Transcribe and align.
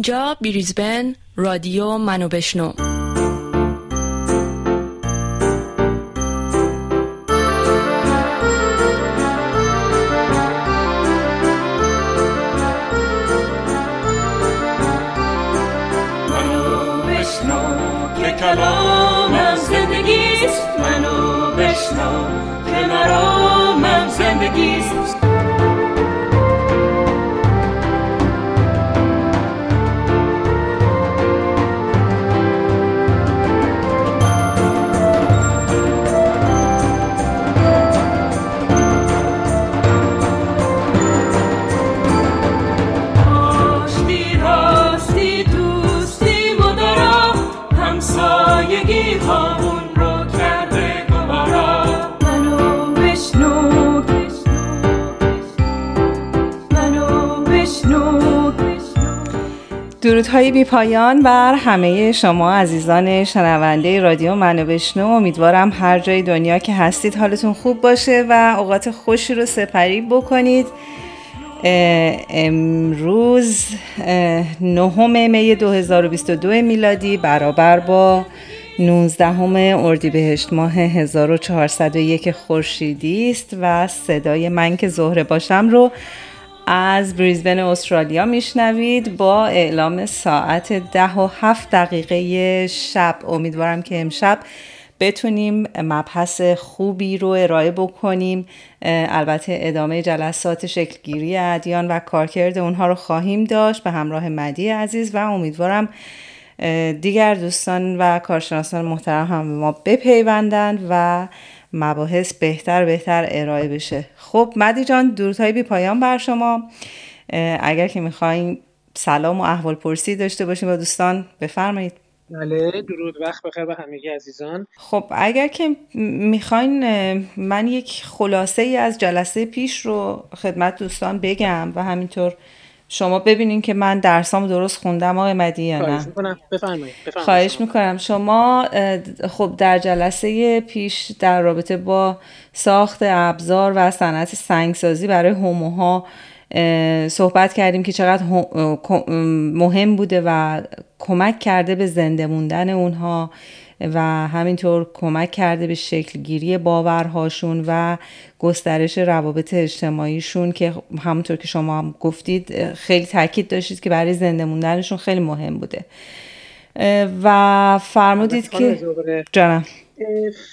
اینجا 0.00 0.36
بریزبن 0.40 1.14
رادیو 1.36 1.98
منو 1.98 2.28
بشنو. 2.28 2.72
کلامم 18.40 19.56
زندگیست 19.56 20.68
منو 20.78 21.50
بشنو 21.50 22.24
که 22.66 22.86
مرامم 22.86 24.08
زندگیست 24.08 25.19
درودهای 60.10 60.52
بی 60.52 60.64
پایان 60.64 61.22
بر 61.22 61.54
همه 61.54 62.12
شما 62.12 62.52
عزیزان 62.52 63.24
شنونده 63.24 64.00
رادیو 64.00 64.34
منو 64.34 64.64
بشنو. 64.64 65.06
امیدوارم 65.06 65.72
هر 65.80 65.98
جای 65.98 66.22
دنیا 66.22 66.58
که 66.58 66.74
هستید 66.74 67.14
حالتون 67.14 67.52
خوب 67.52 67.80
باشه 67.80 68.26
و 68.28 68.56
اوقات 68.58 68.90
خوشی 68.90 69.34
رو 69.34 69.46
سپری 69.46 70.00
بکنید. 70.00 70.66
امروز 72.30 73.66
نهم 74.60 75.30
می 75.30 75.54
2022 75.54 76.48
میلادی 76.48 77.16
برابر 77.16 77.80
با 77.80 78.26
19 78.78 79.26
اردیبهشت 79.76 80.52
ماه 80.52 80.72
1401 80.72 82.30
خورشیدی 82.30 83.30
است 83.30 83.56
و 83.60 83.86
صدای 83.86 84.48
من 84.48 84.76
که 84.76 84.88
زهره 84.88 85.24
باشم 85.24 85.68
رو 85.68 85.90
از 86.66 87.16
بریزبن 87.16 87.58
استرالیا 87.58 88.24
میشنوید 88.24 89.16
با 89.16 89.46
اعلام 89.46 90.06
ساعت 90.06 90.72
ده 90.72 91.14
و 91.14 91.28
هفت 91.40 91.70
دقیقه 91.70 92.66
شب. 92.66 93.16
امیدوارم 93.28 93.82
که 93.82 94.00
امشب 94.00 94.38
بتونیم 95.00 95.66
مبحث 95.78 96.40
خوبی 96.40 97.18
رو 97.18 97.28
ارائه 97.28 97.70
بکنیم. 97.70 98.46
البته 98.82 99.58
ادامه 99.60 100.02
جلسات 100.02 100.66
شکلگیری 100.66 101.36
ادیان 101.36 101.88
و 101.88 101.98
کارکرد 101.98 102.58
اونها 102.58 102.86
رو 102.86 102.94
خواهیم 102.94 103.44
داشت 103.44 103.82
به 103.82 103.90
همراه 103.90 104.28
مدی 104.28 104.68
عزیز 104.68 105.14
و 105.14 105.18
امیدوارم 105.18 105.88
دیگر 107.00 107.34
دوستان 107.34 107.96
و 107.98 108.18
کارشناسان 108.18 108.84
محترم 108.84 109.26
هم 109.26 109.42
به 109.42 109.54
ما 109.54 109.72
بپیوندند 109.72 110.86
و 110.90 111.26
مباحث 111.72 112.32
بهتر 112.32 112.84
بهتر 112.84 113.26
ارائه 113.30 113.68
بشه. 113.68 114.04
خب 114.16 114.52
مدی 114.56 114.84
جان 114.84 115.10
درودهای 115.10 115.52
بی 115.52 115.62
پایان 115.62 116.00
بر 116.00 116.18
شما. 116.18 116.62
اگر 117.60 117.88
که 117.88 118.00
می‌خواین 118.00 118.60
سلام 118.94 119.40
و 119.40 119.42
احوال 119.42 119.74
پرسی 119.74 120.16
داشته 120.16 120.46
باشیم 120.46 120.68
با 120.68 120.76
دوستان 120.76 121.26
بفرمایید. 121.40 121.92
بله 122.30 122.82
درود 122.82 123.20
وقت 123.20 123.42
بخیر 123.42 123.64
به 123.64 123.74
همگی 123.74 124.08
عزیزان. 124.08 124.66
خب 124.76 125.04
اگر 125.10 125.48
که 125.48 125.76
می‌خواین 125.94 126.82
من 127.36 127.68
یک 127.68 128.02
خلاصه 128.04 128.62
ای 128.62 128.76
از 128.76 128.98
جلسه 128.98 129.46
پیش 129.46 129.86
رو 129.86 130.24
خدمت 130.36 130.78
دوستان 130.78 131.18
بگم 131.18 131.72
و 131.74 131.84
همینطور 131.84 132.34
شما 132.92 133.18
ببینین 133.18 133.62
که 133.62 133.74
من 133.74 134.00
درسامو 134.00 134.46
درست 134.46 134.76
خوندم 134.76 135.18
آقای 135.18 135.32
مدی 135.32 135.62
یا 135.62 135.78
نه؟ 135.78 136.06
بفرمایید 136.52 136.94
خواهش. 137.16 137.60
می‌کنم. 137.60 137.98
شما 137.98 138.68
خب 139.28 139.54
در 139.58 139.78
جلسه 139.78 140.60
پیش 140.60 141.12
در 141.18 141.42
رابطه 141.42 141.76
با 141.76 142.18
ساخت 142.52 142.98
ابزار 143.02 143.72
و 143.76 143.90
صنعت 143.90 144.34
سنگسازی 144.34 145.06
برای 145.06 145.30
هوموها 145.30 146.06
صحبت 147.08 147.52
کردیم 147.52 147.82
که 147.82 147.92
چقدر 147.92 148.22
مهم 149.54 149.96
بوده 149.96 150.22
و 150.26 150.60
کمک 150.98 151.38
کرده 151.38 151.74
به 151.74 151.86
زنده 151.86 152.26
موندن 152.26 152.70
اونها. 152.70 153.30
و 153.80 154.28
همینطور 154.28 154.86
کمک 154.94 155.30
کرده 155.30 155.66
به 155.66 155.74
شکلگیری 155.74 156.58
باورهاشون 156.58 157.64
و 157.66 157.96
گسترش 158.38 158.98
روابط 158.98 159.54
اجتماعیشون 159.54 160.52
که 160.52 160.74
همونطور 161.00 161.36
که 161.36 161.48
شما 161.48 161.78
هم 161.78 161.94
گفتید 162.00 162.72
خیلی 162.74 163.06
تاکید 163.06 163.48
داشتید 163.48 163.80
که 163.80 163.90
برای 163.90 164.14
زنده 164.14 164.44
موندنشون 164.44 164.98
خیلی 164.98 165.20
مهم 165.20 165.58
بوده. 165.58 165.84
و 167.22 167.78
فرمودید 167.82 168.48
که 168.48 168.78
جانم. 169.32 169.64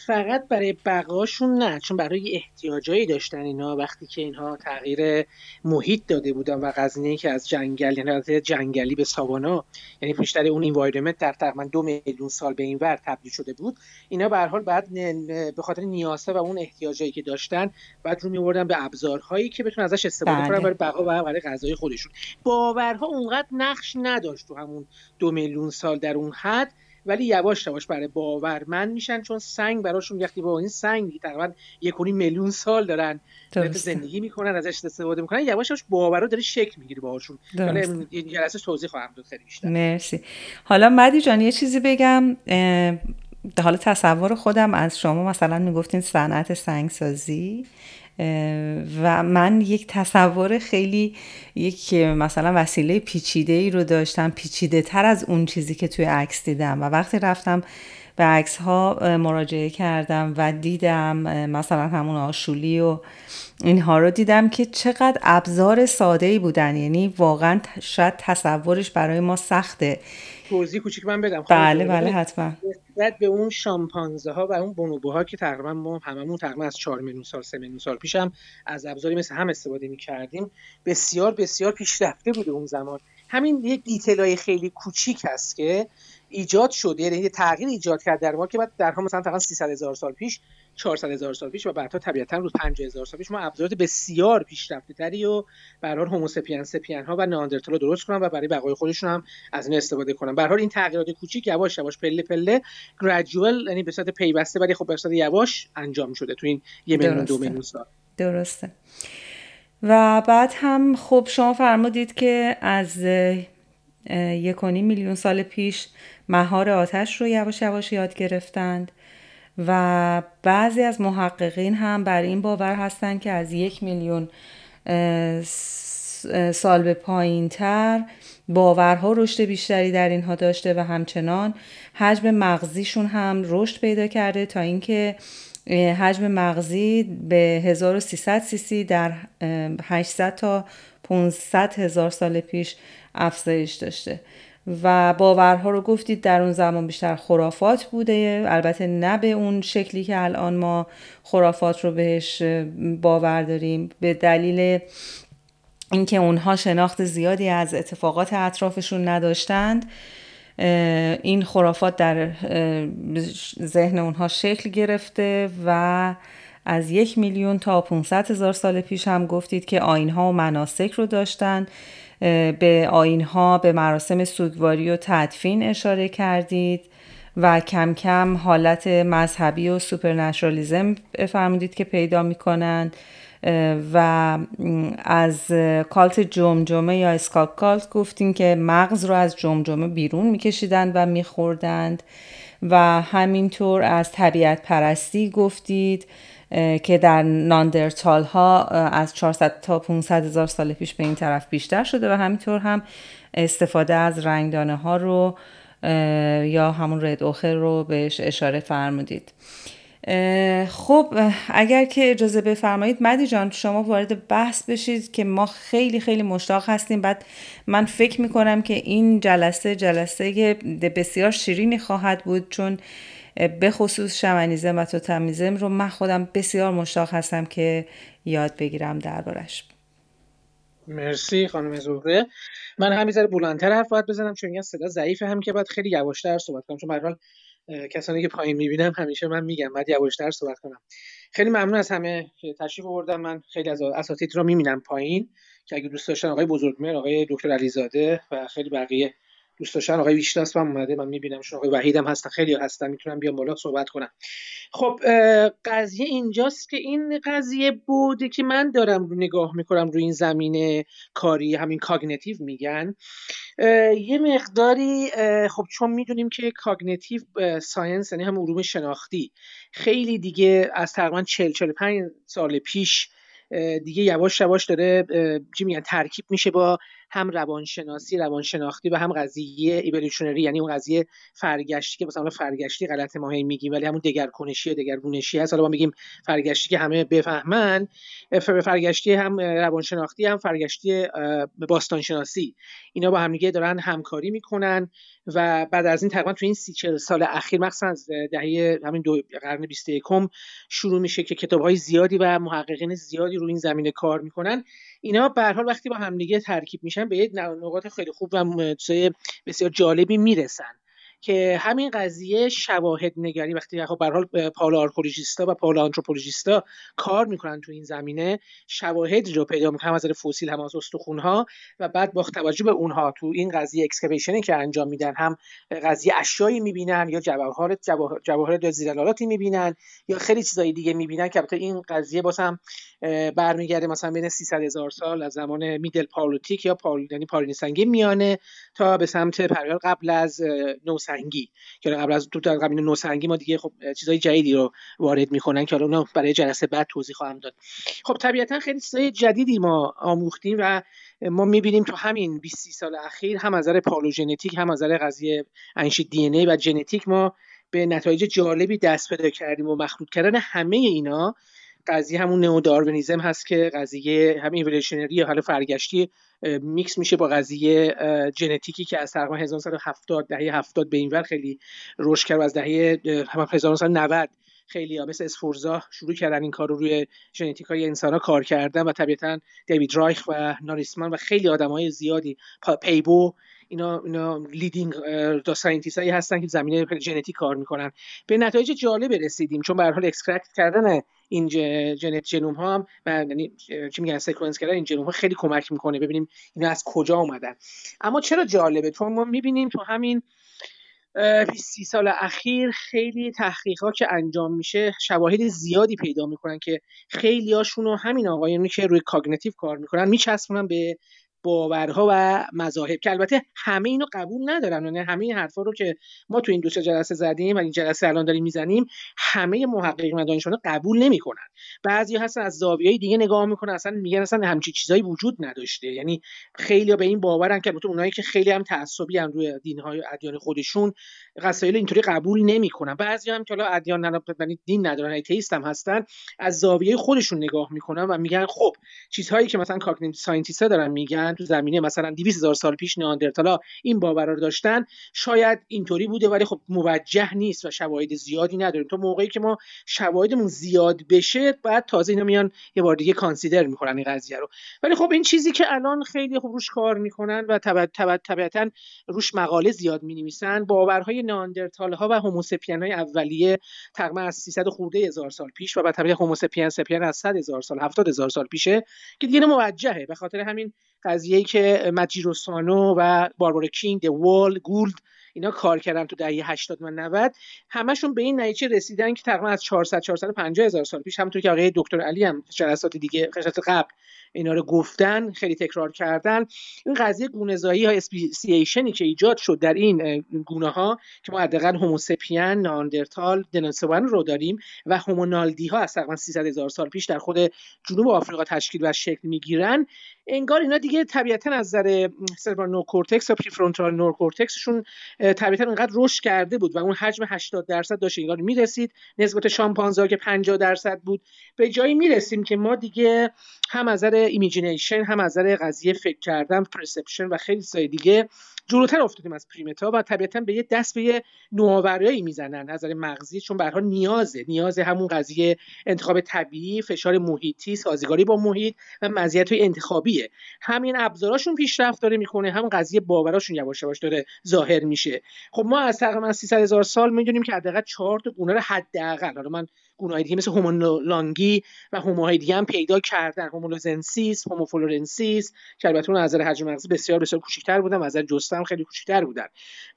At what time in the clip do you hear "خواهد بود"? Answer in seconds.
221.80-222.50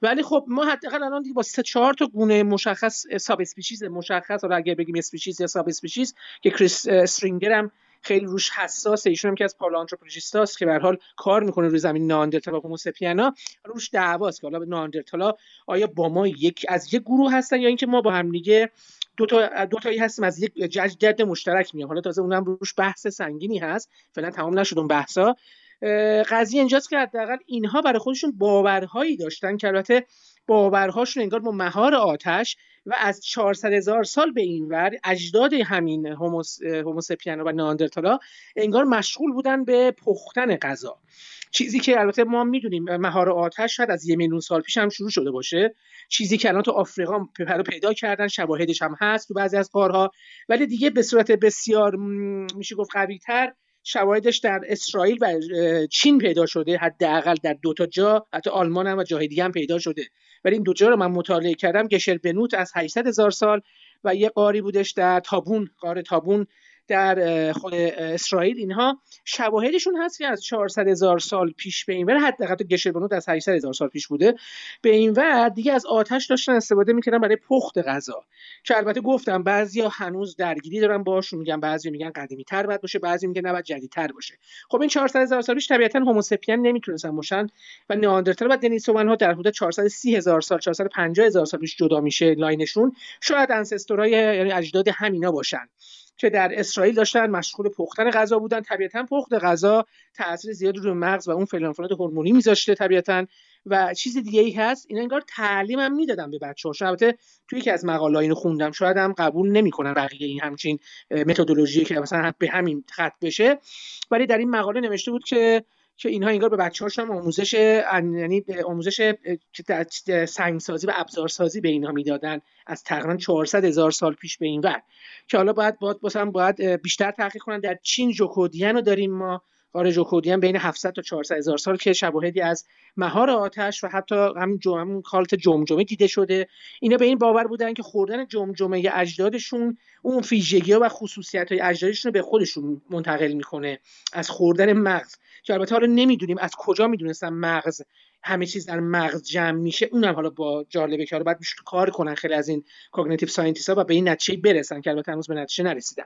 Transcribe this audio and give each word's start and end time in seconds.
ولی 0.01 0.23
خب 0.23 0.45
ما 0.47 0.65
حداقل 0.65 1.03
الان 1.03 1.33
با 1.33 1.41
سه 1.41 1.63
چهار 1.63 1.93
تا 1.93 2.07
گونه 2.07 2.43
مشخص 2.43 3.05
subspecies 3.17 3.83
مشخص 3.83 4.41
حالا 4.41 4.55
اگر 4.55 4.75
بگیم 4.75 4.95
species 4.97 5.41
یا 5.41 5.47
subspecies 5.47 6.15
که 6.41 6.49
کریس 6.49 6.87
استرینگر 6.87 7.51
هم 7.51 7.71
خیلی 8.03 8.25
روش 8.25 8.49
حساسه 8.49 9.09
ایشون 9.09 9.29
هم 9.29 9.35
که 9.35 9.43
از 9.43 9.57
paleoanthropologist 9.57 10.47
است 10.47 10.57
که 10.57 10.65
به 10.65 10.77
حال 10.77 10.97
کار 11.17 11.43
می‌کنه 11.43 11.67
روی 11.67 11.79
زمین 11.79 12.07
نئاندرتال 12.07 12.53
و 12.53 12.59
Homo 12.59 12.86
sapien 12.86 13.26
ا 13.26 13.33
روش 13.65 13.89
دعواست 13.93 14.41
که 14.41 14.47
حالا 14.47 14.65
نئاندرتالا 14.65 15.33
آیا 15.67 15.87
با 15.87 16.09
ما 16.09 16.27
یک 16.27 16.65
از 16.69 16.93
یک 16.93 17.01
گروه 17.01 17.33
هستن 17.33 17.59
یا 17.59 17.67
اینکه 17.67 17.85
ما 17.85 18.01
با 18.01 18.11
هم 18.11 18.31
دیگه 18.31 18.71
دو 19.17 19.25
تا 19.25 19.65
دو 19.65 19.77
تایی 19.79 19.97
هستیم 19.97 20.25
از 20.25 20.43
یک 20.43 20.53
جد 20.99 21.21
مشترک 21.21 21.75
میام 21.75 21.87
حالا 21.87 22.01
تازه 22.01 22.21
اونم 22.21 22.43
روش 22.43 22.73
بحث 22.77 23.07
سنگینی 23.07 23.57
هست 23.57 23.89
فعلا 24.11 24.29
تمام 24.29 24.59
نشد 24.59 24.77
اون 24.77 24.87
بحثا. 24.87 25.35
قضیه 26.29 26.59
اینجاست 26.59 26.89
که 26.89 26.97
حداقل 26.97 27.37
اینها 27.45 27.81
برای 27.81 27.99
خودشون 27.99 28.31
باورهایی 28.37 29.17
داشتن 29.17 29.57
که 29.57 29.67
البته 29.67 30.05
باورهاشون 30.47 31.23
انگار 31.23 31.39
با 31.39 31.51
مهار 31.51 31.95
آتش 31.95 32.57
و 32.85 32.95
از 32.99 33.21
400 33.21 33.73
هزار 33.73 34.03
سال 34.03 34.31
به 34.31 34.41
این 34.41 34.67
ور 34.67 34.91
اجداد 35.03 35.53
همین 35.53 36.07
هوموسپیانا 36.63 37.43
و 37.45 37.51
ناندرتالا 37.51 38.19
انگار 38.55 38.83
مشغول 38.83 39.31
بودن 39.31 39.65
به 39.65 39.91
پختن 39.91 40.55
غذا. 40.55 40.99
چیزی 41.51 41.79
که 41.79 41.99
البته 41.99 42.23
ما 42.23 42.43
می‌دونیم 42.43 42.83
مهار 42.83 43.29
آتش 43.29 43.75
شاید 43.77 43.91
از 43.91 44.05
یه 44.05 44.15
میلیون 44.15 44.39
سال 44.39 44.61
پیش 44.61 44.77
هم 44.77 44.89
شروع 44.89 45.09
شده 45.09 45.31
باشه. 45.31 45.75
چیزی 46.09 46.37
که 46.37 46.49
الان 46.49 46.61
تو 46.61 46.71
آفریقا 46.71 47.27
پیدا 47.69 47.93
کردن 47.93 48.27
شواهدش 48.27 48.81
هم 48.81 48.95
هست 49.01 49.27
تو 49.27 49.33
بعضی 49.33 49.57
از 49.57 49.71
قارها 49.71 50.11
ولی 50.49 50.65
دیگه 50.65 50.89
به 50.89 51.01
صورت 51.01 51.31
بسیار 51.31 51.95
میشه 52.55 52.75
گفت 52.75 52.91
قوی 52.93 53.17
تر 53.17 53.53
شواهدش 53.83 54.37
در 54.37 54.61
اسرائیل 54.67 55.17
و 55.21 55.39
چین 55.87 56.17
پیدا 56.17 56.45
شده 56.45 56.77
حداقل 56.77 57.35
در 57.43 57.53
دو 57.53 57.73
تا 57.73 57.85
جا 57.85 58.27
حتی 58.33 58.49
آلمان 58.49 58.87
هم 58.87 58.97
و 58.97 59.03
جاهای 59.03 59.27
دیگه 59.27 59.43
هم 59.43 59.51
پیدا 59.51 59.79
شده. 59.79 60.03
ولی 60.45 60.53
این 60.53 60.63
دو 60.63 60.73
جا 60.73 60.89
رو 60.89 60.95
من 60.95 61.11
مطالعه 61.11 61.53
کردم 61.53 61.87
گشر 61.87 62.17
بنوت 62.17 62.53
از 62.53 62.71
800 62.75 63.07
هزار 63.07 63.31
سال 63.31 63.61
و 64.03 64.15
یه 64.15 64.29
قاری 64.29 64.61
بودش 64.61 64.91
در 64.91 65.19
تابون 65.19 65.69
قار 65.79 66.01
تابون. 66.01 66.47
در 66.91 67.51
خود 67.53 67.73
اسرائیل 67.73 68.57
اینها 68.57 69.01
شواهدشون 69.25 69.97
هست 69.97 70.17
که 70.17 70.27
از 70.27 70.43
400 70.43 70.87
هزار 70.87 71.19
سال 71.19 71.51
پیش 71.51 71.85
به 71.85 71.93
این 71.93 72.05
ور 72.07 72.17
حداقل 72.17 72.55
گشربنوت 72.55 73.13
از 73.13 73.29
800 73.29 73.53
هزار 73.53 73.73
سال 73.73 73.87
پیش 73.87 74.07
بوده 74.07 74.35
به 74.81 74.89
این 74.89 75.11
ور 75.11 75.49
دیگه 75.49 75.73
از 75.73 75.85
آتش 75.85 76.25
داشتن 76.25 76.51
استفاده 76.53 76.93
می‌کردن 76.93 77.19
برای 77.19 77.35
پخت 77.35 77.77
غذا. 77.77 78.23
که 78.63 78.77
البته 78.77 79.01
گفتم 79.01 79.43
بعضیا 79.43 79.89
هنوز 79.89 80.35
درگیری 80.35 80.79
دارن 80.79 81.03
باشون 81.03 81.39
میگن 81.39 81.59
بعضی 81.59 81.89
میگن 81.89 82.09
قدیمی 82.09 82.43
تر 82.43 82.65
باید 82.65 82.81
باشه 82.81 82.99
بعضی 82.99 83.27
میگن 83.27 83.47
نباید 83.47 83.65
جدیدتر 83.65 84.07
باشه. 84.07 84.37
خب 84.69 84.81
این 84.81 84.89
400 84.89 85.21
هزار 85.21 85.41
سال 85.41 85.55
پیش 85.55 85.67
طبیعتا 85.67 85.99
Homo 85.99 86.24
sapien 86.24 86.61
نمی‌تونستن 86.67 87.15
باشن 87.15 87.47
و 87.89 87.95
نئاندرتال 87.95 88.51
و 88.51 88.57
Denisovan 88.57 89.07
ها 89.07 89.15
در 89.15 89.31
حدود 89.31 89.53
430 89.53 90.15
هزار 90.15 90.41
سال 90.41 90.59
450 90.59 91.25
هزار 91.25 91.45
سال 91.45 91.59
پیش 91.59 91.75
جدا 91.75 91.99
میشه 91.99 92.33
line 92.33 92.61
شون. 92.61 92.95
شاید 93.21 93.51
ancestor 93.51 94.04
ای 94.04 94.11
یعنی 94.11 94.51
اجداد 94.51 94.87
همینا 94.87 95.31
باشن. 95.31 95.67
که 96.21 96.29
در 96.29 96.51
اسرائیل 96.59 96.95
داشتن 96.95 97.29
مشغول 97.29 97.69
پختن 97.69 98.09
غذا 98.09 98.39
بودن. 98.39 98.61
طبیعتا 98.61 99.03
پخت 99.03 99.33
غذا 99.33 99.85
تاثیر 100.13 100.53
زیادی 100.53 100.79
روی 100.79 100.93
مغز 100.93 101.27
و 101.27 101.31
اون 101.31 101.45
فلانفلات 101.45 101.91
هورمونی 101.91 102.31
میذاشته 102.31 102.75
طبیعتا. 102.75 103.25
و 103.65 103.93
چیز 103.93 104.17
دیگه 104.17 104.41
ای 104.41 104.51
هست 104.51 104.85
این 104.89 104.99
انگار 104.99 105.23
تعلیم 105.27 105.79
هم 105.79 105.95
می‌دادم 105.95 106.31
به 106.31 106.39
بچه 106.39 106.69
هاشون 106.69 106.87
البته 106.87 107.17
توی 107.47 107.61
که 107.61 107.73
از 107.73 107.85
مقاله 107.85 108.19
اینو 108.19 108.35
خوندم 108.35 108.71
شاید 108.71 108.97
هم 108.97 109.13
قبول 109.13 109.51
نمی‌کنن 109.51 109.93
بقیه 109.93 110.27
این 110.27 110.41
همچین 110.41 110.79
متدولوژی 111.11 111.85
که 111.85 111.99
مثلا 111.99 112.31
به 112.37 112.49
همین 112.49 112.83
خط 112.91 113.13
بشه. 113.21 113.59
ولی 114.11 114.25
در 114.25 114.37
این 114.37 114.49
مقاله 114.49 114.79
نوشته 114.79 115.11
بود 115.11 115.23
که 115.23 115.63
که 116.01 116.09
اینها 116.09 116.29
انگار 116.29 116.49
به 116.49 116.57
بچه 116.57 116.85
هم 116.97 117.11
آموزش 117.11 117.53
یعنی 117.53 118.45
آموزش 118.65 119.13
سنگسازی 120.27 120.87
و 120.87 120.91
ابزارسازی 120.95 121.61
به 121.61 121.69
اینها 121.69 121.91
می‌دادن 121.91 122.41
از 122.67 122.83
تقریبا 122.83 123.15
400 123.15 123.65
هزار 123.65 123.91
سال 123.91 124.13
پیش 124.13 124.37
به 124.37 124.45
این 124.45 124.61
ور. 124.61 124.81
که 125.27 125.37
حالا 125.37 125.53
باید 125.53 125.79
باید 125.79 126.31
باید 126.31 126.61
بیشتر 126.81 127.11
تحقیق 127.11 127.41
کنن. 127.41 127.59
در 127.59 127.77
چین 127.83 128.11
جوکودین 128.11 128.69
رو 128.69 128.81
داریم 128.81 129.11
ما. 129.11 129.41
غار 129.73 129.91
ژوکودین 129.91 130.39
بین 130.39 130.55
700 130.55 130.91
تا 130.91 131.01
400 131.01 131.37
هزار 131.37 131.57
سال 131.57 131.77
که 131.77 131.93
شواهدی 131.93 132.41
از 132.41 132.65
مهار 132.97 133.29
آتش 133.29 133.83
و 133.83 133.87
حتی 133.87 134.15
همین 134.15 134.59
همون 134.65 135.01
cult 135.01 135.35
جمجمه 135.35 135.83
دیده 135.83 136.07
شده. 136.07 136.47
اینا 136.81 136.97
به 136.97 137.05
این 137.05 137.17
باور 137.17 137.47
بودن 137.47 137.73
که 137.73 137.83
خوردن 137.83 138.27
جمجمه 138.27 138.91
اجدادشون 138.93 139.77
اون 140.01 140.23
ویژگی 140.31 140.73
و 140.73 140.89
خصوصیت 140.89 141.51
های 141.51 141.61
اجدادشون 141.61 142.09
رو 142.09 142.13
به 142.13 142.21
خودشون 142.21 142.81
منتقل 142.89 143.33
می‌کنه. 143.33 143.79
از 144.13 144.29
خوردن 144.29 144.73
مغز. 144.73 145.15
که 145.43 145.53
البته 145.53 145.75
حالا 145.75 145.87
نمی‌دونیم 145.87 146.37
از 146.37 146.51
کجا 146.57 146.87
می‌دونستن 146.87 147.29
مغز 147.29 147.81
همه 148.23 148.45
چیز 148.45 148.65
در 148.65 148.79
مغز 148.79 149.23
جمع 149.23 149.51
میشه. 149.51 149.89
اونم 149.91 150.15
حالا 150.15 150.29
با 150.29 150.65
جالبه 150.69 151.05
که 151.05 151.15
حالا 151.15 151.23
باید 151.23 151.37
کار 151.65 151.89
کنن 151.89 152.15
خیلی 152.15 152.33
از 152.33 152.49
این 152.49 152.63
cognitive 152.91 153.29
scientist 153.29 153.69
ها 153.69 153.75
و 153.77 153.83
به 153.83 153.93
این 153.93 154.09
نتیجه 154.09 154.41
برسن 154.41 154.81
که 154.81 154.89
البته 154.89 155.11
هنوز 155.11 155.27
به 155.27 155.35
نتیجه 155.35 155.63
نرسیدن. 155.63 156.03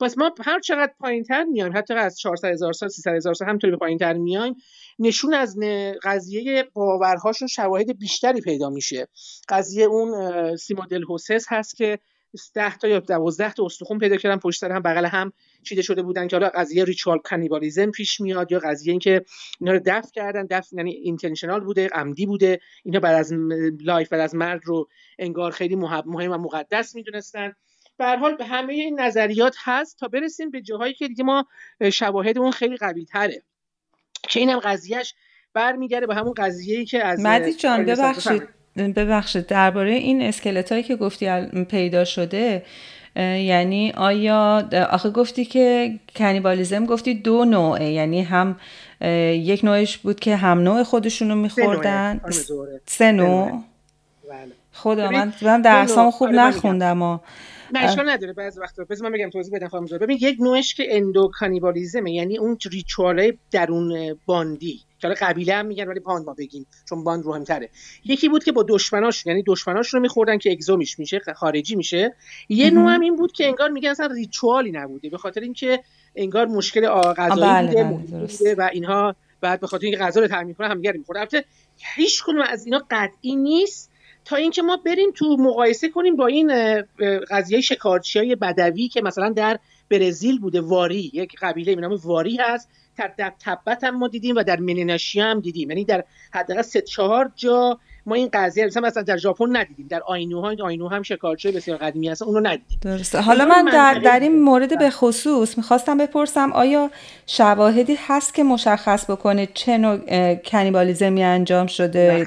پس 0.00 0.18
ما 0.18 0.34
هر 0.44 0.60
چقدر 0.60 0.92
پایینتر 1.00 1.44
میایم 1.44 1.76
حتی 1.76 1.94
از 1.94 2.18
400 2.18 2.48
هزار 2.48 2.72
سال 2.72 2.88
300 2.88 3.14
هزار 3.14 3.34
سال 3.34 3.48
همینطوری 3.48 3.70
به 3.70 3.76
پایینتر 3.76 4.12
میایم 4.12 4.54
نشون 4.98 5.34
از 5.34 5.58
قضیه 6.02 6.64
باورهاشون 6.72 7.48
شواهد 7.48 7.98
بیشتری 7.98 8.40
پیدا 8.40 8.70
میشه. 8.70 9.08
قضیه 9.48 9.84
اون 9.84 10.56
Sima 10.56 10.76
de 10.76 10.87
los 10.87 11.02
Huesos 11.02 11.44
هست 11.48 11.76
که 11.76 11.98
10 12.54 12.76
تا 12.76 12.88
یا 12.88 13.00
12 13.00 13.52
تا 13.52 13.64
استخون 13.64 13.98
پیدا 13.98 14.16
کردن 14.16 14.36
پشت 14.36 14.60
سر 14.60 14.72
هم 14.72 14.82
بغل 14.82 15.04
هم 15.04 15.32
چیده 15.62 15.82
شده 15.82 16.02
بودن 16.02 16.28
که 16.28 16.36
حالا 16.36 16.48
قضیه 16.48 16.84
ritual 16.84 17.18
cannibalism 17.18 17.90
پیش 17.90 18.20
میاد 18.20 18.52
یا 18.52 18.58
قضیه 18.58 18.90
اینکه 18.90 19.24
اینا 19.60 19.72
رو 19.72 19.80
دفن 19.86 20.10
کردن 20.10 20.46
دفن 20.50 20.76
یعنی 20.76 20.92
intentional 20.92 21.60
بوده 21.60 21.88
عمدی 21.88 22.26
بوده. 22.26 22.60
اینا 22.84 23.00
بعد 23.00 23.14
از 23.14 23.32
life 23.80 24.08
بعد 24.08 24.20
از 24.20 24.34
مرگ 24.34 24.60
رو 24.64 24.88
انگار 25.18 25.50
خیلی 25.50 25.76
مهم 25.76 26.32
و 26.32 26.38
مقدس 26.38 26.94
می‌دونستن. 26.94 27.52
به 27.98 28.04
هر 28.04 28.16
حال 28.16 28.36
به 28.36 28.44
همه 28.44 28.72
این 28.72 29.00
نظریات 29.00 29.56
هست 29.64 29.98
تا 29.98 30.08
برسیم 30.08 30.50
به 30.50 30.60
جاهایی 30.60 30.94
که 30.94 31.08
دیگه 31.08 31.24
ما 31.24 31.46
شواهد 31.92 32.38
اون 32.38 32.50
خیلی 32.50 32.76
قوی 32.76 33.04
تره 33.04 33.42
که 34.28 34.40
اینم 34.40 34.58
قضیهش 34.58 35.14
برمیگرده 35.52 36.06
به 36.06 36.14
همون 36.14 36.34
قضیه‌ای 36.36 36.84
که 36.84 37.04
از 37.04 37.20
مدی 37.20 37.54
جان 37.54 37.84
ببخشید. 37.84 38.48
ببخشید 38.76 39.46
درباره 39.46 39.90
این 39.90 40.22
اسکلت 40.22 40.72
هایی 40.72 40.84
که 40.84 40.96
گفتی 40.96 41.46
پیدا 41.64 42.04
شده 42.04 42.62
یعنی 43.16 43.92
آیا 43.92 44.68
آخه 44.90 45.10
گفتی 45.10 45.44
که 45.44 45.94
کنیبالیزم 46.16 46.86
گفتی 46.86 47.14
دو 47.14 47.44
نوعه 47.44 47.90
یعنی 47.90 48.22
هم 48.22 48.56
یک 49.32 49.64
نوعش 49.64 49.98
بود 49.98 50.20
که 50.20 50.36
هم 50.36 50.58
نوع 50.58 50.82
خودشونو 50.82 51.34
میخوردن. 51.34 52.20
سه 52.86 53.12
نوع. 53.12 53.62
بله. 54.28 54.52
خدا 54.72 55.10
من 55.10 55.32
من 55.42 55.62
درسام 55.62 56.10
خوب 56.10 56.28
آره، 56.28 56.36
نخوندم 56.36 57.20
نه 57.72 57.84
اشکال 57.84 58.08
نداره 58.08 58.32
بعضی 58.32 58.60
وقتا. 58.60 58.84
بذار 58.84 59.08
من 59.08 59.14
بگم 59.14 59.30
توضیح 59.30 59.54
بدم 59.54 59.68
خانم 59.68 59.86
ببین 59.86 60.18
یک 60.20 60.36
نوعش 60.40 60.74
که 60.74 60.96
endocannibalism 60.96 61.30
ه 61.34 62.12
یعنی 62.12 62.38
اون 62.38 62.58
ritual 62.72 63.29
ای 63.29 63.38
درون 63.50 64.18
band 64.26 64.62
ی. 64.62 64.80
که 64.98 65.08
قبیله 65.08 65.54
هم 65.54 65.66
میگن 65.66 65.88
ولی 65.88 66.00
band 66.00 66.26
ما 66.26 66.34
بگیم 66.34 66.66
چون 66.88 67.04
band 67.04 67.46
تره 67.46 67.70
یکی 68.04 68.28
بود 68.28 68.44
که 68.44 68.52
با 68.52 68.64
دشمناش 68.68 69.26
یعنی 69.26 69.42
دشمناش 69.46 69.94
رو 69.94 70.00
میخوردن 70.00 70.38
که 70.38 70.52
exo 70.52 70.72
میش 70.72 70.98
میشه 70.98 71.20
خارجی 71.36 71.76
میشه. 71.76 72.14
یه 72.48 72.70
نوع 72.70 72.90
هم 72.90 73.00
این 73.00 73.16
بود 73.16 73.32
که 73.32 73.46
انگار 73.46 73.70
میگن 73.70 73.90
اصلا 73.90 74.06
ritual 74.06 74.63
ی 74.63 74.72
نبوده 74.72 75.10
به 75.10 75.18
خاطر 75.18 75.40
اینکه 75.40 75.82
انگار 76.16 76.46
مشکل 76.46 76.88
غذایی 76.88 77.40
بله، 77.40 77.84
بوده, 77.84 78.26
بله 78.40 78.54
و 78.54 78.68
اینها 78.72 79.16
بعد 79.40 79.60
به 79.60 79.66
خاطر 79.66 79.84
اینکه 79.84 80.00
غذا 80.00 80.20
رو 80.20 80.28
تامین 80.28 80.54
کنه 80.54 80.68
همدیگه 80.68 80.92
می‌خورد. 80.92 81.18
البته 81.18 81.44
هیچ 81.96 82.22
کنون 82.22 82.42
از 82.42 82.64
اینا 82.64 82.82
قطعی 82.90 83.36
نیست 83.36 83.90
تا 84.24 84.36
اینکه 84.36 84.62
ما 84.62 84.76
بریم 84.76 85.10
تو 85.14 85.36
مقایسه 85.36 85.88
کنیم 85.88 86.16
با 86.16 86.26
این 86.26 86.52
قضیه 87.30 87.60
شکارچی 87.60 88.18
های 88.18 88.34
بدوی 88.34 88.88
که 88.88 89.02
مثلا 89.02 89.28
در 89.28 89.58
برزیل 89.90 90.38
بوده 90.38 90.60
واری 90.60 91.10
یک 91.14 91.36
قبیله 91.40 91.74
به 91.74 91.80
نام 91.80 91.98
واری 92.04 92.36
هست. 92.40 92.68
در 93.18 93.32
تبت 93.44 93.84
هم 93.84 93.98
ما 93.98 94.08
دیدیم 94.08 94.36
و 94.36 94.42
در 94.42 94.60
منیناشی 94.60 95.20
هم 95.20 95.40
دیدیم. 95.40 95.70
یعنی 95.70 95.84
در 95.84 96.04
حداقل 96.32 96.62
سه 96.62 96.80
چهار 96.80 97.32
جا 97.36 97.78
ما 98.06 98.14
این 98.14 98.28
قضیه 98.32 98.66
مثلا 98.66 98.86
مثلا 98.86 99.02
در 99.02 99.16
ژاپن 99.16 99.56
ندیدیم. 99.56 99.86
در 99.86 100.02
آینو 100.06 100.40
ها 100.40 100.54
آینو 100.64 100.88
هم 100.88 101.02
شکارچی 101.02 101.52
بسیار 101.52 101.78
قدیمی 101.78 102.08
هست 102.08 102.22
اونو 102.22 102.40
ندیدیم. 102.40 102.78
درسته. 102.82 103.20
حالا 103.20 103.44
من 103.44 103.64
در, 103.64 104.00
در 104.04 104.20
این 104.20 104.42
مورد 104.42 104.78
به 104.78 104.90
خصوص 104.90 105.58
می‌خواستم 105.58 105.98
بپرسم 105.98 106.52
آیا 106.52 106.90
شواهدی 107.26 107.96
هست 108.06 108.34
که 108.34 108.44
مشخص 108.44 109.10
بکنه 109.10 109.48
چه 109.54 109.78
نوع 109.78 110.34
cannibalism 110.34 111.16
ی 111.16 111.24
انجام 111.24 111.66
شده؟ 111.66 112.26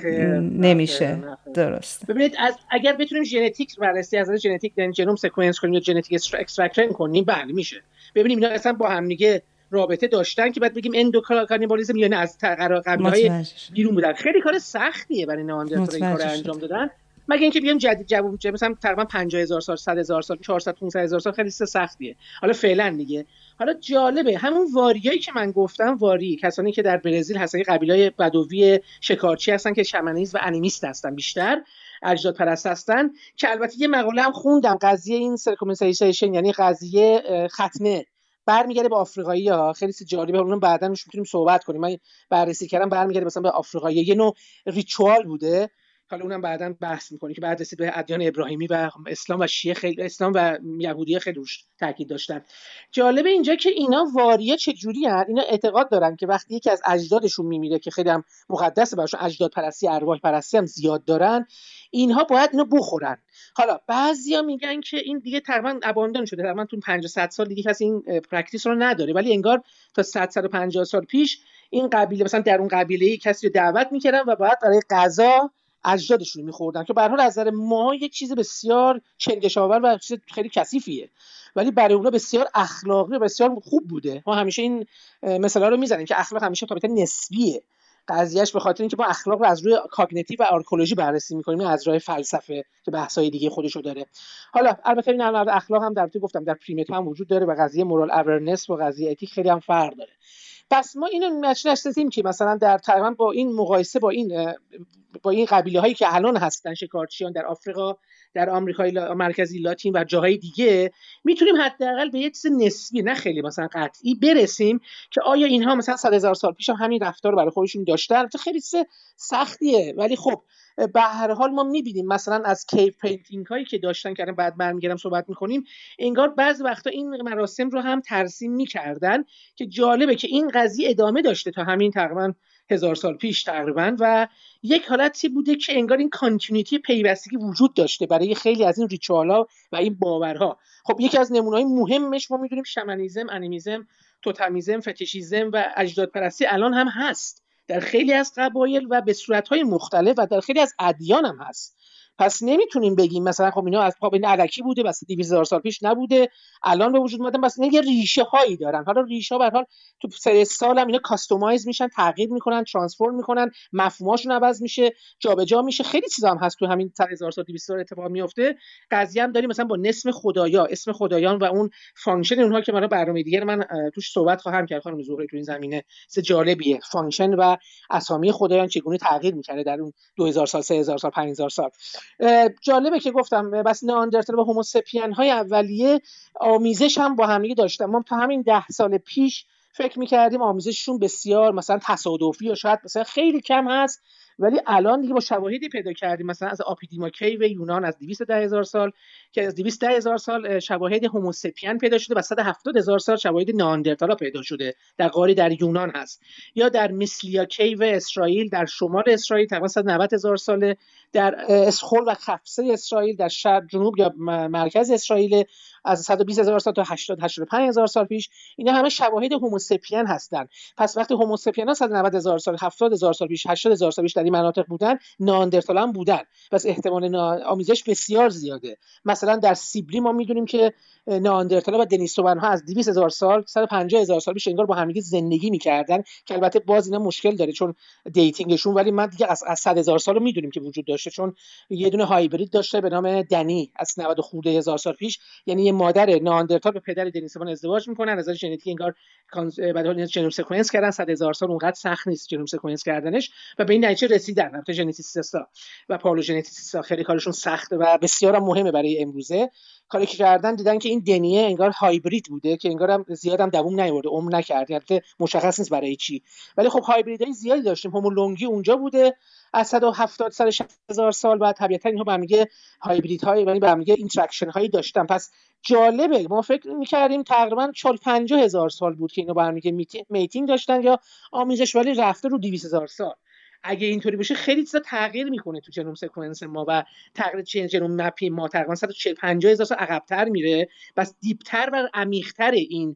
نمیشه. 0.53 1.17
درست 1.53 2.05
ببینید 2.05 2.35
از 2.39 2.55
اگر 2.69 2.93
بتونیم 2.93 3.23
ژنتیک 3.23 3.75
بررسی 3.75 4.17
از 4.17 4.31
ژنتیک 4.31 4.73
یعنی 4.77 4.93
ژنوم 4.93 5.15
sequence 5.15 5.59
کنیم 5.59 5.73
یا 5.73 5.79
genetic 5.79 6.21
extraction 6.33 6.87
کنیم 6.87 7.23
بله 7.23 7.53
میشه. 7.53 7.83
ببینیم 8.15 8.37
اینا 8.37 8.53
اصلا 8.53 8.73
با 8.73 8.89
هم 8.89 9.07
دیگه 9.07 9.41
رابطه 9.71 10.07
داشتن 10.07 10.51
که 10.51 10.59
بعد 10.59 10.73
بگیم 10.73 10.91
endocannibalism 10.95 11.95
یعنی 11.97 12.15
از 12.15 12.37
قبیله 12.37 13.09
های 13.09 13.43
بیرون 13.73 13.95
بودن. 13.95 14.13
خیلی 14.13 14.41
کار 14.41 14.59
سختیه 14.59 15.25
برای 15.25 15.43
نئاندرتال 15.43 16.03
این 16.03 16.17
کار 16.17 16.27
انجام 16.27 16.57
دادن. 16.57 16.89
مگه 17.27 17.41
اینکه 17.41 17.61
بیان 17.61 17.77
جدید 17.77 18.07
جواب 18.07 18.47
مثلا 18.47 18.75
تقریبا 18.81 19.05
50000 19.05 19.61
سال 19.61 19.75
100000 19.75 20.21
سال 20.21 20.37
400 20.37 20.75
500000 20.75 21.19
سال 21.19 21.33
خیلی 21.33 21.49
سختیه. 21.49 22.15
حالا 22.41 22.53
فعلا 22.53 22.89
دیگه. 22.97 23.25
حالا 23.59 23.73
جالبه 23.73 24.37
همون 24.37 24.67
واریایی 24.73 25.19
که 25.19 25.31
من 25.35 25.51
گفتم 25.51 25.97
واری 25.97 26.39
کسانی 26.43 26.71
که 26.71 26.81
در 26.81 26.97
برزیل 26.97 27.37
هستن 27.37 27.63
قبیله 27.63 28.09
بدوی 28.09 28.79
شکارچی 29.01 29.51
هستن 29.51 29.73
که 29.73 29.83
shamanist 29.83 30.35
و 30.35 30.37
animist 30.41 30.83
هستن 30.83 31.15
بیشتر 31.15 31.61
اجداد 32.03 32.35
پرست 32.35 32.67
هستن 32.67 33.09
که 33.35 33.49
البته 33.51 33.73
یه 33.77 33.87
مقاله 33.87 34.21
هم 34.21 34.31
خوندم 34.31 34.77
قضیه 34.81 35.17
این 35.17 35.35
circumcision 35.35 36.33
یعنی 36.33 36.51
قضیه 36.51 37.23
ختنه. 37.47 38.05
برمیگرده 38.49 38.89
به 38.89 38.95
آفریقایی 38.95 39.47
ها. 39.47 39.73
خیلی 39.73 39.93
جالبه. 40.07 40.37
اون 40.37 40.59
بعدا 40.59 40.87
روش 40.87 41.07
می‌تونیم 41.07 41.25
صحبت 41.25 41.63
کنیم. 41.63 41.81
من 41.81 41.97
بررسی 42.29 42.67
کردم 42.67 42.89
برمیگرده 42.89 43.25
مثلا 43.25 43.43
به 43.43 43.49
آفریقایی. 43.49 43.97
یه 43.97 44.15
نوع 44.15 44.33
ritual 44.65 45.23
بوده. 45.23 45.69
حالا 46.11 46.23
اونم 46.23 46.41
بعدا 46.41 46.73
بحث 46.81 47.11
می‌کنیم 47.11 47.35
که 47.35 47.41
بعد 47.41 47.61
رسید 47.61 47.79
به 47.79 47.91
ادیان 47.95 48.21
ابراهیمی 48.21 48.67
و 48.67 48.89
اسلام 49.07 49.39
و 49.39 49.47
شیعه 49.47 49.73
خیلی 49.73 50.01
اسلام 50.01 50.31
و 50.35 50.57
یهودی 50.79 51.19
خیلی 51.19 51.35
روش 51.35 51.63
تاکید 51.79 52.09
داشتن. 52.09 52.41
جالبه 52.91 53.29
اینجا 53.29 53.55
که 53.55 53.69
اینا 53.69 54.05
واریه 54.15 54.57
چجوری 54.57 55.05
هن؟ 55.05 55.25
اینا 55.27 55.41
اعتقاد 55.41 55.91
دارن 55.91 56.15
که 56.15 56.27
وقتی 56.27 56.55
یکی 56.55 56.69
از 56.69 56.81
اجدادشون 56.85 57.45
میمیره 57.45 57.79
که 57.79 57.91
خیلی 57.91 58.09
هم 58.09 58.23
مقدس 58.49 58.93
براشون 58.93 59.19
اجداد 59.19 59.51
پرستی 59.51 59.87
ارواح 59.87 60.19
پرستی 60.19 60.57
هم 60.57 60.65
زیاد 60.65 61.05
دارن 61.05 61.45
اینها 61.91 62.23
باید 62.23 62.49
اینو 62.53 62.65
بخورن. 62.65 63.17
حالا 63.59 63.79
بعضیا 63.87 64.41
میگن 64.41 64.81
که 64.81 64.97
این 64.97 65.19
دیگه 65.19 65.39
تقریبا 65.39 65.79
abandon 65.83 66.25
شده 66.25 66.43
تقریبا 66.43 66.65
تو 66.65 66.79
500 66.79 67.29
سال 67.29 67.47
دیگه 67.47 67.63
کسی 67.63 67.83
این 67.83 68.21
practice 68.31 68.67
رو 68.67 68.75
نداره. 68.75 69.13
ولی 69.13 69.33
انگار 69.33 69.63
تا 69.93 70.03
150 70.03 70.83
سال 70.83 71.05
پیش 71.05 71.39
این 71.69 71.89
قبیله 71.89 72.23
مثلا 72.23 72.39
در 72.39 72.59
اون 72.59 72.67
قبیله 72.67 73.05
ای 73.05 73.17
کسی 73.17 73.47
رو 73.47 73.53
دعوت 73.53 73.87
می‌کردن 73.91 74.21
و 74.27 74.35
باید 74.35 74.59
برای 74.63 74.81
غذا 74.89 75.51
اجدادشون 75.85 76.43
میخوردن. 76.43 76.83
که 76.83 76.93
به 76.93 77.01
از 77.01 77.11
نظر 77.19 77.49
ما 77.49 77.95
یک 77.95 78.13
چیز 78.13 78.33
بسیار 78.33 79.01
چندش 79.17 79.57
آور 79.57 79.79
و 79.83 79.97
چیز 79.97 80.17
خیلی 80.33 80.49
کثیفیه. 80.53 81.09
ولی 81.55 81.71
برای 81.71 81.93
اونا 81.93 82.09
بسیار 82.09 82.47
اخلاقی 82.55 83.15
و 83.15 83.19
بسیار 83.19 83.55
خوب 83.63 83.87
بوده. 83.87 84.23
ما 84.27 84.35
همیشه 84.35 84.61
این 84.61 84.85
مثلا 85.23 85.69
رو 85.69 85.77
می‌زنیم 85.77 86.05
که 86.05 86.19
اخلاق 86.19 86.43
همیشه 86.43 86.65
تا 86.65 86.75
نسبیه. 86.83 87.61
قضیهش 88.09 88.51
به 88.51 88.59
خاطر 88.59 88.83
اینکه 88.83 88.97
ما 88.99 89.05
اخلاق 89.05 89.39
رو 89.39 89.45
از 89.45 89.65
روی 89.65 89.77
cognitive 89.91 90.37
و 90.39 90.43
archaeology 90.43 90.95
بررسی 90.95 91.35
می‌کنیم 91.35 91.67
از 91.67 91.87
روی 91.87 91.99
فلسفه 91.99 92.63
که 92.83 92.91
بحث‌های 92.91 93.29
دیگه 93.29 93.49
خودشو 93.49 93.81
داره. 93.81 94.05
حالا 94.51 94.73
البته 94.85 95.11
این 95.11 95.21
اخلاق 95.21 95.83
هم 95.83 95.93
در 95.93 96.09
گفتم 96.21 96.43
در 96.43 96.53
primate 96.53 96.91
هم 96.91 97.07
وجود 97.07 97.27
داره 97.27 97.45
و 97.45 97.55
قضیه 97.59 97.83
moral 97.83 98.11
awareness 98.11 98.69
و 98.69 98.75
قضیه 98.75 99.11
ethic 99.11 99.29
خیلی 99.29 99.49
هم 99.49 99.59
فرق 99.59 99.95
داره. 99.95 100.11
پس 100.71 100.95
ما 100.95 101.07
اینو 101.07 101.39
نشستیم 101.39 102.09
که 102.09 102.23
مثلا 102.25 102.55
در 102.55 102.77
تقریبا 102.77 103.11
با 103.11 103.31
این 103.31 103.53
مقایسه 103.53 103.99
با 103.99 104.09
این 104.09 104.53
با 105.23 105.31
این 105.31 105.45
قبیله 105.45 105.79
هایی 105.79 105.93
که 105.93 106.15
الان 106.15 106.37
هستن 106.37 106.73
شکارچیان 106.73 107.31
در 107.31 107.45
آفریقا 107.45 107.95
در 108.33 108.49
آمریکای 108.49 108.91
مرکزی 108.91 109.59
لاتین 109.59 109.95
و 109.95 110.03
جاهای 110.03 110.37
دیگه 110.37 110.91
می‌تونیم 111.23 111.61
حداقل 111.61 112.09
به 112.09 112.19
یه 112.19 112.29
چیز 112.29 112.45
نسبی 112.45 113.01
نه 113.01 113.13
خیلی 113.13 113.41
مثلا 113.41 113.67
قطعی 113.73 114.15
برسیم 114.15 114.79
که 115.11 115.21
آیا 115.21 115.47
اینها 115.47 115.75
مثلا 115.75 115.95
صد 115.95 116.13
هزار 116.13 116.33
سال 116.33 116.53
پیش 116.53 116.69
هم 116.69 116.75
همین 116.75 117.03
رفتار 117.03 117.31
رو 117.31 117.37
برای 117.37 117.51
خودشون 117.51 117.83
داشتن؟ 117.83 118.27
خیلی 118.43 118.61
سختیه. 119.15 119.93
ولی 119.97 120.15
خب 120.15 120.43
به 120.87 121.01
هر 121.01 121.31
حال 121.31 121.51
ما 121.51 121.63
می‌بینیم. 121.63 122.05
مثلا 122.05 122.43
از 122.45 122.65
cave 122.65 122.97
painting 123.01 123.45
هایی 123.45 123.65
که 123.65 123.77
داشتن 123.77 124.13
که 124.13 124.25
بعد 124.25 124.57
برمیگردم 124.57 124.97
صحبت 124.97 125.25
می‌کنیم 125.29 125.63
انگار 125.99 126.27
بعض 126.27 126.61
وقتا 126.61 126.89
این 126.89 127.21
مراسم 127.21 127.69
رو 127.69 127.79
هم 127.81 128.01
ترسیم 128.01 128.51
می‌کردن 128.51 129.23
که 129.55 129.65
جالبه 129.65 130.15
که 130.15 130.27
این 130.27 130.51
قضیه 130.53 130.89
ادامه 130.89 131.21
داشته 131.21 131.51
تا 131.51 131.63
همین 131.63 131.91
تقریبا 131.91 132.33
هزار 132.71 132.95
سال 132.95 133.17
پیش 133.17 133.43
تقریبا 133.43 133.95
و 133.99 134.27
یک 134.63 134.85
حالتی 134.85 135.29
بوده 135.29 135.55
که 135.55 135.77
انگار 135.77 135.97
این 135.97 136.09
کانتینیتی 136.09 136.77
پیوستگی 136.77 137.37
وجود 137.37 137.73
داشته 137.73 138.05
برای 138.05 138.35
خیلی 138.35 138.65
از 138.65 138.79
این 138.79 138.87
ریچوالا 138.87 139.45
و 139.71 139.75
این 139.75 139.93
باورها. 139.99 140.57
خب 140.83 140.99
یکی 140.99 141.17
از 141.17 141.31
نمونه‌های 141.31 141.65
مهمش 141.65 142.31
ما 142.31 142.37
می‌دونیم 142.37 142.63
شمنیزم 142.63 143.29
انیمیزم 143.29 143.87
توتمیزم 144.21 144.79
فتیشیزم 144.79 145.49
و 145.53 145.65
اجداد 145.77 146.11
پرستی 146.11 146.45
الان 146.45 146.73
هم 146.73 146.87
هست. 146.87 147.43
در 147.69 147.79
خیلی 147.79 148.13
از 148.13 148.33
قبایل 148.37 148.87
و 148.89 149.01
به 149.01 149.13
صورتهای 149.13 149.63
مختلف 149.63 150.15
و 150.17 150.27
در 150.27 150.39
خیلی 150.39 150.59
از 150.59 150.73
ادیان 150.79 151.25
هم 151.25 151.37
هست. 151.41 151.78
پس 152.19 152.43
نمی‌تونیم 152.43 152.95
بگیم 152.95 153.23
مثلا 153.23 153.51
خب 153.51 153.65
اینا 153.65 153.81
از 153.81 153.95
پا 153.99 154.09
این 154.13 154.25
علکی 154.25 154.61
بوده 154.61 154.83
بس 154.83 155.03
200 155.07 155.19
هزار 155.19 155.43
سال 155.43 155.59
پیش 155.59 155.83
نبوده 155.83 156.29
الان 156.63 156.91
به 156.91 156.99
وجود 156.99 157.21
اومدن 157.21 157.41
بس 157.41 157.57
یه 157.71 157.81
ریشه 157.81 158.23
هایی 158.23 158.57
دارن. 158.57 158.83
حالا 158.85 159.01
ریشه 159.01 159.35
ها 159.35 159.39
به 159.39 159.49
حال 159.57 159.65
تو 160.01 160.09
سری 160.09 160.45
سال 160.45 160.79
هم 160.79 160.87
اینا 160.87 160.99
customize 160.99 161.67
میشن 161.67 161.87
تغییر 161.87 162.33
می‌کنن 162.33 162.63
transform 162.63 163.15
می‌کنن 163.15 163.51
مفهوماشون 163.73 164.31
عوض 164.31 164.61
میشه 164.61 164.91
جابجا 165.19 165.61
میشه. 165.61 165.83
خیلی 165.83 166.07
چیزا 166.15 166.29
هم 166.29 166.37
هست 166.37 166.57
تو 166.59 166.65
همین 166.65 166.91
100 166.97 167.11
هزار 167.11 167.31
سال 167.31 167.43
200 167.45 167.67
سال 167.67 167.79
اتفاق 167.79 168.07
میفته 168.07 168.55
قضیه 168.91 169.23
هم 169.23 169.31
داریم 169.31 169.49
مثلا 169.49 169.65
با 169.65 169.75
اسم 169.75 170.11
خدایا 170.11 170.65
اسم 170.65 170.91
خدایان 170.91 171.37
و 171.37 171.43
اون 171.43 171.69
function 172.03 172.39
اونها 172.39 172.61
که 172.61 172.71
برای 172.71 172.87
برنامه 172.87 173.23
دیگه 173.23 173.43
من 173.43 173.63
توش 173.95 174.11
صحبت 174.11 174.41
خواهم 174.41 174.65
کرد 174.65 174.81
خانم 174.81 175.01
زهره 175.01 175.27
تو 175.27 175.35
این 175.35 175.43
زمینه. 175.43 175.83
چه 176.15 176.21
جالبیه. 176.21 176.79
function 176.91 177.33
و 177.33 177.57
اسامی 177.89 178.31
خدایان 178.31 178.67
چگونه 178.67 178.97
تغییر 178.97 179.35
می‌کنه 179.35 179.63
در 179.63 179.81
اون 179.81 179.93
2000 180.15 180.47
سال 180.47 180.61
3000 180.61 180.97
سال 180.97 181.11
5000 181.11 181.49
سال. 181.49 181.69
جالبه 182.61 182.99
که 182.99 183.11
گفتم 183.11 183.51
پس 183.51 183.83
نئاندرتال 183.83 184.39
و 184.39 184.43
Homo 184.43 184.71
sapien 184.71 185.13
های 185.13 185.31
اولیه 185.31 186.01
آمیزش 186.35 186.97
هم 186.97 187.15
با 187.15 187.27
همدیگه 187.27 187.55
داشتن 187.55 187.85
ما 187.85 188.03
تا 188.07 188.15
همین 188.15 188.41
ده 188.41 188.67
سال 188.67 188.97
پیش 188.97 189.45
فکر 189.73 189.99
می‌کردیم 189.99 190.41
آمیزششون 190.41 190.99
بسیار 190.99 191.51
مثلا 191.51 191.79
تصادفی 191.83 192.45
یا 192.45 192.55
شاید 192.55 192.79
مثلا 192.85 193.03
خیلی 193.03 193.41
کم 193.41 193.67
هست. 193.69 194.01
ولی 194.39 194.59
الان 194.67 195.01
دیگه 195.01 195.13
با 195.13 195.19
شواهدی 195.19 195.69
پیدا 195.69 195.93
کردیم. 195.93 196.25
مثلا 196.25 196.49
از 196.49 196.61
آپیدیما 196.61 197.09
و 197.21 197.43
یونان 197.43 197.85
از 197.85 197.97
210 197.97 198.35
هزار 198.35 198.63
سال 198.63 198.91
که 199.31 199.43
از 199.43 199.55
210 199.55 199.87
هزار 199.87 200.17
سال 200.17 200.59
شواهد 200.59 201.03
هوموسپین 201.03 201.77
پیدا 201.77 201.97
شده 201.97 202.15
و 202.15 202.21
170 202.21 202.77
هزار 202.77 202.99
سال 202.99 203.15
شواهد 203.15 203.55
ناندرتالا 203.55 204.15
پیدا 204.15 204.41
شده 204.41 204.75
در 204.97 205.07
قاری 205.07 205.33
در 205.33 205.61
یونان 205.61 205.91
هست. 205.95 206.21
یا 206.55 206.69
در 206.69 206.91
میسلیا 206.91 207.45
و 207.79 207.83
اسرائیل 207.83 208.49
در 208.49 208.65
شمال 208.65 209.03
اسرائیل 209.07 209.47
تقریبا 209.47 209.67
190 209.67 210.13
هزار 210.13 210.37
ساله 210.37 210.77
در 211.13 211.35
اسخول 211.49 212.03
و 212.07 212.13
خفسه 212.13 212.69
اسرائیل 212.73 213.15
در 213.15 213.27
شرق 213.27 213.65
جنوب 213.67 213.97
یا 213.97 214.13
مرکز 214.49 214.91
اسرائیل 214.91 215.43
از 215.85 216.01
120 216.01 216.39
هزار 216.39 216.59
سال 216.59 216.73
تا 216.73 216.83
80 216.87 217.23
85 217.23 217.67
هزار 217.67 217.87
سال 217.87 218.05
پیش 218.05 218.29
اینا 218.57 218.73
همه 218.73 218.89
شواهد 218.89 219.33
Homo 219.33 219.62
sapien 219.62 220.05
هستن. 220.07 220.47
پس 220.77 220.97
وقتی 220.97 221.13
Homo 221.13 221.35
sapien 221.35 221.67
ها 221.67 221.73
190 221.73 222.15
هزار 222.15 222.37
سال 222.37 222.57
70 222.61 222.93
هزار 222.93 223.13
سال 223.13 223.27
پیش 223.27 223.47
80 223.47 223.73
هزار 223.73 223.91
سال 223.91 224.03
پیش 224.05 224.13
در 224.13 224.23
این 224.23 224.33
مناطق 224.33 224.65
بودن 224.65 224.97
نئاندرتال 225.19 225.77
هم 225.77 225.91
بودن. 225.91 226.21
پس 226.51 226.65
احتمال 226.65 227.15
آمیزش 227.15 227.83
بسیار 227.83 228.29
زیاده. 228.29 228.77
مثلا 229.05 229.35
در 229.35 229.53
سیبری 229.53 229.99
ما 229.99 230.11
می‌دونیم 230.11 230.45
که 230.45 230.73
نئاندرتالا 231.07 231.79
و 231.79 231.85
Denisovan 231.85 232.39
ها 232.39 232.47
از 232.47 232.65
200 232.65 232.89
هزار 232.89 233.09
سال 233.09 233.43
150 233.47 234.01
هزار 234.01 234.19
سال 234.19 234.33
پیش 234.33 234.47
انگار 234.47 234.65
با 234.65 234.75
همدیگه 234.75 235.01
زندگی 235.01 235.49
می‌کردن 235.49 236.03
که 236.25 236.33
البته 236.33 236.59
باز 236.59 236.87
اینا 236.87 236.99
مشکل 236.99 237.35
داره 237.35 237.51
چون 237.51 237.75
dating 238.13 238.49
شون 238.49 238.73
ولی 238.73 238.91
من 238.91 239.07
دیگه 239.07 239.27
از, 239.29 239.43
از 239.47 239.59
100 239.59 239.77
هزار 239.77 239.99
سال 239.99 240.15
رو 240.15 240.21
می‌دونیم 240.21 240.51
که 240.51 240.59
وجود 240.59 240.85
داشته 240.85 241.09
چون 241.09 241.35
یه 241.69 241.89
دونه 241.89 242.05
هایبرید 242.05 242.49
داشته 242.51 242.81
به 242.81 242.89
نام 242.89 243.21
دنی 243.21 243.71
از 243.75 243.99
90 243.99 244.19
خورده 244.19 244.49
هزار 244.49 244.77
سال 244.77 244.93
پیش. 244.93 245.19
یعنی 245.45 245.68
یه 245.69 245.75
مادر 245.75 246.19
ناندرتال 246.19 246.73
به 246.73 246.79
پدر 246.79 247.05
دنیسوون 247.05 247.47
ازدواج 247.47 247.87
می‌کنن. 247.89 248.17
از 248.19 248.29
ژنتیک 248.29 248.67
انگار 248.67 248.95
بعد 249.75 250.05
ژنوم 250.05 250.29
سکونس 250.29 250.71
کردن. 250.71 250.91
100 250.91 251.09
هزار 251.09 251.33
سال 251.33 251.49
اونقدر 251.49 251.75
سخت 251.75 252.07
نیست 252.07 252.29
ژنوم 252.29 252.45
سکونس 252.45 252.83
کردنش 252.83 253.31
و 253.59 253.65
به 253.65 253.73
این 253.73 253.85
نتیجه 253.85 254.15
رسیدن. 254.15 254.55
البته 254.55 254.73
ژنتیسیستا 254.73 255.47
و 255.89 255.97
پالوژنتیستا 255.97 256.81
خیلی 256.81 257.03
کارشون 257.03 257.33
سخته 257.33 257.75
و 257.77 257.97
بسیار 258.01 258.39
مهمه 258.39 258.71
برای 258.71 259.01
امروزه. 259.01 259.49
کاری 259.89 260.05
که 260.05 260.17
کردن 260.17 260.55
دیدن 260.55 260.79
که 260.79 260.89
این 260.89 260.99
دنیه 260.99 261.41
انگار 261.41 261.69
هایبرید 261.69 262.25
بوده 262.29 262.57
که 262.57 262.69
انگار 262.69 262.91
هم 262.91 263.05
زیاد 263.09 263.41
هم 263.41 263.49
دووم 263.49 263.81
نیورده 263.81 264.09
عمر 264.09 264.35
نکرد 264.35 264.71
البته 264.71 265.01
مشخص 265.19 265.59
نیست 265.59 265.71
برای 265.71 265.95
چی. 265.95 266.23
ولی 266.57 266.69
خب 266.69 266.83
هایبریدهای 266.83 267.33
زیادی 267.33 267.61
داشتیم. 267.61 267.91
هومولونگی 267.91 268.45
اونجا 268.45 268.75
بوده 268.75 269.15
از 269.53 269.67
170 269.67 270.31
160 270.31 270.79
هزار 270.89 271.11
سال 271.11 271.37
بعد 271.37 271.55
طبیعتا 271.55 271.89
اینها 271.89 272.03
به 272.03 272.13
هم 272.13 272.21
دیگه 272.21 272.47
هایبرید 272.81 273.23
های 273.23 273.43
یعنی 273.43 273.59
به 273.59 273.69
هم 273.69 273.79
دیگه 273.79 273.95
interaction 273.97 274.49
هایی 274.49 274.69
داشتن. 274.69 275.05
پس 275.05 275.31
جالبه 275.61 276.27
ما 276.29 276.41
فکر 276.41 276.69
می‌کردیم 276.69 277.23
تقریبا 277.23 277.71
40 277.75 277.97
50 277.97 278.39
هزار 278.39 278.69
سال 278.69 278.95
بود 278.95 279.11
که 279.11 279.21
اینا 279.21 279.33
با 279.33 279.43
هم 279.43 279.59
دیگه 279.59 280.05
mating 280.09 280.47
داشتن 280.47 280.81
یا 280.81 280.99
آمیزش 281.31 281.75
ولی 281.75 281.93
رفته 281.93 282.27
رو 282.27 282.37
200 282.37 282.65
هزار 282.65 282.87
سال. 282.87 283.13
اگه 283.63 283.87
اینطوری 283.87 284.17
باشه 284.17 284.35
خیلی 284.35 284.61
چیزا 284.63 284.79
تغییر 284.79 285.29
می‌کنه 285.29 285.61
تو 285.61 285.71
genome 285.71 285.95
sequence 285.95 286.43
ما 286.43 286.65
و 286.67 286.83
تغییر 287.15 287.67
genome 287.67 288.01
map 288.01 288.22
ی 288.22 288.29
ما. 288.29 288.47
تقریبا 288.47 288.75
140 288.75 289.15
50 289.15 289.51
هزار 289.51 289.65
سال 289.65 289.77
عقبتر 289.77 290.25
میره. 290.29 290.69
پس 290.95 291.15
deep 291.21 291.53
تر 291.53 291.69
و 291.73 291.89
عمیقتر 291.93 292.51
این 292.51 292.95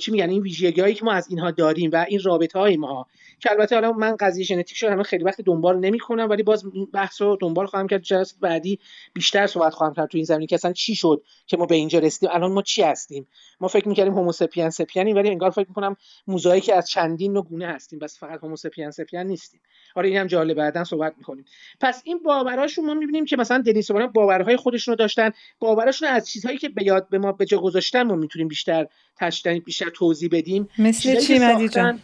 چی 0.00 0.10
میگن 0.10 0.30
این 0.30 0.42
ویژگیهایی 0.42 0.94
که 0.94 1.04
ما 1.04 1.12
از 1.12 1.30
اینها 1.30 1.50
داریم 1.50 1.90
و 1.92 2.06
این 2.08 2.20
رابطه 2.24 2.58
های 2.58 2.76
ما 2.76 3.06
که 3.40 3.50
البته 3.50 3.74
حالا 3.74 3.92
من 3.92 4.16
قضیه 4.16 4.44
ژنتیک 4.44 4.76
شو 4.76 4.88
همه 4.88 5.02
خیلی 5.02 5.24
وقت 5.24 5.40
دنبال 5.40 5.78
نمی‌کنم 5.78 6.26
ولی 6.30 6.42
باز 6.42 6.64
بحث 6.92 7.22
رو 7.22 7.38
دنبال 7.40 7.66
خواهم 7.66 7.86
کرد. 7.86 8.02
جلسه 8.02 8.36
بعدی 8.40 8.78
بیشتر 9.12 9.46
صحبت 9.46 9.74
خواهم 9.74 9.94
کرد 9.94 10.08
تو 10.08 10.18
این 10.18 10.24
زمینه 10.24 10.46
که 10.46 10.54
اصلا 10.54 10.72
چی 10.72 10.94
شد 10.94 11.22
که 11.46 11.56
ما 11.56 11.66
به 11.66 11.74
اینجا 11.74 11.98
رسیدیم؟ 11.98 12.30
الان 12.32 12.52
ما 12.52 12.62
چی 12.62 12.82
هستیم؟ 12.82 13.26
ما 13.60 13.68
فکر 13.68 13.88
می‌کردیم 13.88 14.12
هوموسپین 14.12 14.70
سپین 14.70 15.16
ولی 15.16 15.28
انگار 15.28 15.50
فکر 15.50 15.68
می‌کنم 15.68 15.96
موزاییک 16.26 16.70
از 16.74 16.90
چندین 16.90 17.32
نوع 17.32 17.44
گونه 17.44 17.66
هستیم 17.66 17.98
بس 17.98 18.18
فقط 18.18 18.40
هوموسپین 18.42 18.90
سپین 18.90 19.20
نیستیم. 19.20 19.60
آره 19.94 20.08
اینم 20.08 20.26
جالب 20.26 20.56
بعدا 20.56 20.84
صحبت 20.84 21.14
می‌کنیم. 21.18 21.44
پس 21.80 22.02
این 22.04 22.18
باوراشون 22.22 22.86
ما 22.86 22.94
می‌بینیم 22.94 23.24
که 23.24 23.36
مثلا 23.36 23.62
دنیسوان 23.66 24.06
باورهای 24.06 24.56
خودشون 24.56 24.94
داشتن. 24.94 25.30
باوراشون 25.58 26.08
از 26.08 26.28
چیزهایی 26.28 26.58
که 26.58 26.68
به 26.68 26.84
یاد 26.84 27.08
به 27.08 27.18
ما 27.18 27.32
به 27.32 27.44
جا 27.46 27.58
گذاشتن 27.58 28.02
ما 28.02 28.14
می‌تونیم 28.14 28.48
بیشتر 28.48 28.86
تشریح 29.20 29.62
بیشتر 29.62 29.90
توضیح 29.90 30.28
بدیم. 30.32 30.68
مثل 30.78 31.20
چی 31.20 31.38
مهدی 31.38 31.68
جان؟ 31.68 32.00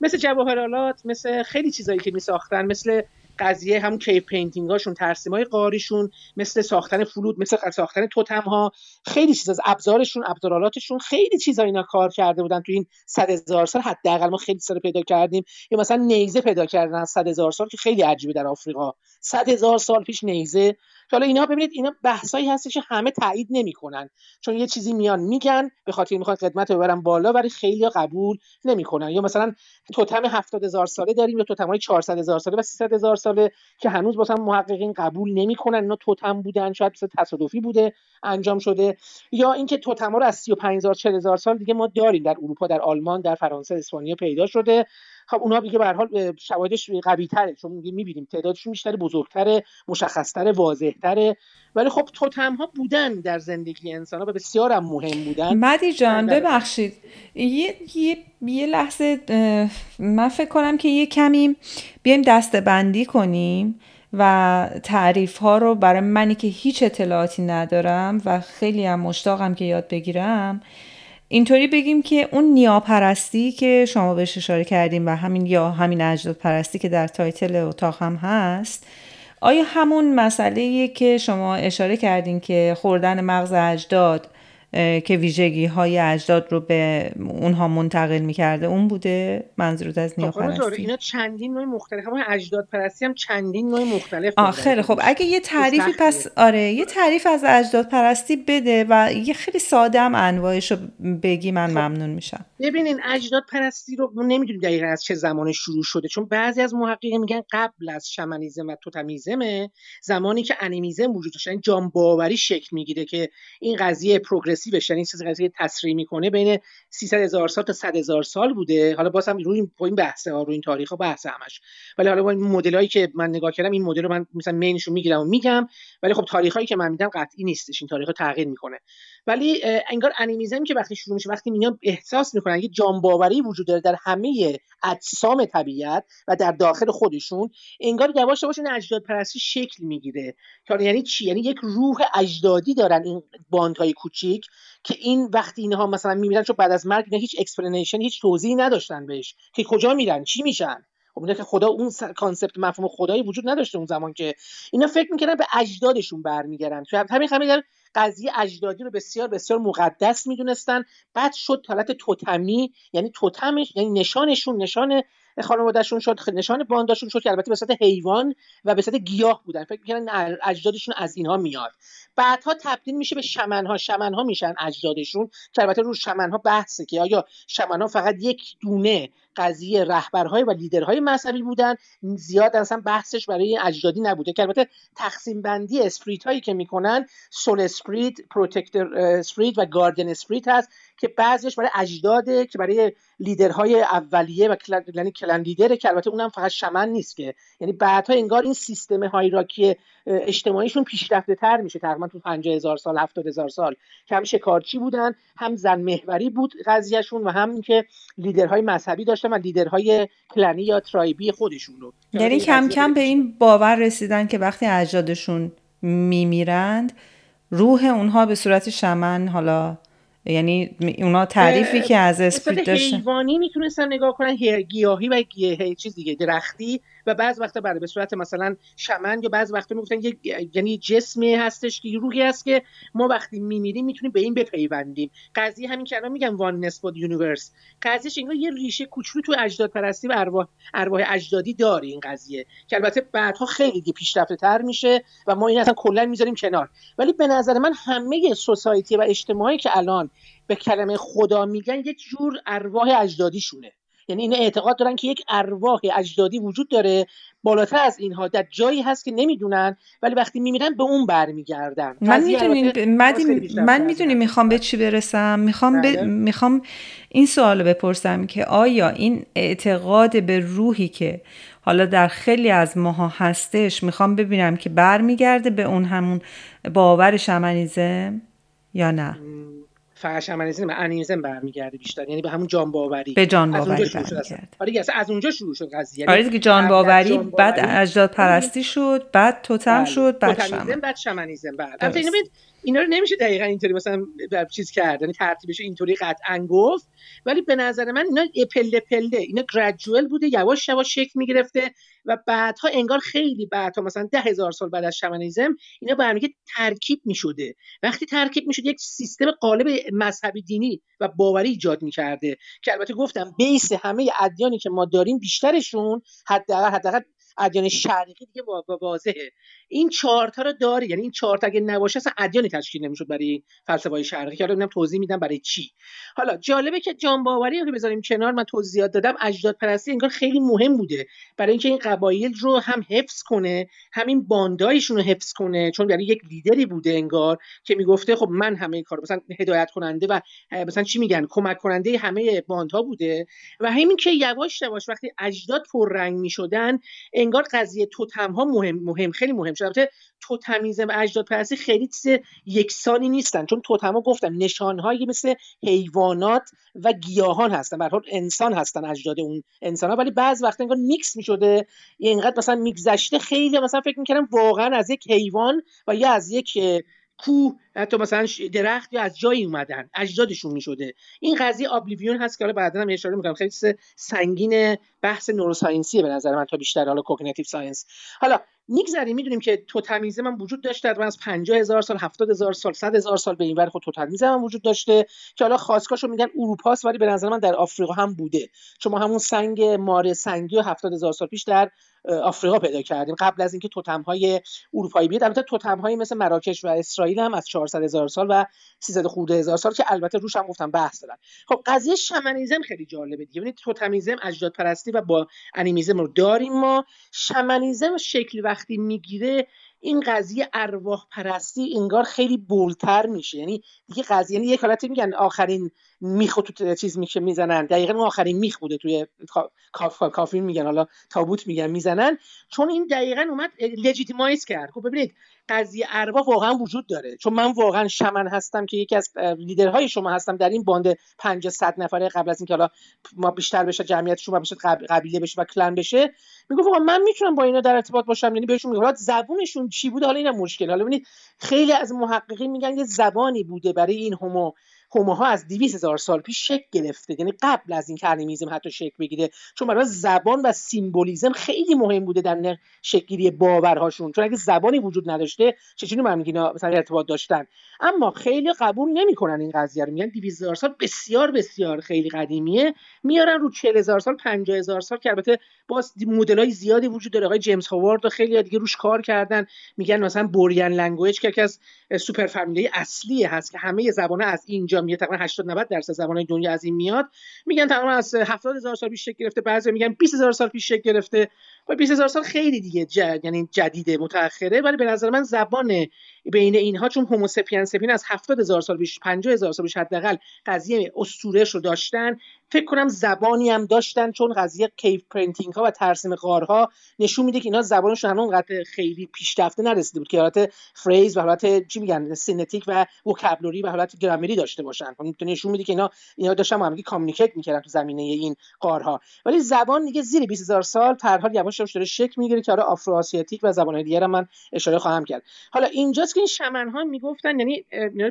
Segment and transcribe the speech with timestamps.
[0.00, 3.02] مثل جواهرالات مثل خیلی چیزایی که می ساختن مثل
[3.38, 8.72] قضیه همون cave painting هاشون ترسیم های غاریشون مثل ساختن فلوت مثل ساختن توتم ها
[9.06, 13.66] خیلی چیز از ابزارشون ابزارالاتشون خیلی چیزا اینا کار کرده بودن تو این صد هزار
[13.66, 13.82] سال.
[13.82, 15.44] حداقل ما خیلی سال پیدا کردیم.
[15.70, 18.92] یا مثلا نیزه پیدا کردن از صد هزار سال که خیلی عجیبه در آفریقا.
[19.20, 20.76] صد هزار سال پیش نیزه
[21.12, 24.08] حالا اینا ببینید اینا بحثایی هستش که همه تایید نمی‌کنن.
[24.40, 28.36] چون یه چیزی میان میگن به خاطر می‌خوان خدمت رو ببرن بالا ولی خیلی قبول
[28.64, 29.10] نمی‌کنن.
[29.10, 29.52] یا مثلا
[29.94, 33.50] توتم 70 هزار ساله داریم یا توتم های 400 هزار ساله و 300 هزار ساله
[33.80, 35.82] که هنوز مثلا محققین قبول نمی‌کنن.
[35.82, 38.96] اینا توتم بودن شاید مثلا تصادفی بوده انجام شده.
[39.32, 42.36] یا اینکه توتم ها رو از 35 هزار 40 هزار سال دیگه ما داریم در
[42.42, 44.86] اروپا در آلمان در فرانسه اسپانیا پیدا شده.
[45.26, 50.52] خب اونها دیگه به هر حال شواهدش قوی تره چون می‌بینیم تعدادشون بیشتر بزرگتره مشخصتره
[50.52, 51.36] واضحتره.
[51.74, 55.54] ولی خب توتم ها بودن در زندگی انسان ها و بسیار هم مهم بودن.
[55.54, 56.92] مدی جان ببخشید.
[57.34, 59.20] یه, یه،, یه لحظه
[59.98, 61.56] من فکر کنم که یه کمی
[62.02, 63.80] بیایم دسته بندی کنیم
[64.12, 69.64] و تعریف ها رو برای منی که هیچ اطلاعاتی ندارم و خیلی هم مشتاقم که
[69.64, 70.60] یاد بگیرم.
[71.28, 76.36] اینطوری بگیم که اون نیاپرستی که شما بهش اشاره کردیم و همین یا همین اجداد
[76.36, 78.86] پرستی که در تایتل اتاق هم هست
[79.40, 84.28] آیا همون مسئله که شما اشاره کردین که خوردن مغز اجداد
[85.04, 88.66] که ویژگی های اجداد رو به اونها منتقل می‌کرده.
[88.66, 90.82] اون بوده منظورت از نیاپرستی.
[90.82, 95.24] اینا چندین نوع مختلف هم اجداد پرستی هم چندین نوع مختلف آه خیلی خب اگه
[95.24, 100.14] یه تعریفی پس آره یه تعریف از اجداد پرستی بده و یه خیلی ساده هم
[100.14, 100.78] انواعش رو
[101.22, 101.78] بگی من خب.
[101.78, 102.44] ممنون میشم.
[102.60, 106.08] ببینین اجداد پرستی رو نمی‌دونیم دقیقا از چه زمان شروع شده.
[106.08, 109.38] چون بعضی از محققین میگن قبل از شمنیزم و توتمیزم
[110.02, 113.28] زمانی که انیمیزم وجود داشت یعنی جان باوری شکل می‌گیره که
[113.60, 116.58] این قضیه پروگرس پروگرسیوش یعنی چیزی قضیه تسریع می‌کنه بین
[116.90, 118.96] 300 هزار سال تا 100 هزار سال بوده.
[118.96, 121.60] حالا باز هم روی این این بحثه ها روی این تاریخ ها بحث همش.
[121.98, 124.92] ولی حالا با این مدلایی که من نگاه کردم این مدل رو من مثلا مینشو
[124.92, 125.66] می‌گیرم و میگم
[126.02, 127.82] ولی خب تاریخایی که من میدم قطعی نیستش.
[127.82, 128.78] این تاریخ تغییر می‌کنه.
[129.26, 133.80] ولی انگار انیمیزم که وقتی شروع میشه وقتی میان احساس می‌کنن یه جانباوری وجود داره
[133.80, 137.50] در همه اجسام طبیعت و در داخل خودشون
[137.80, 140.34] انگار یواش یواش این اجداد پرستی شکل می‌گیره.
[140.80, 144.46] یعنی چی؟ یعنی یک روح اجدادی دارن این باندهای کوچیک
[144.84, 149.06] که این وقتی اینها مثلا میمیرن چون بعد از مرگ هیچ explanation هیچ توضیحی نداشتن
[149.06, 150.84] بهش که کجا میرن چی میشن.
[151.14, 154.34] خب که خدا اون concept مفهوم خدایی وجود نداشته اون زمان که
[154.72, 156.84] اینا فکر می‌کردن به اجدادشون برمیگردن.
[156.84, 157.62] تو همین همین
[157.94, 160.82] قضیه اجدادی رو بسیار بسیار مقدس می‌دونستن.
[161.14, 165.02] بعد شد حالت توتمی یعنی توتمش یعنی نشانشون نشان
[165.42, 169.64] خانوادهشون شد نشان بانداشون شد که البته به صورت حیوان و به صورت گیاه بودن.
[169.64, 171.72] فکر می‌کنن اجدادشون از اینها میاد.
[172.16, 173.76] بعدها تبدیل میشه به شمنها.
[173.76, 179.84] شمنها میشن اجدادشون که البته رو شمنها بحثه که آیا شمنها فقط یک دونه قضیه
[179.84, 185.82] رهبرهای و لیدرهای مذهبی بودن؟ زیاد اصلا بحثش برای اجدادی نبوده که البته تقسیم بندی
[185.82, 190.68] spirit هایی که می‌کنن soul spirit protector spirit و guardian spirit هست
[190.98, 194.56] که بعضیش برای اجداده که برای لیدرهای اولیه و
[194.94, 197.34] یعنی کلن لیدره که البته اونم فقط شمن نیست که.
[197.60, 201.78] یعنی بعدها انگار این سیستم هایراکی اجتماعیشون پیشرفته تر میشه.
[201.78, 203.74] تقریبا تو 50 هزار سال 70 هزار سال
[204.06, 207.84] که هم شکارچی بودن هم زن محوری بود قضیهشون و هم اینکه
[208.18, 211.92] لیدرهای مذهبی داشتن و لیدرهای کلنی یا ترایبی خودشون رو.
[212.12, 216.92] یعنی کم کم به این باور رسیدن که وقتی اجدادشون میمیرند
[217.50, 219.76] روح اونها به صورت شمن حالا
[220.26, 222.96] یعنی اونا تعریفی که از spirit داشتن.
[222.96, 224.36] حیوانی می‌تونستن نگاه کنن
[224.68, 226.80] گیاهی و گیاه چیز دیگه درختی.
[227.06, 230.00] و بعض وقتا بعد به صورت مثلا شمن یا بعض وقتا می‌گفتن
[230.54, 232.62] یعنی جسمی هستش که روحی هست که
[232.94, 235.10] ما وقتی میمیریم می‌تونیم به این بپیوندیم.
[235.34, 239.70] قضیه همین که الان میگم oneness with universe قضیهش انگار یه ریشه کوچولو تو اجداد
[239.70, 242.46] پرستی و ارواح ارواح اجدادی داره این قضیه.
[242.68, 246.70] که البته بعدها خیلی دیگه پیشرفته تر میشه و ما این اصلا کلا می‌ذاریم کنار.
[246.98, 250.10] ولی به نظر من همه سوسایتی و اجتماعی که الان
[250.46, 253.72] به کلمه خدا میگن یک جور ارواح اجدادیشونه.
[254.08, 257.06] یعنی اینا اعتقاد دارن که یک ارواح اجدادی وجود داره
[257.42, 261.96] بالاتر از اینها در جایی هست که نمی‌دونن ولی وقتی میمیرن به اون برمیگردن.
[262.00, 262.72] من می‌دونی
[263.56, 265.82] من می‌دونی می‌خوام به چی برسم؟ می‌خوام ب...
[265.82, 266.02] بله.
[266.02, 266.62] می‌خوام
[267.08, 271.20] این سوال بپرسم که آیا این اعتقاد به روحی که
[271.60, 276.20] حالا در خیلی از ماها هستش می‌خوام ببینم که برمیگرده به اون همون
[276.74, 278.22] باور شمنیزم
[278.74, 279.18] یا نه؟
[280.04, 282.08] فقط شمنیزم به انیمیزم برمیگرده بیشتر.
[282.08, 284.48] یعنی به همون جان باوری به جان باوری برمیگرده.
[284.58, 286.06] آره از اونجا شروع شد قضیه.
[286.08, 289.84] آره دیگه جان باوری بعد اجداد پرستی شد بعد توتم بله.
[289.84, 290.80] شد بعد شمن.
[290.80, 291.84] بعد شمنیزم بعد
[292.64, 294.06] اینا رو نمیشه دقیقا اینطوری مثلا
[294.52, 296.88] چیز کرد یعنی ترتیبش اینطوری قطعا گفت.
[297.26, 301.74] ولی به نظر من اینا پله پله اینا گرادوال بوده یواش یواش شکل می‌گرفته
[302.04, 307.00] و بعدها انگار خیلی بعدها مثلا ده هزار سال بعد از شمنیزم اینا که ترکیب
[307.04, 307.54] می‌شده.
[307.82, 313.34] وقتی ترکیب می‌شد یک سیستم قالب مذهبی دینی و باوری ایجاد می‌کرده که البته گفتم
[313.38, 317.00] بیس همه ادیانی که ما داریم بیشترشون حداقل حداقل
[317.38, 318.42] ادیان شرقی دیگه
[318.80, 319.32] واضحه.
[319.68, 324.02] این چهارتا رو داره یعنی این چهارتا اگه نباشه اصلا ادیانی تشکیل نمی‌شد برای فلسفه
[324.02, 324.36] شرقی.
[324.36, 325.70] که حالا توضیح میدم برای چی.
[326.16, 330.40] حالا جالبه که جان باوری رو بذاریم کنار من توضیحات دادم اجداد پرستی انگار خیلی
[330.40, 331.06] مهم بوده.
[331.36, 335.70] برای اینکه این قبایل رو هم حفظ کنه همین باندایشون رو حفظ کنه.
[335.70, 340.06] چون برای یک لیدری بوده انگار که می‌گفته خب من همه کار مثلا هدایت کننده
[340.06, 340.20] و
[340.52, 343.26] مثلا چی میگن کمک کننده همه باندها بوده.
[343.60, 346.78] و همین که یواش یواش وقتی اجداد پررنگ می‌شدن
[347.24, 352.18] انگار قضیه توتم ها مهم مهم خیلی مهم شد البته توتمیزم اجداد پرستی خیلی چیز
[352.46, 356.42] یکسانی نیستن چون توتما گفتم نشانهایی مثل حیوانات
[356.74, 357.78] و گیاهان هستن.
[357.78, 361.66] به انسان هستن اجداد اون انسان ها ولی بعض وقت انگار میکس می‌شده.
[361.98, 366.58] اینقدر مثلا میگذشته خیلی مثلا فکر می‌کردم واقعا از یک حیوان و یا از یک
[367.18, 370.94] کوه حتی مثلا درخت یا از جایی اومدن اجدادشون می‌شده.
[371.20, 373.34] این قضیه oblivion هست که حالا بعدا هم اشاره می‌کنم.
[373.34, 373.50] خیلی
[373.96, 377.86] سنگین بحث neuroscience یه به نظر من تا بیشتر حالا cognitive science
[378.20, 382.72] حالا میگذریم می‌دونیم که توتمیزم هم وجود داشته از 50 هزار سال 70 هزار سال
[382.72, 386.28] 100 هزار سال به این ور خود توتمیزم هم وجود داشته که حالا خاصکاشو میگن
[386.38, 388.48] اروپاست ولی به نظر من در آفریقا هم بوده.
[388.78, 391.70] چون ما همون سنگ ماره سنگی و 70 هزار سال پیش در
[392.08, 393.14] آفریقا پیدا کردیم.
[393.18, 394.40] قبل از اینکه توتم های
[394.74, 398.44] اروپایی بیاد البته توتم های مثل مراکش و اسرائیل هم از 400 هزار سال و
[398.80, 401.16] 300 خورده هزار سال که البته روش هم گفتم بحث دادن
[401.48, 403.40] خب قضیه شمنیزم خیلی جالبه دیگه.
[403.40, 406.84] ببینید توتمیزم اجداد پرستی و با انیمیزم رو داریم ما.
[407.12, 409.46] شمنیزم شکل وقتی می‌گیره
[409.84, 413.38] این قضیه ارواح پرستی انگار خیلی بولتر میشه.
[413.38, 415.70] یعنی دیگه قضیه یعنی یک حالتی میگن آخرین
[416.00, 417.66] میخ تو چیز میشه می‌زنن.
[417.66, 419.06] دقیقا آخرین میخ بوده توی
[420.12, 420.64] coffin میگن.
[420.64, 422.18] حالا تابوت میگن می‌زنن.
[422.52, 423.50] چون این دقیقا اومد
[423.84, 424.70] legitimize کرد.
[424.70, 425.14] خب ببینید
[425.48, 427.16] قضیه ارواح واقعا وجود داره.
[427.16, 431.50] چون من واقعا شمن هستم که یکی از لیدرهای شما هستم در این باند 500
[431.50, 432.68] صد نفره قبل از اینکه حالا
[433.16, 434.56] ما بیشتر بشه جمعیت شما بشه
[434.88, 436.12] قبیله بشه و clan بشه.
[436.50, 440.18] می‌گفت من می‌تونم با اینا در ارتباط باشم؟ یعنی بهشون میگم زبونشون چی بوده حالا
[440.18, 440.70] اینم مشکل.
[440.70, 441.06] حالا ببینید
[441.38, 444.52] خیلی از محققین میگن یه زبانی بوده برای این هومو.
[444.94, 447.16] هوموها از 200 هزار سال پیش شکل گرفته.
[447.18, 452.04] یعنی قبل از این انیمیزم حتی شکل بگیره چون برای زبان و سیمبولیزم خیلی مهم
[452.04, 454.12] بوده در شکلگیری باورهاشون.
[454.12, 457.46] چون اگه زبانی وجود نداشته چجوری میگینا مثلا ارتباط داشتن؟
[457.80, 459.92] اما خیلی قبول نمی‌کنن این قضیه رو.
[459.92, 462.74] میگن 200 هزار سال بسیار بسیار خیلی قدیمیه.
[463.02, 465.92] میارن رو 40 هزار سال 50 هزار سال که البته باز
[466.28, 467.26] های زیادی وجود داره.
[467.26, 469.46] آقای جیمز هاوارد و خیلی دیگه روش کار کردن.
[469.76, 471.60] میگن مثلا Borean language که از
[472.00, 475.92] super family ی اصلی هست که همه زبان از اینجا میاد تقریبا 80 90 درصد
[475.92, 477.06] زبان دنیا از این میاد.
[477.46, 481.30] میگن تقریبا از 70 هزار سال پیش گرفته بعضی میگن 20 هزار سال پیش گرفته.
[481.68, 484.60] و 20 هزار سال خیلی دیگه جد یعنی جدیده متأخره.
[484.60, 485.86] ولی به نظر من زبان
[486.32, 489.76] بین اینها چون Homo sapiens sapiens از 70 هزار سال پیش 50 هزار سال پیش
[489.76, 490.16] حداقل
[490.46, 492.16] قضیه اسطورهش رو داشتن
[492.54, 497.40] فکر کنم زبانی هم داشتن چون قضیه cave painting ها و ترسیم غارها نشون میده
[497.40, 501.80] که اینا زبانشون هنوز قطع خیلی پیشرفته نرسیده بود که حالت phrase و حالت چی
[501.80, 504.94] میگن syntactic و vocabulary و حالت گرامری داشته باشن.
[504.98, 509.00] خب نشون میده که اینا اینا داشتن با هم communicate می‌کردن تو زمینه این غارها.
[509.26, 512.62] ولی زبان دیگه زیر 20000 سال هر حال یواش یواش داره شکل می‌گیره که آره
[512.62, 515.22] Afro Asiatic و زبانهای دیگه من اشاره خواهم کرد.
[515.52, 517.64] حالا اینجاست که این شمن ها می‌گفتن یعنی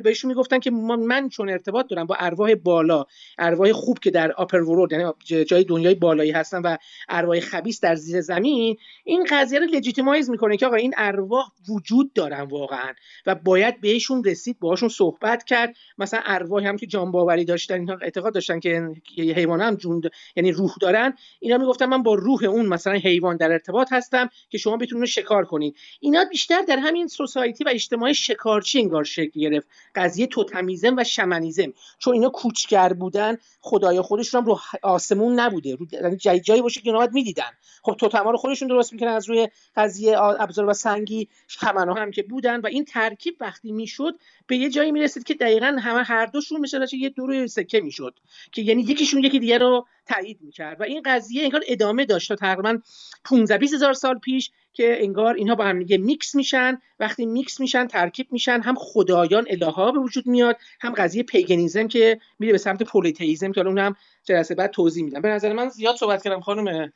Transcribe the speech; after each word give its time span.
بهشون 0.04 0.28
می‌گفتن 0.28 0.58
که 0.58 0.70
من 0.70 1.28
چون 1.28 1.48
ارتباط 1.48 1.86
دارم 1.88 2.06
با 2.06 2.16
ارواح 2.18 2.54
بالا 2.54 3.04
ارواح 3.38 3.72
خوب 3.72 3.98
که 3.98 4.10
در 4.10 4.33
upper 4.36 4.62
world 4.62 4.92
یعنی 4.92 5.44
جای 5.44 5.64
دنیای 5.64 5.94
بالایی 5.94 6.30
هستن 6.30 6.62
و 6.62 6.76
ارواح 7.08 7.40
خبیث 7.40 7.80
در 7.80 7.94
زیر 7.94 8.20
زمین 8.20 8.76
این 9.04 9.26
قضیه 9.30 9.58
رو 9.58 9.66
legitimize 9.66 10.30
می‌کنه 10.30 10.56
که 10.56 10.66
آقا 10.66 10.76
این 10.76 10.94
ارواح 10.96 11.46
وجود 11.68 12.12
دارن 12.12 12.42
واقعا 12.42 12.92
و 13.26 13.34
باید 13.34 13.80
بهشون 13.80 14.24
رسید 14.24 14.58
باهاشون 14.58 14.88
صحبت 14.88 15.44
کرد. 15.44 15.74
مثلا 15.98 16.20
ارواح 16.24 16.66
هم 16.66 16.76
که 16.76 16.86
جان 16.86 17.10
باوری 17.10 17.44
داشتن 17.44 17.74
اینها 17.74 17.98
اعتقاد 18.02 18.34
داشتن 18.34 18.60
که 18.60 18.90
حیوان 19.16 19.60
هم 19.60 19.74
جون 19.74 20.02
یعنی 20.36 20.52
روح 20.52 20.74
دارن. 20.80 21.14
اینا 21.40 21.58
می‌گفتن 21.58 21.86
من 21.86 22.02
با 22.02 22.14
روح 22.14 22.44
اون 22.44 22.66
مثلا 22.66 22.92
حیوان 22.92 23.36
در 23.36 23.52
ارتباط 23.52 23.92
هستم 23.92 24.28
که 24.50 24.58
شما 24.58 24.76
بتونید 24.76 25.04
شکار 25.04 25.44
کنید 25.44 25.76
اینا 26.00 26.24
بیشتر 26.30 26.62
در 26.62 26.78
همین 26.78 27.06
society 27.06 27.64
و 27.64 27.68
اجتماع 27.68 28.12
شکارچی 28.12 28.80
انگار 28.80 29.04
شکل 29.04 29.40
گرفت. 29.40 29.68
قضیه 29.94 30.26
توتمیزم 30.26 30.96
و 30.96 31.04
شمنیزم 31.04 31.72
چون 31.98 32.14
اینا 32.14 32.28
کوچگر 32.28 32.92
بودن 32.92 33.36
خدای 33.60 34.00
خودشون 34.14 34.40
هم 34.40 34.46
رو 34.46 34.60
آسمون 34.82 35.40
نبوده. 35.40 35.76
رو 35.76 35.86
یعنی 35.92 36.16
جای 36.16 36.40
جایی 36.40 36.62
باشه 36.62 36.80
که 36.80 36.90
اونا 36.90 37.08
می‌دیدن. 37.12 37.50
خب 37.82 37.96
توتما 37.98 38.30
رو 38.30 38.36
خودشون 38.36 38.68
درست 38.68 38.92
می‌کنن 38.92 39.08
از 39.08 39.28
روی 39.28 39.48
قضیه 39.76 40.20
ابزار 40.20 40.68
و 40.68 40.72
سنگی 40.72 41.28
شمنا 41.48 41.94
هم 41.94 42.10
که 42.10 42.22
بودن 42.22 42.60
و 42.60 42.66
این 42.66 42.84
ترکیب 42.84 43.36
وقتی 43.40 43.72
می‌شد 43.72 44.14
به 44.46 44.56
یه 44.56 44.70
جایی 44.70 44.92
می‌رسید 44.92 45.24
که 45.24 45.34
دقیقا 45.34 45.76
همه 45.80 46.02
هر 46.02 46.26
دوشون 46.26 46.60
مثل 46.60 46.86
یه 46.92 47.08
دو 47.08 47.23
روی 47.23 47.46
سکه 47.46 47.80
می‌شد 47.80 48.18
که 48.52 48.62
یعنی 48.62 48.82
یکیشون 48.82 49.24
یکی 49.24 49.38
دیگه 49.38 49.58
رو 49.58 49.86
تایید 50.06 50.38
می‌کرد. 50.40 50.80
و 50.80 50.84
این 50.84 51.02
قضیه 51.04 51.42
انگار 51.42 51.62
ادامه 51.68 52.04
داشت 52.04 52.28
تا 52.28 52.36
تقریبا 52.36 52.78
15 53.24 53.58
20 53.58 53.74
هزار 53.74 53.92
سال 53.92 54.18
پیش 54.18 54.50
که 54.74 54.96
انگار 55.00 55.34
اینها 55.34 55.54
با 55.54 55.64
هم 55.64 55.78
دیگه 55.78 55.98
میکس 55.98 56.34
میشن. 56.34 56.78
وقتی 57.00 57.26
میکس 57.26 57.60
میشن 57.60 57.86
ترکیب 57.86 58.26
میشن. 58.30 58.60
هم 58.60 58.74
خدایان 58.78 59.46
الها 59.50 59.92
به 59.92 59.98
وجود 59.98 60.26
میاد 60.26 60.56
هم 60.80 60.92
قضیه 60.92 61.22
paganism 61.22 61.88
که 61.88 62.20
میره 62.38 62.52
به 62.52 62.58
سمت 62.58 62.82
polytheism 62.82 63.52
که 63.52 63.60
اونم 63.60 63.96
جلسه 64.24 64.54
بعد 64.54 64.70
توضیح 64.70 65.04
میدم. 65.04 65.20
به 65.20 65.28
نظر 65.28 65.52
من 65.52 65.68
زیاد 65.68 65.96
صحبت 65.96 66.22
کردم 66.22 66.40
خانم 66.40 66.92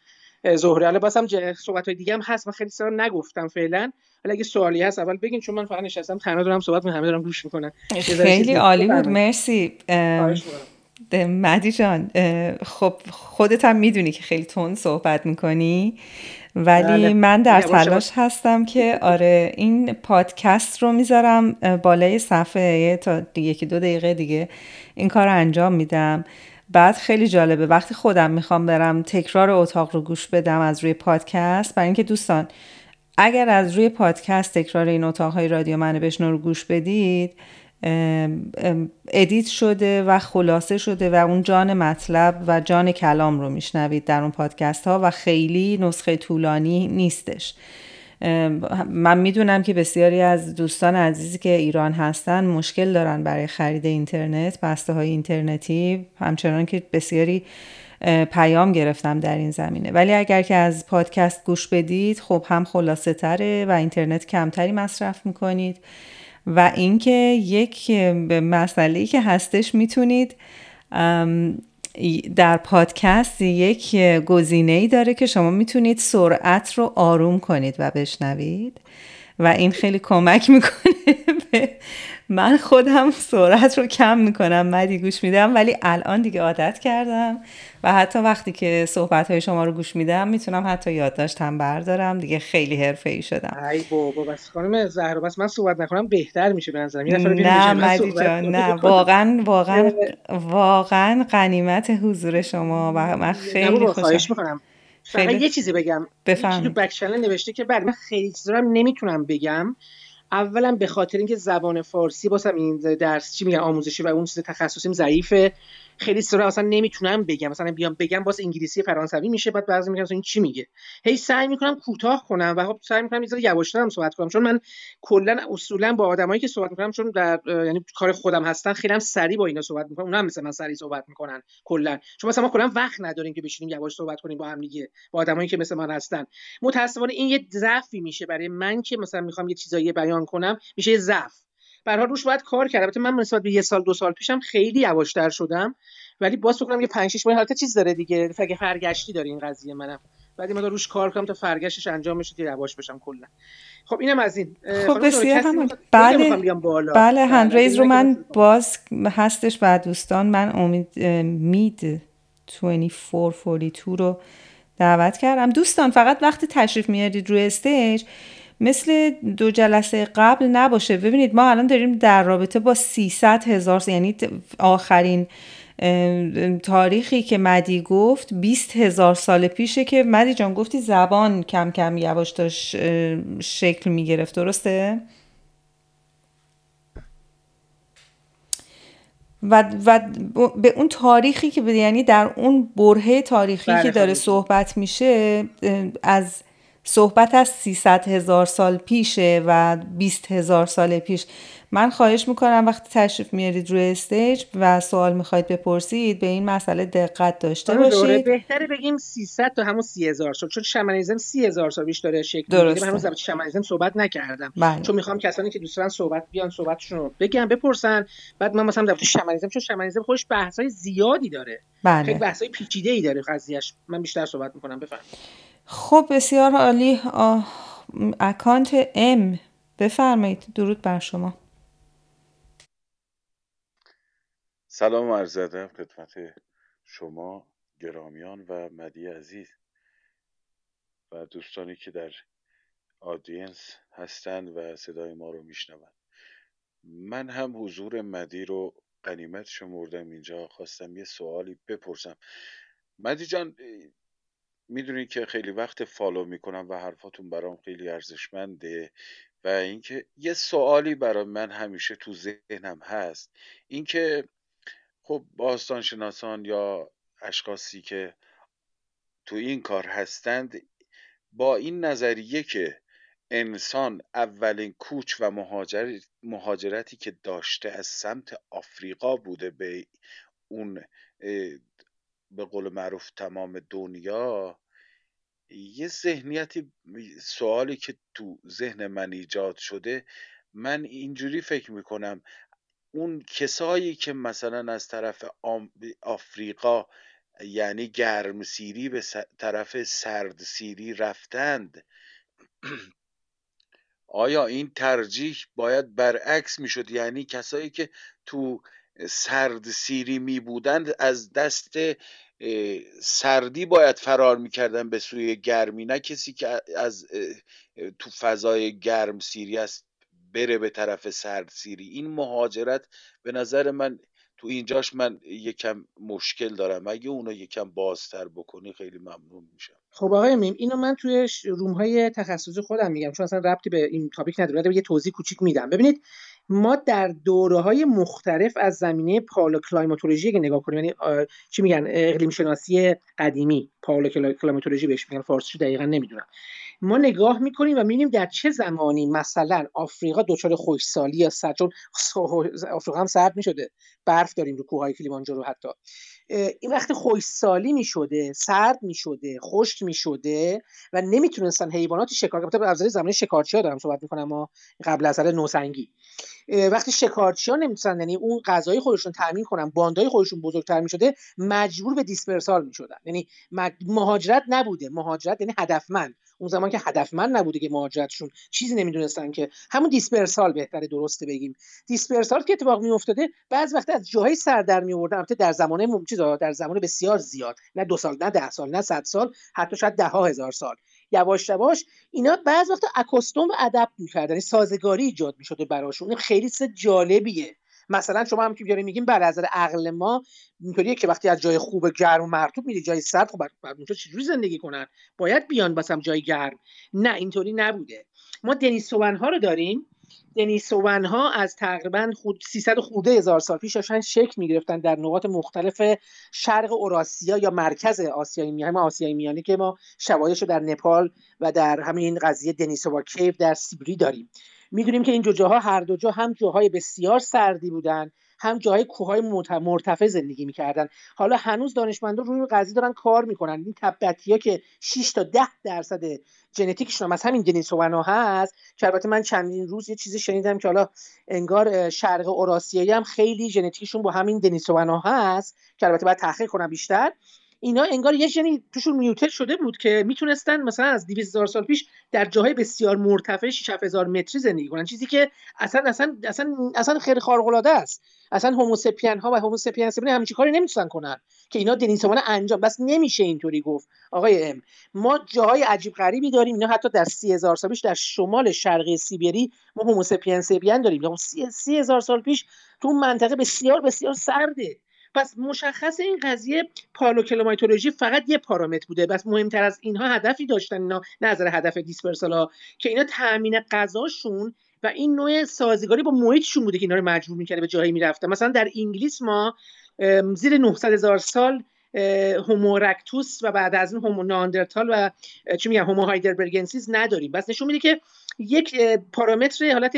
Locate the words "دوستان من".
159.85-160.57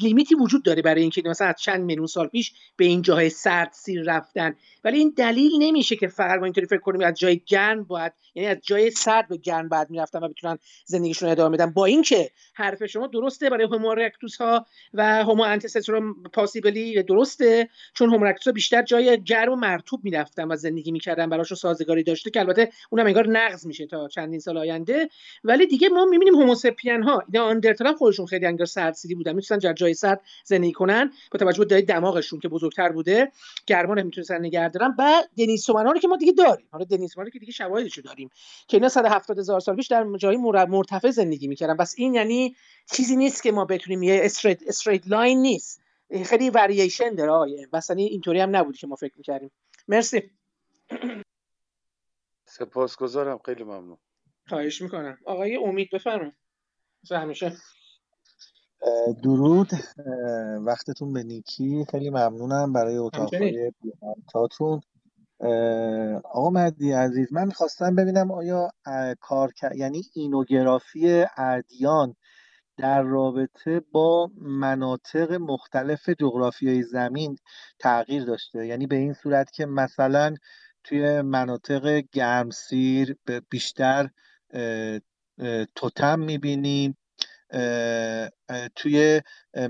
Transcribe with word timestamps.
لیمیتی 0.00 0.34
وجود 0.34 0.62
داره 0.62 0.82
برای 0.82 1.02
اینکه 1.02 1.22
مثلا 1.24 1.48
از 1.48 1.54
چند 1.58 1.84
میلیون 1.84 2.06
سال 2.06 2.26
پیش 2.26 2.52
به 2.76 2.84
این 2.84 3.02
جاهای 3.02 3.30
سرد 3.30 3.70
سیر 3.72 4.02
رفتن. 4.02 4.56
ولی 4.84 4.98
این 4.98 5.14
دلیل 5.16 5.52
نمیشه 5.58 5.96
که 5.96 6.08
فقط 6.08 6.38
ما 6.38 6.44
اینطوری 6.44 6.66
فکر 6.66 6.80
کنیم 6.80 7.00
از 7.00 7.14
جای 7.14 7.40
گرم 7.46 7.84
باید 7.84 8.12
یعنی 8.34 8.48
از 8.48 8.56
جای 8.62 8.90
سرد 8.90 9.28
به 9.28 9.36
گرم 9.36 9.68
بعد 9.68 9.90
می‌رفتن 9.90 10.24
و 10.24 10.28
بتونن 10.28 10.58
زندگیشون 10.84 11.28
ادامه 11.28 11.56
بدن. 11.56 11.70
با 11.70 11.84
اینکه 11.84 12.30
حرف 12.54 12.86
شما 12.86 13.06
درسته 13.06 13.50
برای 13.50 13.64
هومو 13.64 13.94
ها 14.40 14.66
و 14.94 15.24
هومو 15.24 15.42
انتستروم 15.42 16.22
پاسیبلی 16.32 17.02
درسته 17.02 17.68
چون 17.94 18.10
هومو 18.10 18.32
ها 18.46 18.52
بیشتر 18.52 18.82
جای 18.82 19.22
گرم 19.24 19.52
و 19.52 19.56
مرطوب 19.56 20.00
می‌رفتن 20.04 20.48
و 20.48 20.56
زندگی 20.56 20.92
می‌کردن 20.92 21.30
براشون 21.30 21.56
سازگاری 21.56 22.02
داشته 22.02 22.30
که 22.30 22.40
البته 22.40 22.70
اونم 22.90 23.06
انگار 23.06 23.28
نقض 23.28 23.66
میشه 23.66 23.86
تا 23.86 24.08
چندین 24.08 24.40
سال 24.40 24.58
آینده. 24.58 25.08
ولی 25.44 25.66
دیگه 25.66 25.88
ما 25.88 26.04
می‌بینیم 26.04 26.34
هوموسپین 26.34 27.02
ها 27.02 27.22
اینا 27.32 27.48
آندرتال 27.68 27.94
خودشون 27.94 28.26
خیلی 28.26 28.46
انگار 28.46 28.66
سردسیری 28.66 29.14
بودن. 29.14 29.32
می‌تونن 29.32 29.58
در 29.58 29.72
جای 29.72 29.94
سرد 29.94 30.20
زندگی 30.44 30.72
کنن. 30.72 31.12
با 31.30 31.38
توجه 31.38 31.64
به 31.64 31.82
دماغشون 31.82 32.40
که 32.40 32.48
بزرگتر 32.48 32.92
بوده 32.92 33.32
گرما 33.66 33.94
نمی‌تونن 33.94 34.40
نگه 34.40 34.68
دارن. 34.68 34.94
و 34.98 35.22
دنیسومنا 35.38 35.92
رو 35.92 35.98
که 35.98 36.08
ما 36.08 36.16
دیگه 36.16 36.32
داریم. 36.32 36.66
حالا 36.70 36.84
دنیسومنا 36.84 37.30
که 37.30 37.38
دیگه 37.38 37.52
شواهدشو 37.52 38.02
داریم. 38.02 38.30
که 38.68 38.76
اینا 38.76 38.88
170 38.88 39.38
هزار 39.38 39.60
سال 39.60 39.76
پیش 39.76 39.86
در 39.86 40.06
جای 40.18 40.36
مرتفع 40.36 41.10
زندگی 41.10 41.48
می‌کردن. 41.48 41.76
بس 41.76 41.94
این 41.96 42.14
یعنی 42.14 42.56
چیزی 42.92 43.16
نیست 43.16 43.42
که 43.42 43.52
ما 43.52 43.64
بتونیم 43.64 44.02
یه 44.02 44.20
straight 44.22 44.62
straight 44.66 45.08
line 45.08 45.42
نیست. 45.42 45.80
خیلی 46.24 46.50
ورییشن 46.50 47.14
داره 47.14 47.30
آیه. 47.30 47.68
مثلا 47.72 47.96
اینطوری 47.96 48.40
هم 48.40 48.56
نبود 48.56 48.76
که 48.76 48.86
ما 48.86 48.96
فکر 48.96 49.14
می‌کردیم. 49.16 49.50
مرسی. 49.88 50.30
سپاسگزارم. 52.46 53.38
خیلی 53.44 53.64
ممنون. 53.64 53.98
خواهش 54.48 54.82
می‌کنم. 54.82 55.18
آقای 55.24 55.56
امید 55.56 55.90
بفرمایید. 55.92 56.34
همیشه. 57.12 57.52
درود. 59.22 59.70
وقتتون 60.60 61.12
به 61.12 61.22
نیکی. 61.22 61.86
خیلی 61.90 62.10
ممنونم 62.10 62.72
برای 62.72 62.96
اتاقهای 62.96 63.72
بیانتاتون 63.82 64.80
آقا 66.24 66.50
مهدی 66.50 66.92
عزیز 66.92 67.32
من 67.32 67.46
می‌خواستم 67.46 67.94
ببینم 67.94 68.30
آیا 68.30 68.70
کار 69.20 69.52
یعنی 69.74 70.02
اینوگرافی 70.14 71.24
ادیان 71.36 72.14
در 72.76 73.02
رابطه 73.02 73.80
با 73.92 74.30
مناطق 74.40 75.32
مختلف 75.32 76.10
جغرافیای 76.10 76.82
زمین 76.82 77.36
تغییر 77.78 78.24
داشته. 78.24 78.66
یعنی 78.66 78.86
به 78.86 78.96
این 78.96 79.12
صورت 79.12 79.50
که 79.50 79.66
مثلا 79.66 80.34
توی 80.84 81.22
مناطق 81.22 82.02
گرمسیر 82.12 83.16
بیشتر 83.50 84.10
توتم 85.74 86.20
می‌بینیم. 86.20 86.96
توی 88.76 89.20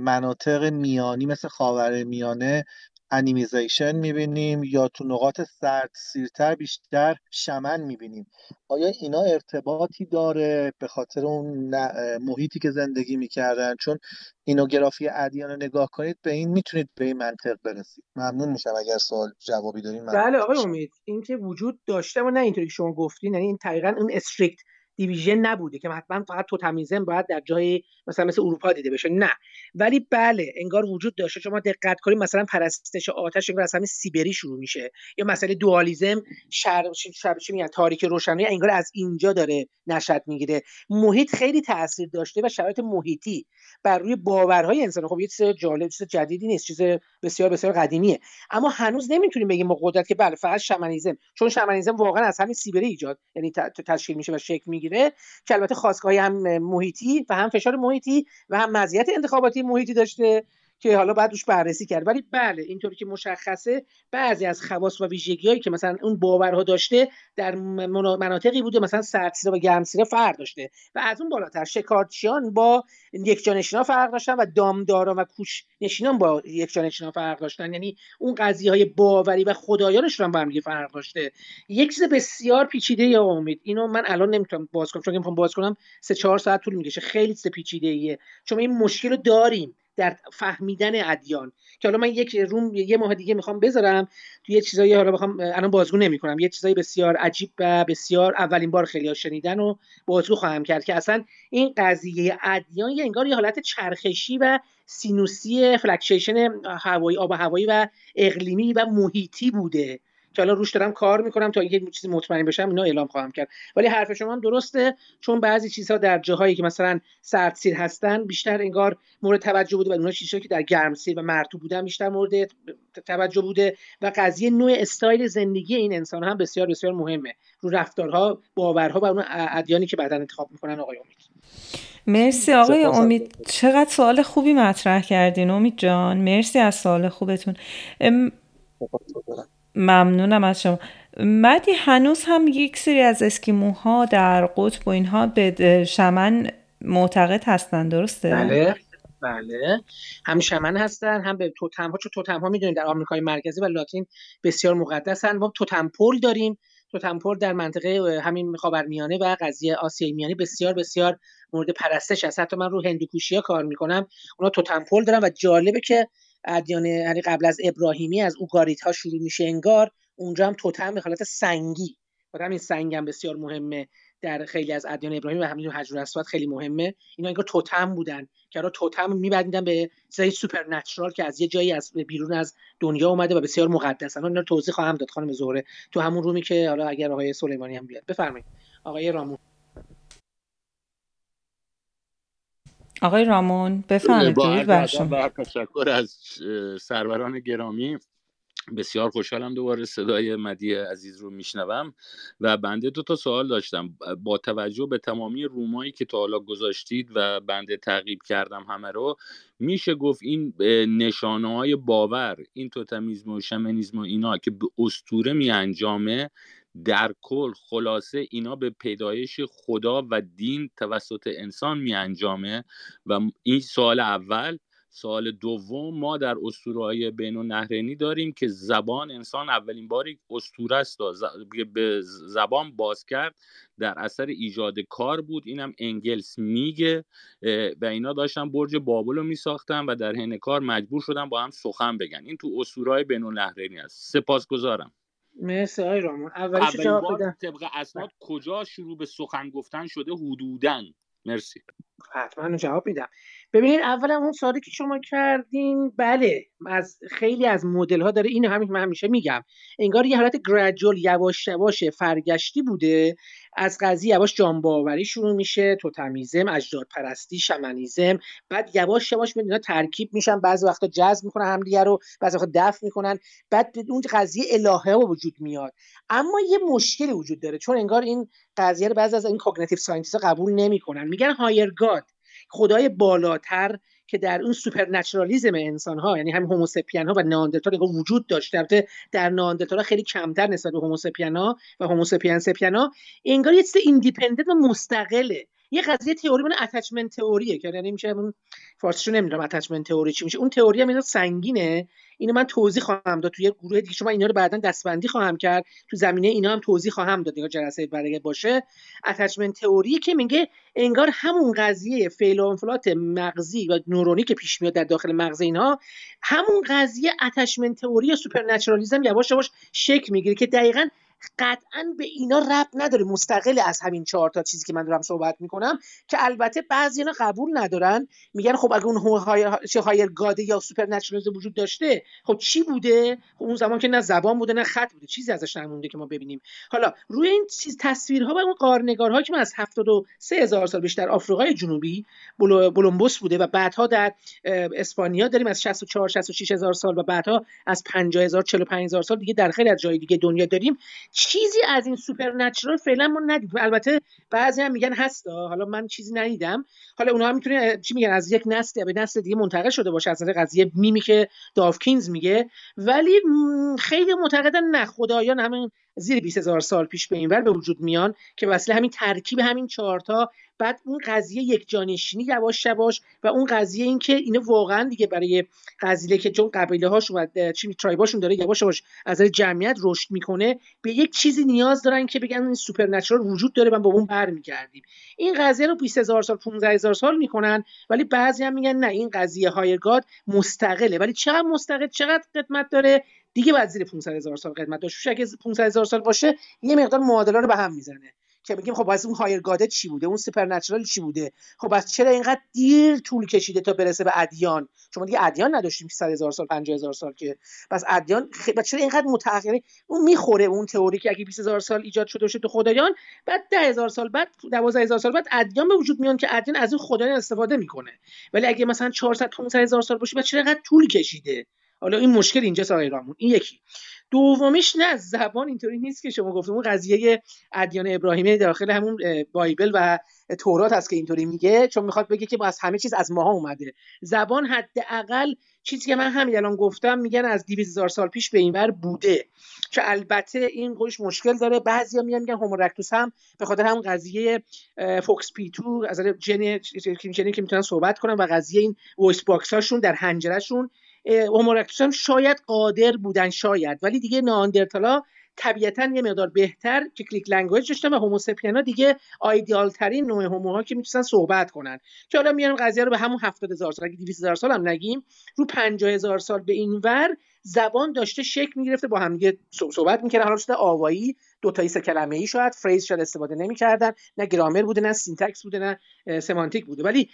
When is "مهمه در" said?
173.36-174.44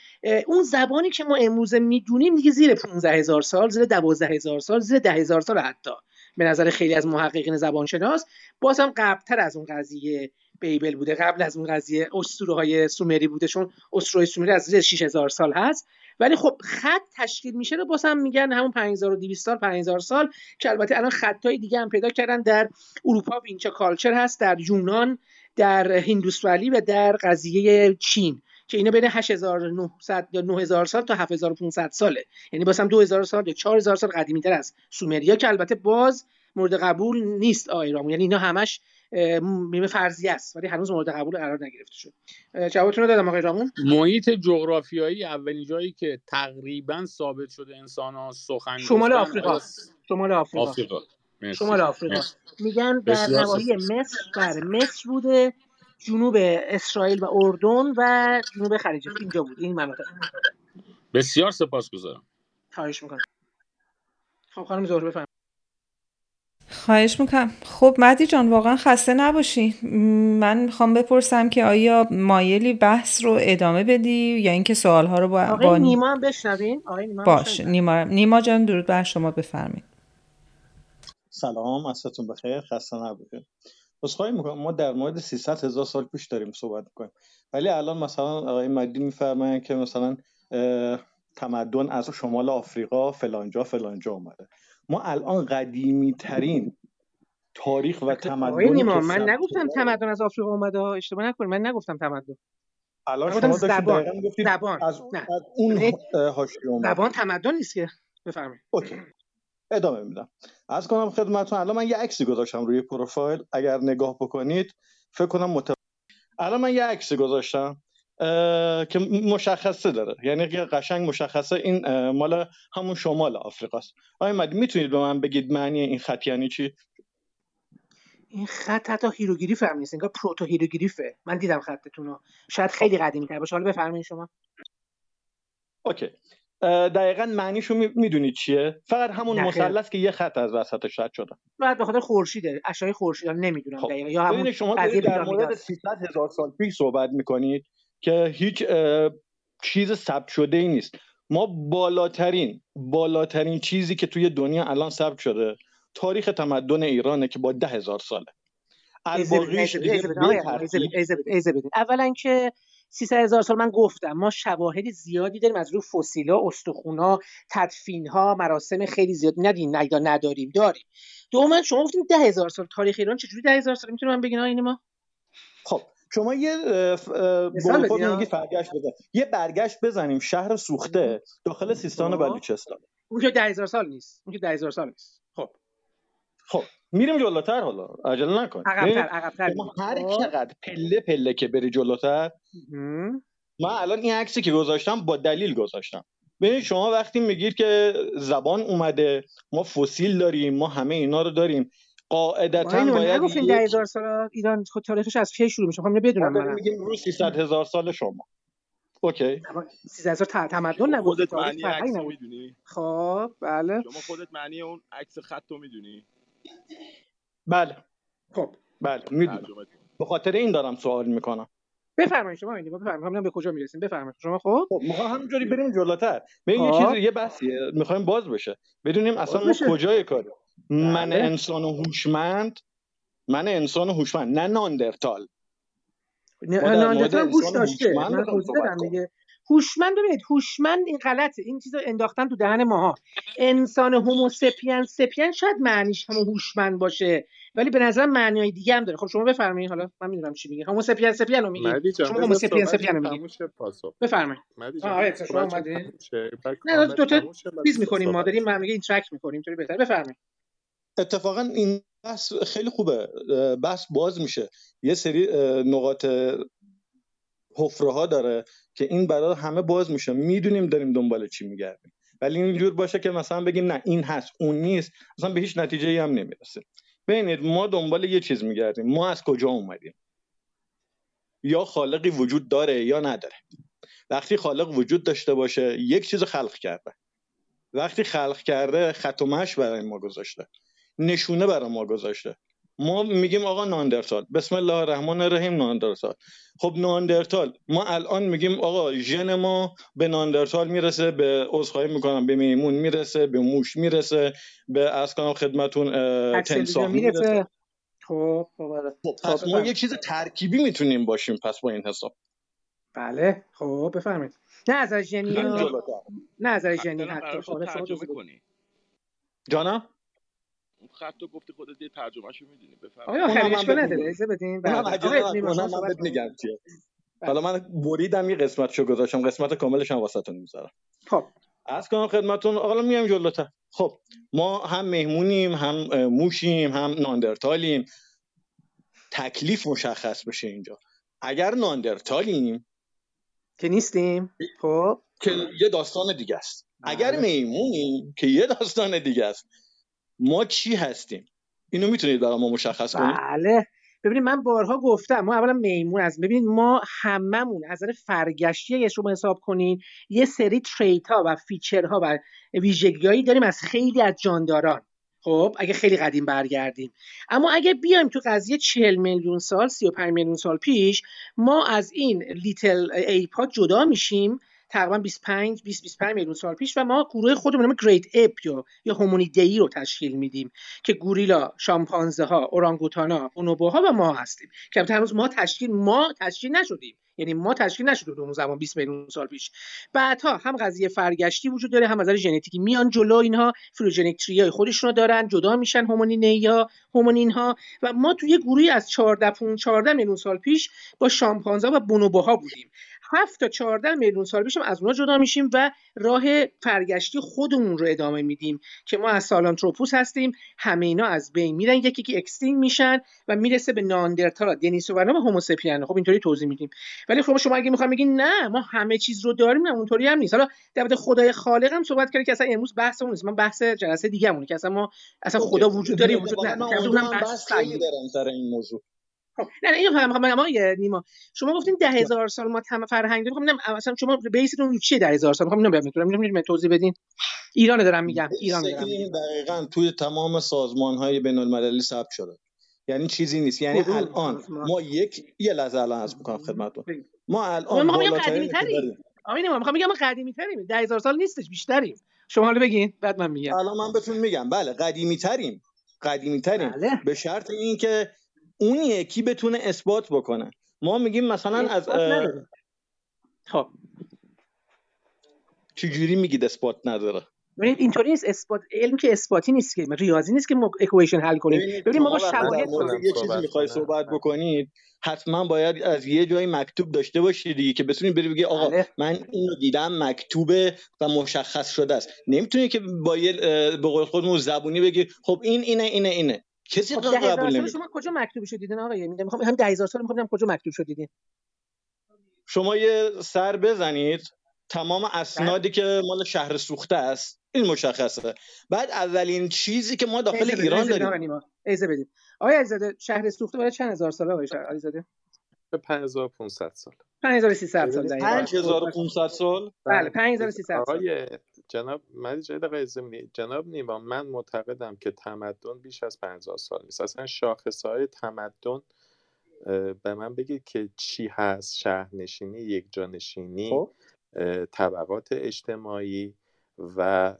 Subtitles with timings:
[0.47, 4.81] اون زبانی که ما امروزه می‌دونیم دیگه زیر 15 هزار سال زیر 12 هزار سال
[4.81, 5.91] زیر 10 هزار سال حتی
[6.37, 8.25] به نظر خیلی از محققین زبانشناس.
[8.61, 10.31] باز هم قبلتر از اون قضیه
[10.61, 14.81] Babel بوده قبل از اون قضیه اسطوره های سومری بوده چون اسطوره سومری از زیر
[14.81, 15.87] 6000 سال هست.
[16.21, 20.71] ولی خب خط تشکیل میشه رو باز هم میگن همون 5200 سال 5000 سال که
[20.71, 22.69] البته الان خطای دیگه هم پیدا کردن در
[23.05, 25.19] اروپا وینچا کالچر هست در یونان
[25.57, 31.91] در هندوستوالی و در قضیه چین که اینا بین 8900 یا 9000 سال تا 7500
[31.91, 32.25] ساله.
[32.53, 36.27] یعنی باز هم 2000 سال یا 4000 سال قدیمی تر از سومریا که البته باز
[36.57, 38.81] مورد قبول نیست آیرام یعنی اینا همش
[39.43, 42.13] میمه فرضی است ولی هنوز مورد قبول قرار نگرفته شد.
[42.69, 43.73] جوابتون رو دادم آقای رامون.
[43.85, 49.61] محیط جغرافیایی اولین جایی که تقریبا ثابت شده انسان ها سخن شمال آفریقا.
[50.09, 51.01] شمال آفریقا, آفریقا.
[51.53, 52.21] شمال آفریقا.
[52.61, 55.53] میگن در نواحی مصر بر مصر بوده
[55.99, 60.05] جنوب اسرائیل و اردن و جنوب خلیج اینجا بود این مناطق.
[61.15, 62.23] بسیار سپاسگزارم.
[62.73, 63.19] خواهش می‌کنم.
[64.51, 65.30] خب خانم زهره بفرمایید.
[66.81, 67.51] خواهش می‌کنم.
[67.65, 69.75] خب مدی جان واقعا خسته نباشی.
[70.41, 75.29] من می‌خوام بپرسم که آیا مایلی بحث رو ادامه بدی یا اینکه سوال ها رو
[75.29, 75.77] با, آقای با...
[75.77, 79.85] نیما هم بشنوین؟ آقای نیما باش نیما نیما جان درود بر شما بفرمایید.
[81.31, 82.61] سلام عصرتون بخیر.
[82.61, 83.47] خسته نباشید
[84.03, 87.11] بسخواهی می‌کنم ما در مورد 300 هزار سال پیش داریم صحبت می‌کنیم.
[87.53, 90.17] ولی الان مثلا آقای مدی میفرماین که مثلا
[91.37, 94.49] تمدن از شمال آفریقا فلانجا فلانجا اومده.
[94.91, 96.77] ما الان قدیمی ترین
[97.55, 102.37] تاریخ و تمدن من نگفتم تمدن از آفریقا اومده اشتباه نکنید من نگفتم تمدن.
[103.07, 105.93] الان شما زبان زبان از, از اون
[106.35, 107.89] حاشیه زبان تمدن نیست که
[108.27, 108.63] بفرمایید.
[108.71, 108.97] اوکی.
[109.71, 110.29] ادامه میدم.
[110.69, 113.45] از کنم خدمتتون الان من یه عکسی گذاشتم روی پروفایل.
[113.53, 114.75] اگر نگاه بکنید
[115.13, 115.73] فکر کنم مت...
[116.39, 117.83] الان من یه عکسی گذاشتم.
[118.89, 120.15] که مشخصه داره.
[120.23, 123.95] یعنی قشنگ مشخصه این مال همون شمال آفریقاست.
[124.21, 126.75] مدی می‌تونید به من بگید معنی این خط یعنی چی؟
[128.29, 132.99] این خط حتی هیروگلیف هم نیست انگار proto هیروگلیفه من دیدم خطتون رو شاید خیلی
[132.99, 133.57] قدیمی تر باشه.
[133.57, 134.29] حالا بفرمایید شما.
[135.83, 136.11] OK.
[136.63, 141.35] دقیقا معنیشو می‌دونید چیه؟ فقط همون مثلث که یه خط از وسطش رد شده.
[141.59, 142.61] بعد به خاطر خورشیده.
[142.65, 143.89] اشعه خورشید نمی‌دونم خب.
[143.89, 144.11] دقیقا.
[144.11, 147.67] یا همون شما در مورد 300 هزار سال پیش صحبت می‌کنید.
[148.01, 148.65] که هیچ
[149.63, 150.95] چیز ثبت شده ای نیست.
[151.31, 155.57] ما بالاترین بالاترین چیزی که توی دنیا الان ثبت شده
[155.95, 158.25] تاریخ تمدن ایرانه که با ده هزار ساله.
[161.77, 162.53] اولا که
[162.89, 167.19] 300 هزار سال من گفتم ما شواهد زیادی داریم از روی فسیلا استخونا
[167.51, 170.85] تدفین مراسم خیلی زیاد ندیم نداریم داریم.
[171.31, 174.39] دوما شما گفتیم ده هزار سال تاریخ ایران چجوری ده هزار سال؟ می‌تونه من بگین
[174.39, 174.81] این ما
[175.65, 175.83] خب
[176.13, 176.57] شما یه
[178.11, 178.91] میگید برگشت بزن.
[179.13, 182.79] یه برگشت بزنیم شهر سوخته داخل سیستان و بلوچستان.
[183.09, 184.23] اون که ده هزار سال نیست.
[184.25, 185.23] اون که ده هزار سال نیست.
[185.37, 185.51] خب.
[186.47, 187.87] خب میریم جلوتر حالا.
[188.05, 188.63] عجله نکن.
[188.67, 189.51] عقبتر عقبتر.
[189.79, 192.31] هر چقدر پله پله که بری جلوتر
[193.61, 196.05] من الان این عکسی که گذاشتم با دلیل گذاشتم.
[196.41, 201.71] ببینید شما وقتی میگید که زبان اومده ما فسیل داریم ما همه اینا رو داریم.
[202.11, 206.01] قاعدتا باید نگفتین ده هزار سال ایران خود تاریخش از کی شروع میشه؟ خب اینو
[206.01, 208.27] بدونم من میگیم رو 300 هزار سال شما.
[209.01, 209.43] اوکی.
[209.89, 213.83] 300 هزار تمدن نگفت خودت معنی عکس می‌دونی؟ خب بله.
[213.83, 216.05] شما خودت معنی اون عکس خط رو می‌دونی؟
[217.47, 217.77] بله.
[218.33, 218.55] خب.
[218.81, 219.43] بله می‌دونم.
[219.99, 221.47] به خاطر این دارم سوال می‌کنم.
[221.99, 223.05] بفرمایید شما نیما بفرمایید.
[223.05, 223.81] ببینم به کجا می‌رسیم.
[223.81, 224.15] بفرمایید.
[224.19, 226.23] شما خب؟ خب ما همینجوری بریم جلوتر.
[226.47, 226.87] ببین یه خب.
[226.87, 227.59] چیزی یه بحثیه.
[227.75, 228.57] می‌خوایم باز بشه.
[228.85, 229.53] بدونیم اصلا ما.
[229.69, 230.33] کجای کاریم
[230.71, 231.25] من بله.
[231.25, 232.61] انسان هوشمند
[233.29, 235.29] من انسان هوشمند نه ناندرتال.
[236.43, 237.95] ما ناندرتال هم انسان داشته.
[238.29, 238.89] هوشمند من.
[238.89, 239.11] دیگه.
[239.51, 241.43] هوشمند ببینید هوشمند این غلطه.
[241.43, 242.95] این چیزو انداختن تو دهن ماها.
[243.39, 248.99] انسان هوموسپین سپین شاید معنیش همون هوشمند باشه ولی به نظر معنی دیگه هم داره.
[248.99, 250.65] خب شما بفرمایید حالا من می‌دونم چی میگه.
[250.65, 251.93] هوموسپین سپین رو میگی.
[251.93, 253.27] جان شما هوموسپین سپین رو میگی.
[253.57, 253.95] پاسخ.
[254.01, 254.43] بفرمایید.
[254.83, 258.11] آره، شما صحبت اومدی؟ تموم شه بعد نه شه، بعد چیز می‌کنیم.
[258.11, 260.17] ما داریم من میگه اینتراکت می‌کنیم اینطوری بهتره؟ بفرمایید.
[260.99, 263.09] اتفاقا این بحث خیلی خوبه.
[263.63, 264.51] بحث باز میشه.
[264.83, 265.27] یه سری
[265.63, 266.07] نقاط
[267.57, 270.13] حفره ها داره که این برای همه باز میشه.
[270.13, 271.93] می‌دونیم داریم دنبال چی میگردیم.
[272.21, 274.93] ولی اینجور باشه که مثلا بگیم نه این هست اون نیست.
[275.19, 276.63] مثلا به هیچ نتیجه ای هم نمی‌رسیم.
[277.09, 278.87] ببینید ما دنبال یه چیز میگردیم.
[278.87, 279.95] ما از کجا اومدیم؟
[281.43, 283.37] یا خالقی وجود داره یا نداره.
[284.11, 286.93] وقتی خالق وجود داشته باشه یک چیز خلق کرده.
[287.73, 290.47] وقتی خلق کرده خط و مش برای ما گذاشته.
[291.01, 292.37] نشونه برای ما گذاشته.
[292.79, 294.27] ما میگیم آقا ناندرتال.
[294.35, 296.15] بسم الله الرحمن الرحیم ناندرتال.
[296.61, 297.53] خب ناندرتال.
[297.69, 303.27] ما الان میگیم آقا ژن ما به ناندرتال می‌رسه به عذرخواهی می‌کنم به میمون می‌رسه
[303.27, 304.33] به موش می‌رسه
[304.69, 305.93] به از کنم خدمتون
[306.43, 307.21] تمساح می‌رسه.
[307.21, 307.47] می‌رسه.
[308.03, 308.91] خب خب آره.
[309.03, 309.61] خب خب، پس ما.
[309.61, 312.15] یک چیز ترکیبی می‌تونیم باشیم پس با این حساب.
[312.95, 313.45] بله.
[313.53, 314.39] خب بفرمایید.
[314.69, 315.31] نه از ژنی.
[316.39, 317.39] نه از ژنی حتی.
[319.51, 319.89] جانم؟
[320.93, 324.87] خط رو گفتی خودت یه ترجمهشو می‌دونی بفهم بهت نداره میگم.
[324.87, 326.01] اجازه بدین اونم من بهت.
[326.01, 326.59] میگم چیه.
[327.27, 329.27] حالا من بریدم یه قسمتشو گذاشتم.
[329.27, 330.71] قسمت کاملش هم واسهتون می‌ذارم
[331.07, 331.25] خب.
[331.67, 333.49] از کنم خدمتون حالا میایم جلوتر.
[333.71, 334.01] خب
[334.33, 337.85] ما هم مهمونیم هم موشیم هم ناندرتالیم.
[339.13, 340.79] تکلیف مشخص بشه اینجا.
[341.23, 342.67] اگر ناندرتالیم
[343.59, 344.35] که نیستیم.
[344.61, 345.03] خب.
[345.21, 345.31] که
[345.61, 346.67] یه داستان دیگه است.
[346.83, 347.21] اگر بله.
[347.21, 349.49] میمونیم که یه داستان دیگه است.
[350.21, 351.27] ما چی هستیم؟
[351.73, 353.67] اینو می‌تونید برای ما مشخص کنید؟ بله.
[354.05, 358.89] ببینید من بارها گفتم ما اولا میمون از ببینید ما هممون از نظر فرگشتی اگه
[358.89, 362.19] شما حساب کنین یه سری trait ها و feature ها و
[362.55, 364.81] ویژگیهایی داریم از خیلی از جانداران.
[365.23, 366.93] خب اگه خیلی قدیم برگردیم.
[367.31, 371.03] اما اگه بیایم تو قضیه 40 میلیون سال 35 میلیون سال پیش
[371.37, 374.41] ما از این little ape ها جدا میشیم
[374.71, 378.65] تقریبا 25 20 25 میلیون سال پیش و ما گروه خودمون نام great ape یا
[378.85, 380.51] یا Hominidae رو تشکیل میدیم
[380.85, 384.49] که گوریلا، شامپانزه ها، اورانگوتانا، بونوبوها و ما هستیم.
[384.73, 386.97] که هنوز ما تشکیل ما تشکیل نشدیم.
[387.21, 389.51] یعنی ما تشکیل تو اون زمان 20 میلیون سال پیش.
[389.93, 394.51] بعدها هم قضیه فرگشتی وجود داره هم نظر ژنتیکی میان جلو اینها phylogenic tree های
[394.51, 399.31] خودشون رو دارن جدا میشن Hominini ها hominin ها و ما توی گروهی از 14
[399.31, 402.71] 15 14 میلیون سال پیش با شامپانزه و بونوبوها بودیم.
[403.13, 406.23] 7 تا 14 میلیون سال پیش هم از اونها جدا میشیم و راه
[406.63, 411.75] فرگشتی خودمون رو ادامه میدیم که ما از Sahelanthropus هستیم همه اینا از بین میرن
[411.75, 412.99] یکی یکی extinct میشن
[413.29, 416.71] و می‌رسه به ناندرتالا دنیسووانا و Homo sapiens خب اینطوری توضیح میدیم.
[417.09, 420.19] ولی خب شما اگه می‌خوایم بگین نه ما همه چیز رو داریم نه اونطوری هم
[420.19, 420.35] نیست.
[420.35, 423.25] حالا در مورد خدای خالق هم صحبت کردیم که اصلا امروز بحث اون نیست.
[423.25, 424.91] من بحث جلسه دیگه مونه که اصلا ما
[425.23, 426.77] اصلا خدا وجود داره وجود نداره.
[426.77, 427.79] که اونم هم بحث خیلی.
[427.79, 428.83] دارم سر این موضوع.
[429.63, 432.87] نه نه اینو فهم می‌خوام بگم آقای نیما شما گفتین ده هزار سال ما تم
[432.87, 433.35] فرهنگ داریم.
[433.35, 436.43] خب میگم اصلا شما بیستون رو چیه ده هزار سال؟ می‌خوام اینو بگم می‌تونم می‌تونم
[436.47, 436.95] توضیح بدین؟
[437.55, 439.13] ایران دارم میگم ایران دارم میگم.
[439.13, 442.39] دقیقا توی تمام سازمان های بین المللی ثبت شده.
[442.89, 443.63] یعنی چیزی نیست.
[443.63, 446.85] یعنی کدوم الان؟ ما یک یه لحظه الان از می‌کنم خدمتتون.
[447.29, 450.99] ما الان بگم بالاترین قدیمی تریم آقای نیما می‌خوام بگم ما قدیمی تریم ده هزار
[450.99, 451.97] سال نیستش بیشتریم.
[452.29, 453.55] شما حالا بگین بعد من میگم.
[453.55, 454.51] الان من بهتون میگم.
[454.51, 455.63] بله قدیمی تریم
[456.03, 456.91] قدیمی تریم بله.
[457.05, 458.11] به شرط اینکه
[458.61, 460.51] اون یکی بتونه اثبات بکنه.
[460.83, 461.89] ما میگیم مثلا از.
[463.45, 463.67] خب.
[465.77, 467.27] چجوری میگید اثبات نداره؟
[467.59, 468.25] ببینید اینطوری نیست.
[468.29, 471.61] اثبات علم که اثباتی نیست که ریاضی نیست که ما اکویشن حل کنیم.
[471.61, 472.69] ببینید ما با شواهد
[473.03, 473.67] یه چیزی می‌خوای.
[473.67, 474.71] صحبت بکنید
[475.03, 478.89] حتما باید از یه جایی مکتوب داشته باشی دیگه که بتونی بری بگی آقا بله.
[478.99, 482.09] من اینو دیدم مکتوبه و مشخص شده است.
[482.27, 483.33] نمی‌تونی که با یه
[483.77, 486.45] به قول خودمون زبونی بگی خب این اینه اینه اینه.
[486.71, 489.87] کسی خب قبول سال نمی‌کنه شما کجا مکتوب شد دیدین آقای می‌خوام هم ده هزار
[489.87, 491.09] سال می‌خوام کجا مکتوب شد دیدین
[492.47, 494.21] شما یه سر بزنید.
[494.69, 497.41] تمام اسنادی که مال شهر سوخته است.
[497.53, 498.35] این مشخصه.
[498.71, 501.31] بعد اولین چیزی که ما داخل بدید، ایران داریم.
[501.67, 502.11] اجازه بدید
[502.41, 505.05] آقای علیزاده شهر سوخته برای چند هزار ساله آقای شهر علیزاده
[505.71, 506.95] به 5500 سال.
[507.23, 508.27] 5300 سال دقیقاً.
[508.27, 510.77] 5500 سال؟ بله 5300 سال.
[510.77, 511.27] آقای
[511.71, 516.81] جناب من جای دقیقه زمینی جناب نیما من معتقدم که تمدن بیش از 5000 سال
[516.85, 517.01] نیست.
[517.01, 518.81] اصلا شاخصه های تمدن
[520.03, 523.91] به من بگید که چی هست؟ شهرنشینی یک جانشینی خب
[524.73, 526.35] طبقات اجتماعی
[526.79, 527.35] و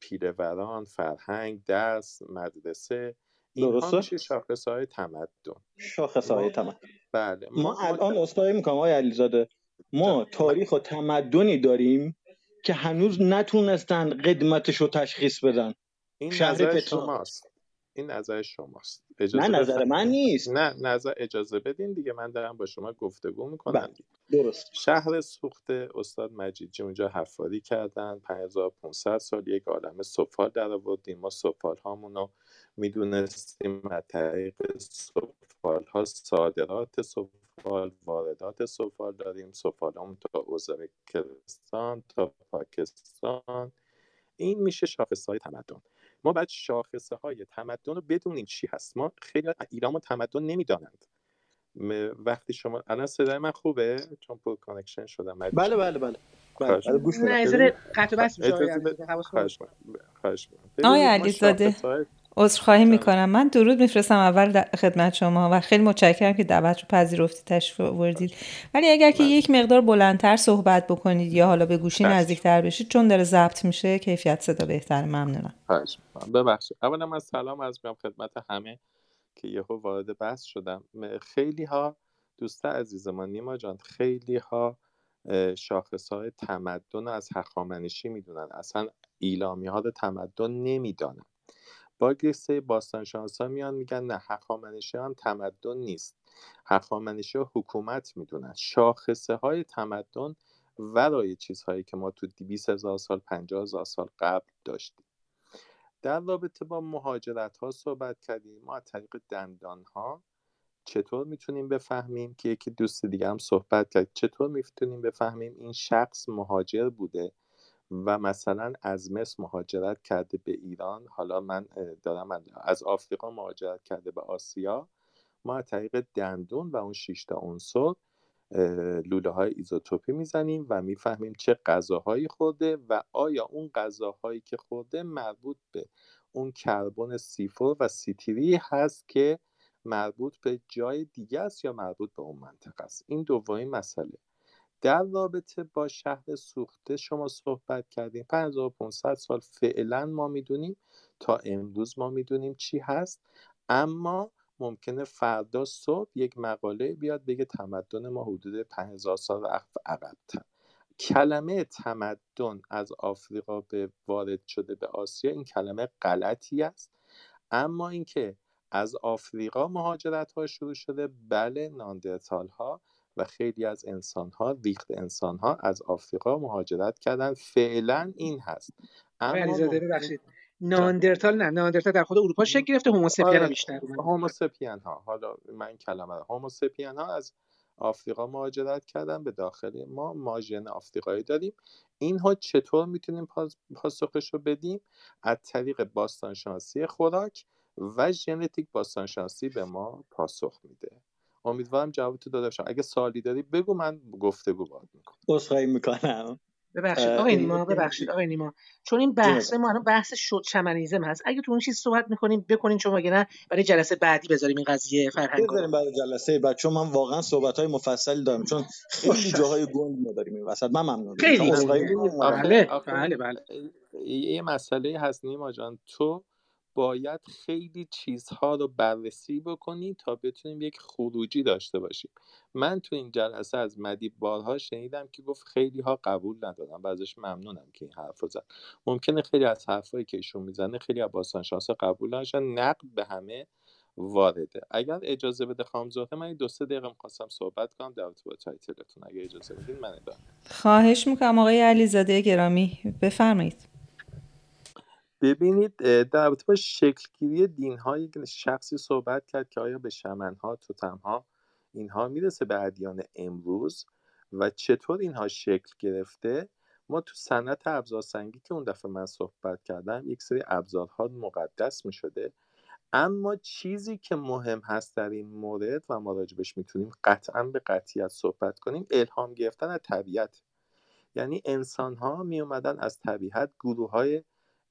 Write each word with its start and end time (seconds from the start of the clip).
پیروران 0.00 0.84
فرهنگ 0.84 1.64
درس 1.64 2.22
مدرسه 2.28 3.14
اینها 3.54 3.72
درسته؟ 3.72 3.96
میشه 3.96 4.16
شاخص 4.16 4.68
های 4.68 4.86
تمدن. 4.86 5.28
شاخص 5.76 6.30
های 6.30 6.50
تمدن. 6.50 6.78
بله 7.12 7.48
ما 7.50 7.62
ما, 7.62 7.80
الان 7.80 8.16
اصلاحی 8.16 8.52
می‌کنم 8.52 8.74
آقای 8.74 8.92
علیزاده. 8.92 9.48
ما 9.92 10.06
جان 10.06 10.26
تاریخ 10.32 10.72
و 10.72 10.78
تمدنی 10.78 11.58
داریم 11.60 12.16
که 12.68 12.74
هنوز 12.74 13.22
نتونستن 13.22 14.10
قدمتش 14.10 14.76
رو 14.76 14.88
تشخیص 14.88 15.44
بدن. 15.44 15.74
این 16.18 16.30
شهر 16.30 16.52
نظر 16.52 16.66
پترا. 16.66 17.00
شماست. 17.00 17.50
این 17.94 18.10
نظر 18.10 18.42
شماست. 18.42 19.06
نه 19.20 19.26
اجازه 19.26 19.48
نظر 19.48 19.84
من 19.84 20.08
نیست. 20.08 20.48
نه 20.48 20.74
نظر 20.80 21.12
اجازه 21.16 21.58
بدین 21.58 21.92
دیگه. 21.92 22.12
من 22.12 22.30
دارم 22.30 22.56
با 22.56 22.66
شما 22.66 22.92
گفتگو 22.92 23.42
بله 23.42 23.50
می‌کنم. 23.50 23.86
دیگه 23.86 24.08
درست. 24.30 24.70
شهر 24.72 25.20
سوخته 25.20 25.88
استاد 25.94 26.32
مجیدجی 26.32 26.82
اونجا 26.82 27.08
حفاری 27.08 27.60
کردن. 27.60 28.20
5500 28.24 29.18
سال 29.18 29.48
یک 29.48 29.62
عالم 29.68 30.02
سفال 30.02 30.48
در 30.48 30.72
آوردیم. 30.72 31.18
ما 31.18 31.30
سفال 31.30 31.76
هامون 31.84 32.14
رو 32.14 32.30
می‌دونستیم. 32.76 33.86
از 33.90 34.02
طریق 34.08 34.54
سفال 34.78 35.84
ها 35.92 36.04
صادرات 36.04 37.02
سفال 37.02 37.28
واردات 38.04 38.64
سفال 38.64 39.12
داریم. 39.12 39.52
سفال 39.52 39.92
همون 39.96 40.16
تا 40.32 40.44
ازبکستان 40.54 42.02
تا 42.08 42.32
پاکستان. 42.50 43.72
این 44.36 44.62
میشه 44.62 44.86
شاخص 44.86 45.26
های 45.26 45.38
تمدن. 45.38 45.82
ما 46.24 46.32
باید 46.32 46.48
شاخصه 46.48 47.16
های 47.16 47.46
تمدن 47.50 47.94
رو 47.94 48.00
بدونیم 48.00 48.44
چی 48.44 48.68
هست. 48.72 48.96
ما 48.96 49.12
خیلی 49.22 49.48
از 49.48 49.54
ایران 49.70 49.94
و 49.94 49.98
تمدن 49.98 50.42
نمی‌دانند. 50.42 51.04
وقتی 52.18 52.52
شما 52.52 52.82
الان 52.86 53.06
صدای 53.06 53.38
من 53.38 53.50
خوبه؟ 53.50 53.96
چون 54.20 54.40
poor 54.44 54.56
connection 54.56 55.06
شدم. 55.06 55.38
بله 55.38 55.50
بله 55.50 55.76
بله. 55.76 55.98
بله. 55.98 56.18
خواهش 56.54 56.88
بله 56.88 56.98
گوش 56.98 57.18
نه 57.18 57.70
قطع 57.94 58.16
بس 58.16 58.38
میشه 58.38 58.52
خواهش 59.22 59.60
می‌کنم. 59.60 59.70
خواهش 60.20 60.48
می‌کنم. 60.50 60.70
آقای 60.84 61.02
علیزاده. 61.02 61.76
عذرخواهی 62.38 62.84
جانم 62.84 62.90
می‌کنم. 62.90 63.30
من 63.30 63.48
درود 63.48 63.80
میفرستم 63.80 64.14
اول 64.14 64.52
در 64.52 64.68
خدمت 64.78 65.14
شما 65.14 65.48
و 65.52 65.60
خیلی 65.60 65.84
متشکرم 65.84 66.32
که 66.32 66.44
دعوت 66.44 66.80
رو 66.80 66.88
پذیرفتید 66.88 67.44
تشریف 67.44 67.80
آوردید. 67.80 68.34
ولی 68.74 68.88
اگر 68.88 69.10
که 69.10 69.22
من 69.22 69.30
یک 69.30 69.50
مقدار 69.50 69.80
بلندتر 69.80 70.36
صحبت 70.36 70.86
بکنید 70.86 71.32
یا 71.32 71.46
حالا 71.46 71.66
به 71.66 71.76
گوشی 71.76 72.04
چشم 72.04 72.06
نزدیکتر 72.06 72.62
بشید 72.62 72.88
چون 72.88 73.08
داره 73.08 73.24
ضبط 73.24 73.64
میشه 73.64 73.98
کیفیت 73.98 74.40
صدا 74.40 74.66
بهتر 74.66 75.04
ممنونم. 75.04 75.54
ببخشید. 76.34 76.76
اولا 76.82 77.06
من 77.06 77.18
سلام 77.18 77.60
از 77.60 77.78
می‌کنم 77.84 78.10
خدمت 78.10 78.30
همه 78.50 78.78
که 79.34 79.48
یهو 79.48 79.80
وارد 79.80 80.18
بحث 80.18 80.42
شدم. 80.42 80.84
خیلی 81.22 81.64
ها 81.64 81.96
دوست 82.38 82.66
عزیز 82.66 83.08
ما 83.08 83.26
نیما 83.26 83.56
جان 83.56 83.76
خیلی 83.76 84.36
ها 84.36 84.78
شاخص 85.58 86.08
های 86.12 86.30
تمدن 86.30 87.08
از 87.08 87.28
هخامنشی 87.36 88.08
می‌دونن. 88.08 88.48
اصلا 88.54 88.88
ایلامی 89.18 89.66
ها 89.66 89.82
تمدن 89.90 90.50
نمی‌دانن. 90.50 91.24
با 91.98 92.08
قصه 92.08 92.60
باستانشناس 92.60 93.40
ها 93.40 93.48
میان 93.48 93.74
میگن 93.74 94.04
نه 94.04 94.22
هخامنشی 94.28 94.98
هم 94.98 95.14
تمدن 95.14 95.76
نیست. 95.76 96.16
هخامنشی 96.66 97.38
ها 97.38 97.50
حکومت 97.54 98.16
می‌دونن. 98.16 98.54
شاخصه 98.56 99.34
های 99.34 99.64
تمدن 99.64 100.34
ورای 100.78 101.36
چیزهایی 101.36 101.84
که 101.84 101.96
ما 101.96 102.10
تو 102.10 102.26
200 102.26 102.68
هزار 102.70 102.98
سال 102.98 103.18
50 103.18 103.62
هزار 103.62 103.84
سال 103.84 104.08
قبل 104.18 104.46
داشتیم. 104.64 105.04
در 106.02 106.20
رابطه 106.20 106.64
با 106.64 106.80
مهاجرت 106.80 107.56
ها 107.56 107.70
صحبت 107.70 108.20
کردیم. 108.20 108.62
ما 108.64 108.76
از 108.76 108.84
طریق 108.84 109.16
دندان 109.28 109.84
ها 109.94 110.22
چطور 110.84 111.26
می‌تونیم 111.26 111.68
بفهمیم 111.68 112.34
که 112.34 112.48
یکی 112.48 112.70
دوست 112.70 113.06
دیگه 113.06 113.28
هم 113.28 113.38
صحبت 113.38 113.90
کرد؟ 113.90 114.10
چطور 114.14 114.48
می‌تونیم 114.48 115.00
بفهمیم 115.00 115.54
این 115.58 115.72
شخص 115.72 116.28
مهاجر 116.28 116.88
بوده؟ 116.88 117.32
و 117.90 118.18
مثلا 118.18 118.72
از 118.82 119.12
مصر 119.12 119.42
مهاجرت 119.42 120.02
کرده 120.02 120.38
به 120.44 120.52
ایران 120.52 121.06
حالا 121.10 121.40
من 121.40 121.66
دارم 122.02 122.42
از 122.54 122.82
آفریقا 122.82 123.30
مهاجرت 123.30 123.82
کرده 123.82 124.10
به 124.10 124.20
آسیا. 124.20 124.88
ما 125.44 125.58
از 125.58 125.64
طریق 125.66 126.04
دندون 126.14 126.70
و 126.70 126.76
اون 126.76 126.92
شیشتا 126.92 127.36
عنصر 127.36 127.92
لوله 129.04 129.30
های 129.30 129.52
ایزوتوپی 129.56 130.12
می‌زنیم 130.12 130.66
و 130.70 130.82
می‌فهمیم 130.82 131.32
چه 131.32 131.58
غذاهایی 131.66 132.28
خورده 132.28 132.76
و 132.88 133.02
آیا 133.12 133.44
اون 133.44 133.70
غذاهایی 133.74 134.40
که 134.40 134.56
خورده 134.56 135.02
مربوط 135.02 135.56
به 135.72 135.84
اون 136.32 136.52
کربن 136.52 137.16
سیفور 137.16 137.76
و 137.80 137.88
سیتری 137.88 138.58
هست 138.62 139.08
که 139.08 139.38
مربوط 139.84 140.36
به 140.42 140.60
جای 140.68 141.04
دیگه 141.04 141.40
است 141.40 141.64
یا 141.64 141.72
مربوط 141.72 142.12
به 142.14 142.22
اون 142.22 142.38
منطقه 142.38 142.84
است. 142.84 143.04
این 143.06 143.22
دومین 143.22 143.70
مسئله. 143.70 144.18
در 144.82 145.02
رابطه 145.02 145.64
با 145.64 145.88
شهر 145.88 146.36
سوخته 146.36 146.96
شما 146.96 147.28
صحبت 147.28 147.88
کردیم 147.88 148.26
5500 148.28 149.14
سال 149.14 149.40
فعلا 149.40 150.06
ما 150.06 150.28
می‌دونیم 150.28 150.76
تا 151.20 151.36
امروز 151.44 151.98
ما 151.98 152.10
می‌دونیم 152.10 152.54
چی 152.54 152.78
هست. 152.78 153.22
اما 153.68 154.30
ممکنه 154.60 155.04
فردا 155.04 155.64
صبح 155.64 156.10
یک 156.14 156.38
مقاله 156.38 156.94
بیاد 156.94 157.24
بگه 157.24 157.44
تمدن 157.44 158.08
ما 158.08 158.24
حدود 158.24 158.62
5000 158.62 159.16
سال 159.16 159.46
عقب‌تر. 159.86 160.42
کلمه 161.00 161.64
تمدن 161.64 162.62
از 162.70 162.92
آفریقا 162.98 163.60
به 163.60 163.92
وارد 164.08 164.46
شده 164.46 164.74
به 164.74 164.86
آسیا 164.86 165.30
این 165.30 165.44
کلمه 165.44 165.88
غلطی 166.02 166.62
است. 166.62 166.92
اما 167.50 167.88
اینکه 167.88 168.36
از 168.70 168.96
آفریقا 168.96 169.68
مهاجرت 169.68 170.32
ها 170.32 170.46
شروع 170.46 170.74
شده 170.74 171.08
بله 171.28 171.68
ناندرتال 171.68 172.48
ها 172.48 172.80
و 173.18 173.24
خیلی 173.24 173.64
از 173.64 173.84
انسان 173.86 174.30
ها 174.30 174.56
ریخت 174.64 174.90
انسان 174.90 175.38
ها 175.38 175.58
از 175.60 175.82
آفریقا 175.82 176.38
مهاجرت 176.38 176.98
کردن. 176.98 177.34
فعلا 177.34 178.12
این 178.16 178.40
هست. 178.40 178.70
اما 179.20 179.68
ببخشید. 179.68 180.20
ناندرتال 180.60 181.36
نه. 181.36 181.50
ناندرتال 181.50 181.92
در 181.92 182.04
خود 182.04 182.18
اروپا 182.18 182.44
شکل 182.44 182.64
گرفته. 182.64 182.90
هوموسپین 182.90 183.26
ها 183.26 183.30
آره. 183.30 183.48
بیشتر 183.48 183.78
اومده. 183.82 184.02
هوموسپین 184.02 184.78
ها. 184.84 185.02
حالا 185.06 185.34
من 185.52 185.76
کلمه 185.76 186.14
رو 186.14 186.24
هوموسپین 186.30 186.98
ها 186.98 187.14
از 187.14 187.32
آفریقا 187.76 188.26
مهاجرت 188.26 188.84
کردن 188.84 189.24
به 189.24 189.30
داخل 189.30 189.84
ما. 189.88 190.12
ماژن 190.12 190.68
آفریقایی 190.68 191.22
داریم. 191.22 191.52
اینها 191.98 192.34
چطور 192.34 192.86
می‌تونیم 192.86 193.28
پاسخش 193.74 194.34
رو 194.34 194.38
بدیم؟ 194.38 194.80
از 195.22 195.36
طریق 195.42 195.84
باستانشناسی 195.84 196.86
خوراک 196.86 197.44
و 197.96 198.12
ژنتیک 198.12 198.68
باستانشناسی 198.72 199.48
به 199.48 199.64
ما 199.64 200.04
پاسخ 200.10 200.60
میده. 200.64 200.90
امیدوارم 201.48 201.90
جواب 201.90 202.16
تو 202.16 202.30
داده 202.30 202.46
باشم 202.46 202.64
اگه 202.66 202.82
سوالی 202.82 203.20
داری 203.20 203.42
بگو 203.42 203.74
من 203.74 204.00
گفتگو 204.20 204.66
باهات 204.66 204.88
می‌کنم. 204.94 205.16
عذرخواهی 205.28 205.66
می‌کنم. 205.66 206.40
ببخشید 206.74 207.08
آقای 207.08 207.36
نیما 207.36 207.64
ببخشید 207.64 208.10
آقای 208.10 208.26
نیما. 208.26 208.54
چون 208.82 209.00
این 209.00 209.14
بحث 209.14 209.54
ما 209.54 209.68
الان 209.68 209.82
بحث 209.82 210.14
شد 210.14 210.42
شمنیزم 210.48 211.04
هست. 211.04 211.22
اگه 211.24 211.40
تو 211.40 211.52
اون 211.52 211.60
چیز 211.60 211.78
صحبت 211.78 212.06
می‌کنیم 212.08 212.46
بکنین 212.48 212.78
چون 212.78 212.94
مگه 212.94 213.10
نه 213.10 213.26
برای 213.50 213.62
جلسه 213.64 213.96
بعدی 213.96 214.28
بذاریم 214.28 214.56
این 214.56 214.64
قضیه 214.68 215.10
فرهنگ 215.10 215.48
بذاریم 215.50 215.70
برای 215.70 215.92
جلسه 215.92 216.38
بعد 216.38 216.56
چون 216.56 216.72
من 216.72 216.90
واقعا 216.90 217.22
صحبت 217.22 217.58
های 217.58 217.68
مفصلی 217.68 218.24
دارم. 218.24 218.44
چون 218.44 218.64
خیلی 218.90 219.32
جاهای 219.32 219.66
گنگ 219.66 219.96
ما 219.98 220.12
داریم 220.12 220.34
این 220.34 220.44
وسط. 220.44 220.70
من 220.70 220.82
ممنون. 220.82 221.16
خیلی 221.16 221.50
بله 222.20 222.66
آخه 222.70 222.92
بله 222.92 223.16
بله. 223.16 223.40
یه 224.06 224.42
مسئله 224.42 224.98
هست 225.00 225.24
نیما 225.24 225.52
جان. 225.52 225.78
تو 225.86 226.24
باید 226.78 227.20
خیلی 227.46 227.88
چیزها 227.90 228.54
رو 228.54 228.68
بررسی 228.68 229.40
بکنی 229.40 229.94
تا 229.94 230.14
بتونیم 230.14 230.62
یک 230.62 230.78
خروجی 230.80 231.42
داشته 231.42 231.78
باشیم. 231.78 232.10
من 232.54 232.80
تو 232.80 232.96
این 232.96 233.10
جلسه 233.10 233.58
از 233.58 233.80
مدی 233.80 234.08
بارها 234.08 234.58
شنیدم 234.58 235.08
که 235.12 235.22
گفت 235.22 235.42
خیلی 235.46 235.80
ها 235.80 236.00
قبول 236.04 236.36
ندارم 236.42 236.82
و 236.82 236.86
ازش 236.86 237.18
ممنونم 237.18 237.66
که 237.74 237.84
این 237.84 237.94
حرف 237.94 238.24
زد. 238.30 238.44
ممکنه 238.86 239.22
خیلی 239.22 239.44
از 239.44 239.68
حرفایی 239.68 240.04
که 240.04 240.16
ایشون 240.16 240.42
می‌زنه 240.42 240.78
خیلی 240.78 241.00
از 241.00 241.10
باستانشناسا 241.12 241.76
قبول 241.80 242.14
نشن 242.14 242.42
نقد 242.42 242.86
به 242.94 243.04
همه 243.04 243.46
وارده. 243.96 244.60
اگر 244.70 245.00
اجازه 245.02 245.46
بده 245.46 245.64
خانم 245.64 245.90
زهره 245.90 246.18
من 246.18 246.34
دو 246.34 246.48
سه 246.48 246.64
دقیقه 246.64 246.88
می‌خواستم 246.88 247.28
صحبت 247.28 247.74
کنم 247.74 247.92
در 247.96 248.08
با 248.08 248.34
تایتلتون. 248.40 249.02
اگر 249.06 249.22
اجازه 249.24 249.54
بدین 249.54 249.78
من 249.78 249.88
ادامه 249.88 250.18
خواهش 250.50 251.06
می‌کنم 251.08 251.38
آقای 251.38 251.60
علیزاده 251.60 252.20
گرامی 252.20 252.78
بفرمایید. 253.02 253.77
ببینید 255.20 255.76
در 255.76 256.24
رابطه 256.24 256.44
با 256.48 256.54
شکلگیری 256.54 257.46
دین 257.46 257.78
های 257.78 258.10
شخصی 258.28 258.76
صحبت 258.76 259.26
کرد 259.26 259.48
که 259.48 259.60
آیا 259.60 259.78
به 259.78 259.90
ها 260.42 260.56
توتم 260.56 261.00
ها 261.04 261.26
اینها 261.72 262.08
می‌رسه 262.08 262.44
به 262.44 262.62
ادیان 262.62 263.02
امروز 263.16 263.86
و 264.32 264.50
چطور 264.50 265.00
اینها 265.00 265.28
شکل 265.28 265.72
گرفته؟ 265.78 266.48
ما 266.88 267.00
تو 267.00 267.14
صنعت 267.14 267.66
ابزارسنگی 267.66 268.40
که 268.44 268.54
اون 268.54 268.64
دفعه 268.64 268.90
من 268.90 269.06
صحبت 269.06 269.62
کردم 269.62 270.02
یک 270.06 270.22
سری 270.22 270.42
ابزارها 270.46 271.08
مقدس 271.08 271.86
می 271.86 271.92
شده 271.92 272.32
اما 272.92 273.36
چیزی 273.36 273.98
که 273.98 274.16
مهم 274.16 274.60
هست 274.60 274.96
در 274.96 275.10
این 275.10 275.28
مورد 275.28 275.84
و 275.88 276.00
ما 276.00 276.12
راجبش 276.12 276.56
می‌تونیم 276.56 276.90
قطعا 277.04 277.42
به 277.42 277.58
قطعیت 277.66 278.08
صحبت 278.08 278.58
کنیم 278.58 278.86
الهام 278.90 279.34
گرفتن 279.34 279.70
از 279.70 279.80
طبیعت. 279.84 280.40
یعنی 281.14 281.42
انسان 281.44 281.96
ها 281.96 282.22
می 282.22 282.40
اومدن 282.40 282.78
از 282.78 283.00
طبیعت 283.00 283.52
گروه 283.60 283.90
های 283.90 284.24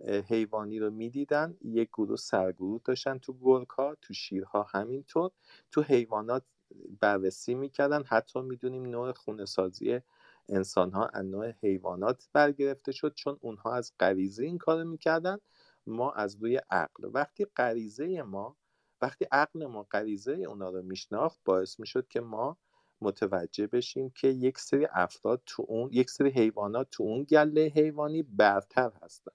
حیوانی 0.05 0.79
رو 0.79 0.91
می‌دیدن. 0.91 1.57
یک 1.61 1.89
گروه 1.89 2.15
سرگروه 2.17 2.81
داشتن 2.85 3.17
تو 3.17 3.33
گرگ 3.41 3.69
ها 3.69 3.95
تو 4.01 4.13
شیرها 4.13 4.63
همینطور. 4.63 5.31
تو 5.71 5.81
حیوانات 5.81 6.43
بررسی 7.01 7.55
می‌کردن. 7.55 8.03
حتی 8.03 8.41
می‌دونیم 8.41 8.83
نوع 8.85 9.11
خونه 9.11 9.45
سازی 9.45 9.99
انسان 10.49 10.91
ها 10.91 11.05
از 11.05 11.25
نوع 11.25 11.51
حیوانات 11.51 12.29
برگرفته 12.33 12.91
شد. 12.91 13.13
چون 13.13 13.37
اونها 13.41 13.73
از 13.75 13.93
غریزه 13.99 14.43
این 14.45 14.57
کارو 14.57 14.85
می‌کردن. 14.89 15.37
ما 15.87 16.11
از 16.11 16.35
روی 16.35 16.61
عقل. 16.71 17.09
وقتی 17.13 17.45
غریزه 17.45 18.21
ما 18.21 18.57
وقتی 19.01 19.25
عقل 19.31 19.65
ما 19.65 19.83
غریزه 19.83 20.31
اونا 20.33 20.69
رو 20.69 20.81
میشناخت 20.81 21.39
باعث 21.45 21.79
می‌شد 21.79 22.07
که 22.07 22.21
ما 22.21 22.57
متوجه 23.01 23.67
بشیم 23.67 24.09
که 24.09 24.27
یک 24.27 24.59
سری 24.59 24.87
افراد 24.91 25.41
تو 25.45 25.65
اون 25.67 25.89
یک 25.93 26.09
سری 26.09 26.29
حیوانات 26.29 26.87
تو 26.91 27.03
اون 27.03 27.23
گله 27.23 27.61
حیوانی 27.75 28.23
برتر 28.23 28.91
هستن. 29.03 29.31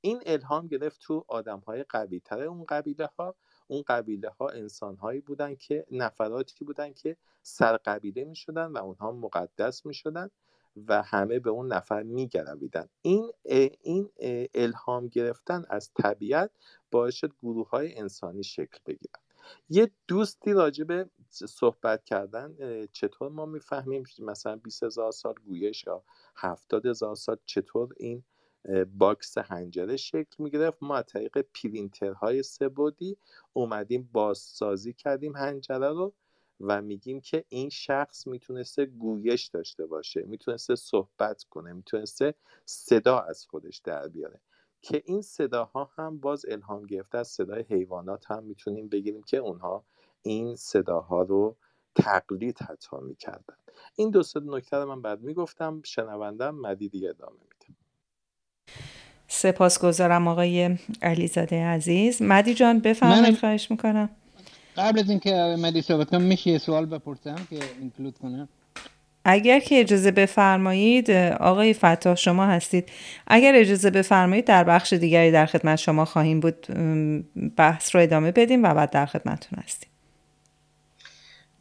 این 0.00 0.22
الهام 0.26 0.66
گرفت 0.66 1.00
تو 1.00 1.24
آدم 1.28 1.58
های 1.58 1.82
قوی 1.82 2.20
تر 2.20 2.42
اون 2.42 2.64
قبیله 2.68 3.06
ها 3.18 3.34
اون 3.66 3.82
قبیله 3.86 4.28
ها 4.28 4.48
انسان 4.48 4.96
هایی 4.96 5.20
بودن 5.20 5.54
که 5.54 5.86
نفراتی 5.90 6.64
بودن 6.64 6.92
که 6.92 7.16
سرقبیله 7.42 8.24
می 8.24 8.36
شدن 8.36 8.66
و 8.66 8.78
اونها 8.78 9.12
مقدس 9.12 9.86
می 9.86 9.94
شدن 9.94 10.30
و 10.88 11.02
همه 11.02 11.38
به 11.38 11.50
اون 11.50 11.72
نفر 11.72 12.02
می 12.02 12.28
گرویدن. 12.28 12.88
این 13.02 13.32
این 13.80 14.10
الهام 14.54 15.08
گرفتن 15.08 15.64
از 15.68 15.90
طبیعت 15.94 16.50
باعث 16.90 17.14
شد 17.14 17.32
گروه 17.42 17.68
های 17.68 17.98
انسانی 17.98 18.42
شکل 18.42 18.78
بگیرن 18.86 19.20
یه 19.68 19.90
دوستی 20.08 20.52
راجع 20.52 20.84
به 20.84 21.10
صحبت 21.30 22.04
کردن 22.04 22.56
چطور 22.92 23.28
ما 23.28 23.46
می‌فهمیم 23.46 24.04
مثلا 24.18 24.56
20 24.56 24.82
هزار 24.82 25.12
سال 25.12 25.34
گویش 25.46 25.84
یا 25.86 26.04
70 26.36 26.86
هزار 26.86 27.14
سال 27.14 27.36
چطور 27.44 27.94
این 27.96 28.24
box 28.98 29.38
حنجره 29.38 29.96
شکل 29.96 30.36
می‌گرفت 30.38 30.78
ما 30.82 30.96
از 30.96 31.04
طریق 31.06 31.38
پرینترهای 31.38 32.42
سه‌بعدی 32.42 33.16
اومدیم 33.52 34.10
بازسازی 34.12 34.92
کردیم 34.92 35.36
حنجره 35.36 35.88
رو 35.88 36.14
و 36.60 36.82
میگیم 36.82 37.20
که 37.20 37.44
این 37.48 37.68
شخص 37.68 38.26
می‌تونسته 38.26 38.86
گویش 38.86 39.46
داشته 39.46 39.86
باشه 39.86 40.22
می‌تونسته 40.22 40.74
صحبت 40.74 41.44
کنه 41.44 41.72
می‌تونسته 41.72 42.34
صدا 42.64 43.18
از 43.18 43.46
خودش 43.46 43.78
در 43.78 44.08
بیاره. 44.08 44.40
که 44.82 45.02
این 45.04 45.22
صداها 45.22 45.90
هم 45.96 46.18
باز 46.20 46.44
الهام 46.48 46.86
گرفته 46.86 47.18
از 47.18 47.28
صدای 47.28 47.62
حیوانات 47.62 48.30
هم 48.30 48.44
می‌تونیم 48.44 48.88
بگیریم 48.88 49.22
که 49.22 49.36
اونها 49.36 49.84
این 50.22 50.56
صداها 50.56 51.22
رو 51.22 51.56
تقلید 51.94 52.58
حتی 52.58 52.96
می‌کردن. 53.02 53.56
این 53.96 54.10
دو 54.10 54.22
نکته 54.42 54.76
رو 54.76 54.86
من 54.86 55.02
بعد 55.02 55.20
می‌گفتم 55.20 55.82
شنوندم 55.84 56.54
مدی 56.54 56.88
دیگه 56.88 57.08
ادامه 57.08 57.38
میده 57.42 57.59
سپاسگزارم 59.28 60.28
آقای 60.28 60.76
علیزاده 61.02 61.64
عزیز. 61.64 62.22
مدی 62.22 62.54
جان 62.54 62.78
بفرمایید 62.78 63.38
خواهش 63.38 63.70
می‌کنم. 63.70 64.08
قبل 64.76 64.98
از 64.98 65.10
اینکه 65.10 65.56
مدی 65.58 65.82
صحبت 65.82 66.10
کنم 66.10 66.22
میشه 66.22 66.58
سوال 66.58 66.86
بپرسم 66.86 67.36
که 67.50 67.56
اینکلود 67.80 68.18
کنم؟ 68.18 68.48
اگر 69.24 69.60
که 69.60 69.80
اجازه 69.80 70.10
بفرمایید 70.10 71.10
آقای 71.40 71.74
فتاح 71.74 72.14
شما 72.14 72.46
هستید. 72.46 72.88
اگر 73.26 73.52
اجازه 73.54 73.90
بفرمایید 73.90 74.44
در 74.44 74.64
بخش 74.64 74.92
دیگری 74.92 75.30
در 75.30 75.46
خدمت 75.46 75.78
شما 75.78 76.04
خواهیم 76.04 76.40
بود. 76.40 76.66
بحث 77.56 77.94
رو 77.94 78.02
ادامه 78.02 78.32
بدیم 78.32 78.62
و 78.62 78.74
بعد 78.74 78.90
در 78.90 79.06
خدمتتون 79.06 79.58
هستیم. 79.64 79.89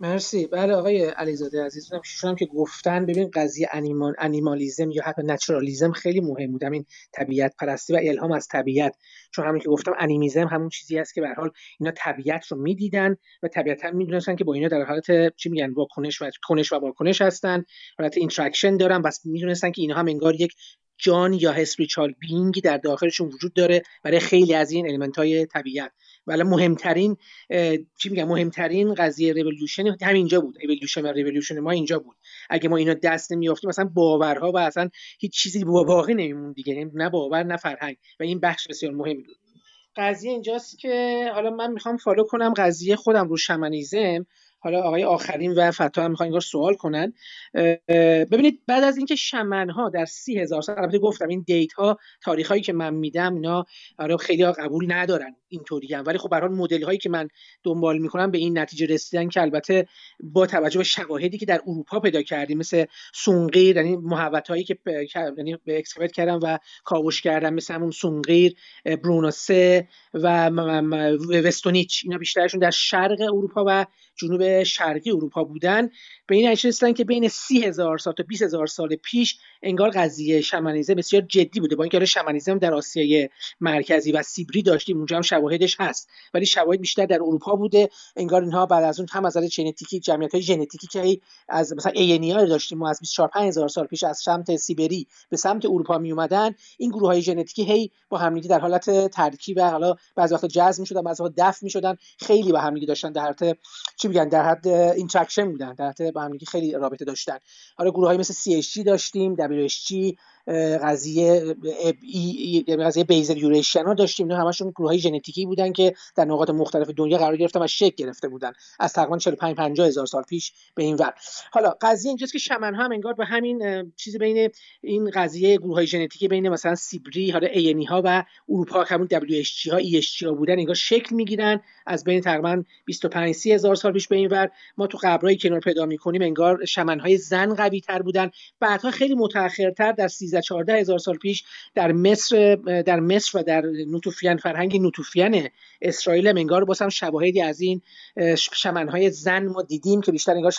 مرسی. 0.02 0.48
بله 0.48 0.74
آقای 0.74 1.06
علیزاده 1.06 1.64
عزیز 1.66 1.90
شما 2.04 2.36
که 2.36 2.46
گفتن 2.46 3.06
ببین 3.06 3.32
قضیه 3.34 3.70
انیمال 3.72 4.14
انیمالیزم 4.20 4.92
یا 4.92 5.04
حتی 5.04 5.22
نچرالیزم 5.26 5.92
خیلی 5.92 6.20
مهم 6.20 6.52
بود. 6.52 6.64
همین 6.64 6.86
طبیعت 7.14 7.56
پرستی 7.60 7.94
و 7.94 8.00
الهام 8.04 8.32
از 8.32 8.48
طبیعت. 8.48 8.96
چون 9.32 9.46
همین 9.46 9.62
که 9.62 9.70
گفتم 9.70 9.94
انیمیزم 10.00 10.48
همون 10.48 10.70
چیزی 10.70 11.00
است 11.00 11.14
که 11.14 11.22
به 11.22 11.28
حال 11.38 11.52
اینا 11.80 11.94
طبیعت 11.98 12.48
رو 12.48 12.58
می‌دیدن 12.58 13.16
و 13.44 13.48
طبیعتا 13.48 13.92
می‌دونستن 13.92 14.36
که 14.36 14.44
با 14.44 14.54
اینا 14.54 14.68
در 14.68 14.84
حالت 14.84 15.36
چی 15.36 15.50
میگن 15.50 15.74
واکنش 15.74 16.22
و 16.22 16.30
کنش 16.44 16.74
و 16.74 16.76
واکنش 16.76 17.22
هستن. 17.22 17.64
حالت 17.98 18.18
interaction 18.18 18.78
دارن. 18.78 19.02
پس 19.02 19.26
می‌دونستن 19.26 19.72
که 19.72 19.82
اینها 19.82 20.00
هم 20.00 20.08
انگار 20.08 20.36
یک 20.36 20.52
جان 21.00 21.34
یا 21.34 21.52
spiritual 21.52 22.14
being 22.20 22.55
ی 22.55 22.62
در 22.62 22.78
داخلشون 22.78 23.28
وجود 23.28 23.54
داره 23.54 23.82
برای 24.04 24.20
خیلی 24.20 24.54
از 24.54 24.72
این 24.72 24.90
element 24.90 25.18
های 25.18 25.46
طبیعت 25.46 25.92
ولی 26.28 26.44
مهمترین 26.44 27.18
چی 27.98 28.10
میگم؟ 28.10 28.28
مهمترین 28.28 28.94
قضیه 28.94 29.34
ریولوشن 29.34 29.98
همینجا 30.02 30.42
بود. 30.42 30.58
evolution 30.60 31.02
و 31.02 31.08
revolution 31.08 31.60
ما 31.60 31.72
اینجا 31.72 32.00
بود. 32.00 32.16
اگه 32.50 32.70
ما 32.70 32.78
اینا 32.78 32.94
دست 32.94 33.32
نمیافتیم 33.32 33.70
مثلا 33.70 33.86
باورها 33.86 34.52
و 34.52 34.58
اصلا 34.58 34.90
هیچ 35.20 35.34
چیزی 35.34 35.64
باقی 35.64 36.14
نمیمون 36.14 36.52
دیگه. 36.52 36.74
یعنی 36.74 36.92
نه 36.94 37.10
باور 37.10 37.44
نه 37.44 37.58
فرهنگ. 37.58 37.98
و 38.20 38.24
این 38.24 38.40
بخش 38.40 38.68
بسیار 38.68 38.94
مهمی 38.94 39.24
بود. 39.24 39.36
قضیه 39.96 40.32
اینجاست 40.32 40.80
که 40.80 41.26
حالا 41.34 41.50
من 41.50 41.72
می‌خوام 41.72 41.98
follow 41.98 42.24
کنم 42.24 42.54
قضیه 42.58 42.96
خودم 42.96 43.28
رو 43.28 43.38
شمنیزم. 43.38 44.26
حالا 44.60 44.82
آقای 44.82 45.04
آخرین 45.04 45.54
و 45.54 45.72
فتا 45.72 46.04
هم 46.04 46.12
می‌خوان 46.12 46.40
سوال 46.40 46.74
کنن. 46.74 47.14
ببینید 48.32 48.62
بعد 48.68 48.84
از 48.84 48.98
اینکه 48.98 49.16
شمن 49.16 49.70
ها 49.70 49.90
در 49.90 50.06
سی 50.06 50.40
هزار 50.40 50.62
سال 50.62 50.80
البته 50.80 51.00
گفتم 51.00 51.28
این 51.28 51.44
date 51.48 51.74
ها 51.74 51.98
تاریخ 52.24 52.48
هایی 52.48 52.62
که 52.62 52.74
من 52.74 52.94
میدم 52.94 53.36
اینا 53.36 53.66
خیلی 54.20 54.44
ها 54.44 54.52
قبول 54.52 54.94
ندارن 54.94 55.36
اینطوری 55.48 55.94
هم. 55.94 56.04
ولی 56.08 56.18
خب 56.18 56.30
به 56.30 56.48
مدل 56.48 56.84
هایی 56.84 56.98
که 56.98 57.10
من 57.10 57.28
دنبال 57.64 57.98
می‌کنم 57.98 58.32
به 58.32 58.38
این 58.38 58.60
نتیجه 58.60 58.86
رسیدن 58.86 59.30
که 59.30 59.42
البته 59.42 59.88
با 60.20 60.46
توجه 60.46 60.78
به 60.78 60.84
شواهدی 60.84 61.38
که 61.38 61.46
در 61.46 61.62
اروپا 61.68 62.00
پیدا 62.00 62.22
کردیم 62.22 62.58
مثل 62.58 62.86
سونگیر 63.14 63.78
یعنی 63.78 63.98
محوطه 63.98 64.48
هایی 64.48 64.64
که 64.64 64.78
یعنی 65.38 65.58
excavate 65.68 66.12
کردم 66.12 66.40
و 66.44 66.60
کاوش 66.84 67.22
کردم 67.22 67.54
مثل 67.54 67.74
همون 67.74 67.92
سونگیر 67.92 68.56
برونوسه 68.86 69.88
و 70.14 70.50
وستونیچ 71.44 72.02
اینا 72.04 72.18
بیشترشون 72.18 72.60
در 72.60 72.72
شرق 72.72 73.22
اروپا 73.22 73.66
و 73.68 73.86
جنوب 74.20 74.64
شرقی 74.64 75.12
اروپا 75.12 75.44
بودن. 75.44 75.90
به 76.28 76.36
این 76.36 76.50
نتیجه 76.50 76.94
که 76.94 77.04
بین 77.04 77.28
سی 77.28 77.66
هزار 77.66 77.98
سال 77.98 78.14
تا 78.14 78.24
20 78.24 78.42
هزار 78.42 78.68
سال 78.68 78.96
پیش 78.96 79.40
انگار 79.64 79.90
قضیه 79.90 80.42
شمنیزم 80.42 80.94
بسیار 80.94 81.22
جدی 81.22 81.60
بوده 81.60 81.76
با 81.76 81.84
اینکه 81.84 82.06
شمنیزم 82.06 82.58
در 82.58 82.74
آسیای 82.74 83.30
مرکزی 83.62 84.12
و 84.12 84.24
سیبری 84.24 84.62
داشتیم 84.62 84.98
اونجا 84.98 85.16
هم 85.16 85.22
شواهدش 85.22 85.76
هست. 85.80 86.10
ولی 86.34 86.46
شواهد 86.46 86.82
بیشتر 86.82 87.06
در 87.06 87.16
اروپا 87.16 87.56
بوده. 87.56 87.90
انگار 88.16 88.42
اینها 88.42 88.66
بعد 88.66 88.84
از 88.84 89.00
اون 89.00 89.08
هم 89.12 89.26
از 89.26 89.38
ژنتیکی 89.38 90.00
جمعیت 90.00 90.32
های 90.32 90.44
ژنتیکی 90.44 90.88
که 90.88 91.20
از 91.50 91.74
مثلا 91.74 91.92
اینیا 91.92 92.46
داشتیم 92.46 92.78
ما 92.78 92.90
از 92.90 93.00
24 93.00 93.32
هزار 93.36 93.68
سال 93.68 93.86
پیش 93.86 94.04
از 94.04 94.18
سمت 94.18 94.56
سیبری 94.56 95.08
به 95.30 95.38
سمت 95.38 95.66
اروپا 95.66 95.98
می 95.98 96.12
اومدن 96.12 96.56
این 96.78 96.90
گروه 96.90 97.08
های 97.08 97.22
ژنتیکی 97.22 97.64
هی 97.64 97.92
با 98.10 98.18
همدیگه 98.18 98.48
در 98.48 98.60
حالت 98.60 99.08
ترکیب 99.08 99.58
و 99.58 99.70
حالا 99.70 99.96
بعضی 100.16 100.34
وقتا 100.34 100.48
جذب 100.48 100.80
می‌شدن 100.80 101.02
بعضی 101.02 101.24
وقتا 101.24 101.34
دفع 101.38 101.60
می‌شدن 101.64 101.96
خیلی 102.18 102.52
با 102.52 102.60
همدیگه 102.60 102.88
داشتن 102.88 103.12
در 103.12 103.22
حالت 103.22 103.58
چی 103.96 104.08
میگن 104.08 104.30
در 104.30 104.50
حد 104.50 104.68
interaction 104.68 105.52
بودن 105.52 105.74
در 105.74 105.90
حد 105.90 106.14
با 106.14 106.22
همدیگه 106.22 106.46
خیلی 106.46 106.72
رابطه 106.72 107.06
داشتن. 107.06 107.38
حالا 107.76 107.92
گروه 107.92 108.08
های 108.08 108.18
مثل 108.18 108.62
CHG 108.62 108.84
داشتیم 108.86 110.18
قضیه 110.84 111.56
قضیه 112.80 113.04
Basal 113.04 113.38
Eurasian 113.38 113.86
ها 113.86 113.94
داشتیم. 113.94 114.28
اینا 114.30 114.42
همشون 114.42 114.70
گروه 114.70 114.90
های 114.90 115.00
ژنتیکی 115.00 115.46
بودن 115.46 115.72
که 115.72 115.94
در 116.16 116.26
نقاط 116.26 116.50
مختلف 116.50 116.90
دنیا 116.90 117.18
قرار 117.18 117.38
گرفتن 117.38 117.62
و 117.62 117.68
شکل 117.68 117.96
گرفته 118.06 118.28
بودن. 118.28 118.52
از 118.80 118.94
تقریبا 118.94 119.18
45 119.18 119.56
50 119.56 119.88
هزار 119.88 120.06
سال 120.06 120.24
پیش 120.24 120.52
به 120.76 120.84
این 120.84 120.96
ور. 120.96 121.14
حالا 121.52 121.76
قضیه 121.82 122.10
اینجاست 122.10 122.34
که 122.34 122.40
شمن 122.40 122.76
ها 122.76 122.84
هم 122.84 122.92
انگار 122.92 123.14
به 123.14 123.26
همین 123.26 123.92
چیزی 123.96 124.18
بین 124.18 124.50
این 124.82 125.10
قضیه 125.10 125.58
گروه 125.58 125.76
های 125.76 125.88
ژنتیکی 125.88 126.28
بین 126.28 126.50
مثلا 126.50 126.76
سیبری 126.76 127.32
حالا 127.32 127.48
اینی 127.48 127.86
ها 127.86 128.02
و 128.06 128.24
اروپا 128.50 128.84
همون 128.84 129.08
WHG 129.08 129.68
ها 129.72 129.80
EHG 129.80 130.24
ها 130.24 130.34
بودن 130.34 130.60
انگار 130.60 130.76
شکل 130.76 131.16
می‌گیرن. 131.16 131.62
از 131.86 132.04
بین 132.04 132.22
تقریبا 132.22 132.64
25 132.86 133.36
30 133.36 133.54
هزار 133.54 133.76
سال 133.76 133.94
پیش 133.94 134.08
به 134.08 134.16
این 134.16 134.28
ور. 134.28 134.50
ما 134.78 134.88
تو 134.88 134.98
قبرای 135.04 135.38
کنار 135.38 135.60
پیدا 135.60 135.86
می‌کنیم 135.86 136.22
انگار 136.22 136.66
شمن 136.66 137.00
های 137.00 137.18
زن 137.18 137.54
قوی 137.54 137.82
تر 137.82 138.02
بودن. 138.02 138.32
بعدها 138.60 138.92
خیلی 138.92 139.16
متأخرتر 139.16 139.92
در 139.92 140.08
13 140.08 140.39
14 140.42 140.74
هزار 140.74 140.98
سال 140.98 141.18
پیش 141.18 141.44
در 141.76 141.92
مصر 141.92 142.56
در 142.86 143.00
مصر 143.00 143.40
و 143.40 143.44
در 143.44 143.62
نوتوفیان 143.62 144.38
فرهنگ 144.38 144.82
نوتوفیان 144.82 145.48
اسرائیل 145.82 146.28
هم 146.28 146.38
انگار 146.38 146.66
باز 146.66 146.82
شواهدی 146.82 147.42
از 147.42 147.62
این 147.62 147.82
شمنهای 148.38 149.10
زن 149.12 149.46
ما 149.46 149.62
دیدیم 149.62 150.02
که 150.02 150.12
بیشتر 150.12 150.32
انگار 150.32 150.52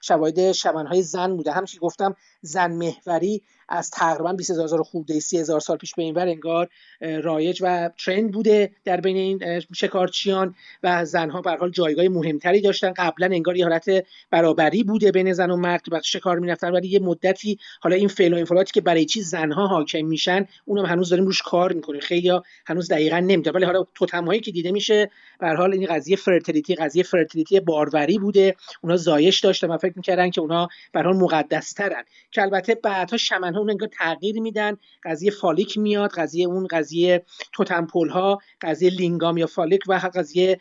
شواهد 0.00 0.52
شمنهای 0.52 1.02
زن 1.02 1.36
بوده. 1.36 1.52
همچنین 1.52 1.80
گفتم 1.80 2.16
زن 2.40 2.72
محوری 2.72 3.42
از 3.68 3.90
تقریبا 3.90 4.32
20 4.32 4.50
هزار 4.50 4.82
خورده 4.82 5.20
30 5.20 5.38
هزار 5.38 5.60
سال 5.60 5.76
پیش 5.76 5.94
به 5.94 6.02
این 6.02 6.14
ور 6.14 6.28
انگار 6.28 6.68
رایج 7.00 7.58
و 7.62 7.90
ترند 8.04 8.32
بوده 8.32 8.70
در 8.84 9.00
بین 9.00 9.16
این 9.16 9.60
شکارچیان 9.74 10.54
و 10.82 11.04
زنها. 11.04 11.40
به 11.40 11.50
حال 11.50 11.70
جایگاه 11.70 12.08
مهمتری 12.08 12.60
داشتن. 12.60 12.92
قبلا 12.92 13.26
انگار 13.26 13.56
یه 13.56 13.64
حالت 13.64 13.86
برابری 14.30 14.82
بوده 14.82 15.12
بین 15.12 15.32
زن 15.32 15.50
و 15.50 15.56
مرد 15.56 15.82
که 15.82 16.00
شکار 16.04 16.38
می‌رفتن. 16.38 16.72
ولی 16.72 16.88
یه 16.88 16.98
مدتی 16.98 17.58
حالا 17.80 17.96
این 17.96 18.08
فعل 18.08 18.34
و 18.34 18.36
انفعالاتی 18.36 18.72
که 18.72 18.80
برای 18.80 19.04
چی 19.04 19.20
زنها 19.20 19.66
حاکم 19.66 20.04
میشن 20.04 20.46
اونم 20.64 20.86
هنوز 20.86 21.10
داریم 21.10 21.24
روش 21.24 21.42
کار 21.42 21.72
می‌کنیم. 21.72 22.00
خیلی 22.00 22.28
ها 22.28 22.42
هنوز 22.66 22.88
دقیقا 22.88 23.18
نمی‌دونن. 23.18 23.56
ولی 23.56 23.64
حالا 23.64 23.86
توتم 23.94 24.24
هایی 24.24 24.40
که 24.40 24.50
دیده 24.50 24.72
میشه 24.72 25.10
به 25.40 25.48
حال 25.48 25.72
این 25.72 25.86
قضیه 25.86 26.16
fertility 26.16 26.74
قضیه 26.74 27.02
fertility 27.02 27.60
باروری 27.60 28.18
بوده. 28.18 28.56
اونا 28.80 28.96
زایش 28.96 29.40
داشتن 29.40 29.70
و 29.70 29.78
فکر 29.78 29.92
می‌کردن 29.96 30.30
که 30.30 30.40
اونا 30.40 30.68
به 30.92 31.02
حال 31.02 31.16
مقدس 31.16 31.72
ترن 31.72 32.04
که 32.30 32.42
البته 32.42 32.74
بعدها 32.74 33.16
شمن 33.16 33.53
ها 33.54 33.60
اون 33.60 33.70
انگار 33.70 33.88
تغییر 33.98 34.40
میدن. 34.40 34.76
قضیه 35.04 35.30
phallic 35.30 35.78
میاد 35.78 36.10
قضیه 36.10 36.46
اون 36.46 36.66
قضیه 36.66 37.24
totem 37.52 37.83
pole 37.83 38.08
ها 38.08 38.38
قضیه 38.60 38.90
لینگام 38.90 39.36
یا 39.36 39.46
phallic 39.46 39.80
و 39.88 40.00
قضیه 40.14 40.60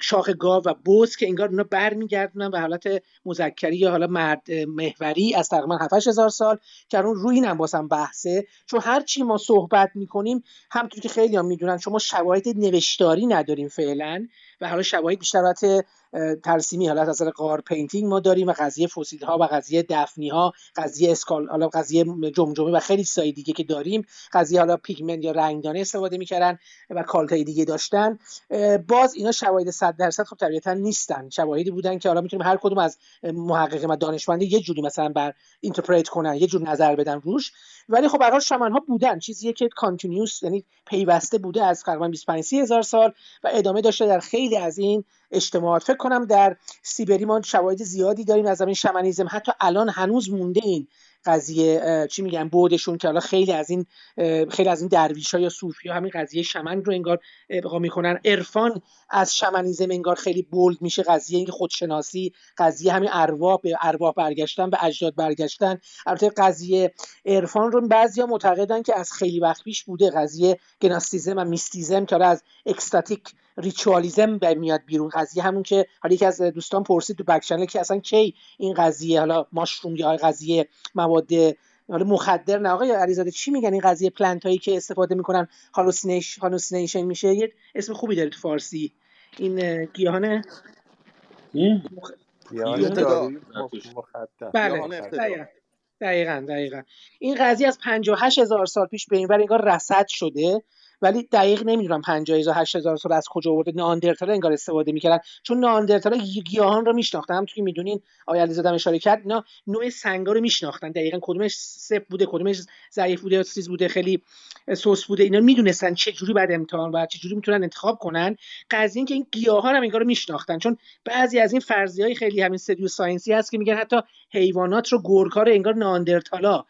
شاخ 0.00 0.30
گاو 0.30 0.62
و 0.64 0.74
بز 0.84 1.16
که 1.16 1.26
انگار 1.26 1.48
اونا 1.48 1.64
برمیگردونن 1.64 2.50
به 2.50 2.60
حالت 2.60 3.02
مذکری 3.24 3.76
یا 3.76 3.90
حالا 3.90 4.06
مرد 4.06 4.50
محوری 4.50 5.34
از 5.34 5.48
تقریبا 5.48 5.76
7 5.76 5.92
هزار 5.92 6.28
سال 6.28 6.58
که 6.88 6.98
اون 6.98 7.14
روی 7.14 7.34
اینم 7.34 7.56
باسم 7.56 7.88
بحثه. 7.88 8.46
چون 8.66 8.80
هر 8.82 9.00
چی 9.00 9.22
ما 9.22 9.38
صحبت 9.38 9.90
می‌کنیم 9.94 10.44
همونطور 10.70 11.00
که 11.00 11.08
خیلی 11.08 11.36
هم 11.36 11.46
می‌دونن 11.46 11.78
شما 11.78 11.98
شواهد 11.98 12.48
نوشتاری 12.48 13.26
نداریم 13.26 13.68
فعلا 13.68 14.26
و 14.60 14.68
حالا 14.68 14.82
شواهد 14.82 15.18
بیشتر 15.18 15.44
ترسیمی 16.44 16.88
حالت 16.88 17.08
از 17.08 17.22
غار 17.22 17.60
painting 17.60 18.08
ما 18.08 18.20
داریم 18.20 18.48
و 18.48 18.54
قضیه 18.58 18.86
فسیل 18.86 19.24
ها 19.24 19.38
و 19.38 19.42
قضیه 19.44 19.86
دفنی 19.88 20.28
ها 20.28 20.52
قضیه 20.76 21.12
skull 21.12 21.48
حالا 21.48 21.68
قضیه 21.68 22.04
جمجمه 22.34 22.70
و 22.70 22.80
خیلی 22.80 23.04
چیزای 23.04 23.32
دیگه 23.32 23.52
که 23.52 23.64
داریم. 23.64 24.06
قضیه 24.32 24.58
حالا 24.58 24.76
پیگمنت 24.76 25.24
یا 25.24 25.30
رنگدانه 25.30 25.80
استفاده 25.80 26.18
می‌کردن 26.18 26.58
و 26.90 27.02
cult 27.02 27.30
های 27.30 27.44
دیگه 27.44 27.64
داشتن. 27.64 28.18
باز 28.88 29.14
اینا 29.14 29.32
شواهد 29.32 29.70
100 29.70 29.96
درصد 29.96 30.24
خب 30.24 30.36
طبیعتا 30.36 30.74
نیستن. 30.74 31.28
شواهدی 31.30 31.70
بودن 31.70 31.98
که 31.98 32.08
حالا 32.08 32.20
می‌تونیم 32.20 32.46
هر 32.46 32.56
کدوم 32.56 32.78
از 32.78 32.98
محقق 33.22 33.90
و 33.90 33.96
دانشمند 33.96 34.42
یه 34.42 34.60
جوری 34.60 34.82
مثلا 34.82 35.08
بر 35.08 35.34
interpret 35.60 36.08
کنن 36.08 36.34
یه 36.34 36.46
جور 36.46 36.62
نظر 36.62 36.96
بدن 36.96 37.20
روش. 37.20 37.52
ولی 37.88 38.08
خب 38.08 38.18
برای 38.18 38.40
شمن 38.40 38.72
ها 38.72 38.82
بودن. 38.88 39.18
چیزیه 39.18 39.52
که 39.52 39.68
کانتینیوس 39.68 40.42
یعنی 40.42 40.64
پیوسته 40.86 41.38
بوده 41.38 41.64
از 41.64 41.82
تقریبا 41.82 42.08
25 42.08 42.54
هزار 42.54 42.82
سال 42.82 43.12
و 43.44 43.50
ادامه 43.52 43.80
داشته 43.80 44.06
در 44.06 44.20
خیلی 44.20 44.56
از 44.56 44.78
این 44.78 45.04
اجتماعات. 45.30 45.82
فکر 45.82 45.96
کنم 45.96 46.24
در 46.24 46.56
سیبری 46.82 47.24
ما 47.24 47.42
شواهد 47.42 47.82
زیادی 47.82 48.24
داریم 48.24 48.46
از 48.46 48.58
زمین 48.58 48.74
شمنیزم. 48.74 49.26
حتی 49.30 49.52
الان 49.60 49.88
هنوز 49.88 50.30
مونده 50.30 50.60
این 50.64 50.88
قضیه 51.24 52.06
چی 52.10 52.22
میگن 52.22 52.48
بودشون 52.48 52.98
که 52.98 53.08
حالا 53.08 53.20
خیلی 53.20 53.52
از 53.52 53.70
این 53.70 53.86
خیلی 54.50 54.68
از 54.68 54.80
این 54.80 54.88
درویش 54.88 55.34
ها 55.34 55.40
یا 55.40 55.48
صوفی 55.48 55.88
ها 55.88 55.94
همین 55.94 56.10
قضیه 56.14 56.42
شمن 56.42 56.84
رو 56.84 56.92
انگار 56.92 57.18
ابقا 57.50 57.78
می‌کنن. 57.78 58.20
عرفان 58.24 58.82
از 59.10 59.36
شمنیزم 59.36 59.90
انگار 59.90 60.14
خیلی 60.14 60.42
بولد 60.42 60.82
میشه. 60.82 61.02
قضیه 61.02 61.38
این 61.38 61.46
خودشناسی 61.46 62.32
قضیه 62.58 62.92
همین 62.92 63.08
ارواح 63.12 63.60
به 63.62 63.76
ارواح 63.80 64.12
برگشتن 64.12 64.70
به 64.70 64.84
اجداد 64.84 65.14
برگشتن. 65.14 65.80
البته 66.06 66.28
قضیه 66.28 66.94
عرفان 67.26 67.72
رو 67.72 67.88
بعضیا 67.88 68.26
معتقدن 68.26 68.82
که 68.82 68.98
از 68.98 69.12
خیلی 69.12 69.40
وقت 69.40 69.64
پیش 69.64 69.84
بوده. 69.84 70.10
قضیه 70.10 70.58
Gnosticism 70.82 71.38
و 71.38 71.44
mysticism 71.44 72.06
که 72.06 72.24
از 72.24 72.42
ecstatic 72.66 73.22
ritualism 73.56 74.38
میاد 74.56 74.80
بیرون. 74.86 75.08
قضیه 75.08 75.42
همون 75.42 75.62
که 75.62 75.86
حالا 76.00 76.14
یکی 76.14 76.24
از 76.24 76.40
دوستان 76.42 76.82
پرسید 76.82 77.16
تو 77.16 77.24
بک 77.24 77.42
که 77.68 77.80
اصلا 77.80 77.98
کی 77.98 78.34
این 78.58 78.74
قضیه 78.74 79.18
حالا 79.18 79.46
mushroom 79.52 79.96
یا 79.96 80.16
قضیه 80.16 80.68
مواد 80.94 81.30
حالا 81.88 82.04
مخدر 82.04 82.58
نه 82.58 82.68
آقای 82.68 82.90
علیزاده 82.90 83.30
چی 83.30 83.50
میگن 83.50 83.72
این 83.72 83.82
قضیه 83.84 84.10
plant 84.10 84.46
هایی 84.46 84.58
که 84.58 84.76
استفاده 84.76 85.14
می‌کنن؟ 85.14 85.48
hallucination 86.40 87.02
میشه. 87.02 87.34
یه 87.34 87.52
اسم 87.74 87.92
خوبی 87.92 88.16
داره 88.16 88.28
تو 88.28 88.38
فارسی. 88.38 88.92
این 89.38 89.84
گیاهان 89.84 90.44
بله. 94.52 95.48
دقیقا 96.00 96.44
دقیقا 96.48 96.82
این 97.18 97.36
قضیه 97.40 97.68
از 97.68 97.78
58 97.84 98.38
هزار 98.38 98.66
سال 98.66 98.86
پیش 98.86 99.06
به 99.06 99.16
این 99.16 99.32
انگار 99.32 99.64
رصد 99.64 100.06
شده. 100.08 100.62
ولی 101.02 101.22
دقیق 101.32 101.62
نمی‌دونم 101.66 102.00
50 102.00 102.38
هزار 102.38 102.54
8 102.54 102.76
هزار 102.76 102.96
سال 102.96 103.12
از 103.12 103.24
کجا 103.30 103.50
آورده. 103.50 103.72
ناندرتال 103.72 104.30
انگار 104.30 104.52
استفاده 104.52 104.92
می‌کردن. 104.92 105.18
چون 105.42 105.60
ناندرتال 105.60 106.18
گیاهان 106.18 106.86
رو 106.86 106.92
میشناختن. 106.92 107.34
هم 107.34 107.46
که 107.46 107.62
می‌دونین 107.62 108.00
آیا 108.26 108.42
علیزاده 108.42 108.70
اشاره 108.70 108.98
کرد. 108.98 109.20
اینا 109.22 109.44
نوع 109.66 109.88
سنگا 109.88 110.32
رو 110.32 110.40
میشناختن. 110.40 110.90
دقیقا 110.90 111.18
کدومش 111.22 111.54
سپ 111.56 112.02
بوده 112.10 112.26
کدومش 112.26 112.60
ضعیف 112.92 113.20
بوده 113.20 113.44
چیز 113.44 113.68
بوده 113.68 113.88
خیلی 113.88 114.22
سوس 114.76 115.04
بوده. 115.04 115.22
اینا 115.22 115.40
می‌دونستن 115.40 115.94
چه 115.94 116.12
جوری 116.12 116.32
بعد 116.32 116.52
امتحان 116.52 116.90
و 116.90 117.06
چه 117.06 117.18
جوری 117.18 117.34
می‌تونن 117.34 117.62
انتخاب 117.62 117.98
کنن. 117.98 118.36
قضیه 118.70 119.00
این 119.00 119.06
که 119.06 119.14
این 119.14 119.26
گیاهان 119.32 119.74
هم 119.74 119.82
انگار 119.82 120.00
رو 120.00 120.06
میشناختن. 120.06 120.58
چون 120.58 120.76
بعضی 121.04 121.38
از 121.38 121.52
این 121.52 121.60
فرضیه 121.60 122.04
های 122.04 122.14
خیلی 122.14 122.40
همین 122.40 122.58
pseudo 122.58 122.88
science 122.88 123.26
ی 123.26 123.32
هست 123.32 123.50
که 123.50 123.58
میگن 123.58 123.74
حتی 123.76 123.96
حیوانات 124.30 124.88
رو 124.88 125.02
گورکار 125.02 125.48
انگار 125.48 125.74
ناندرتالا 125.74 126.64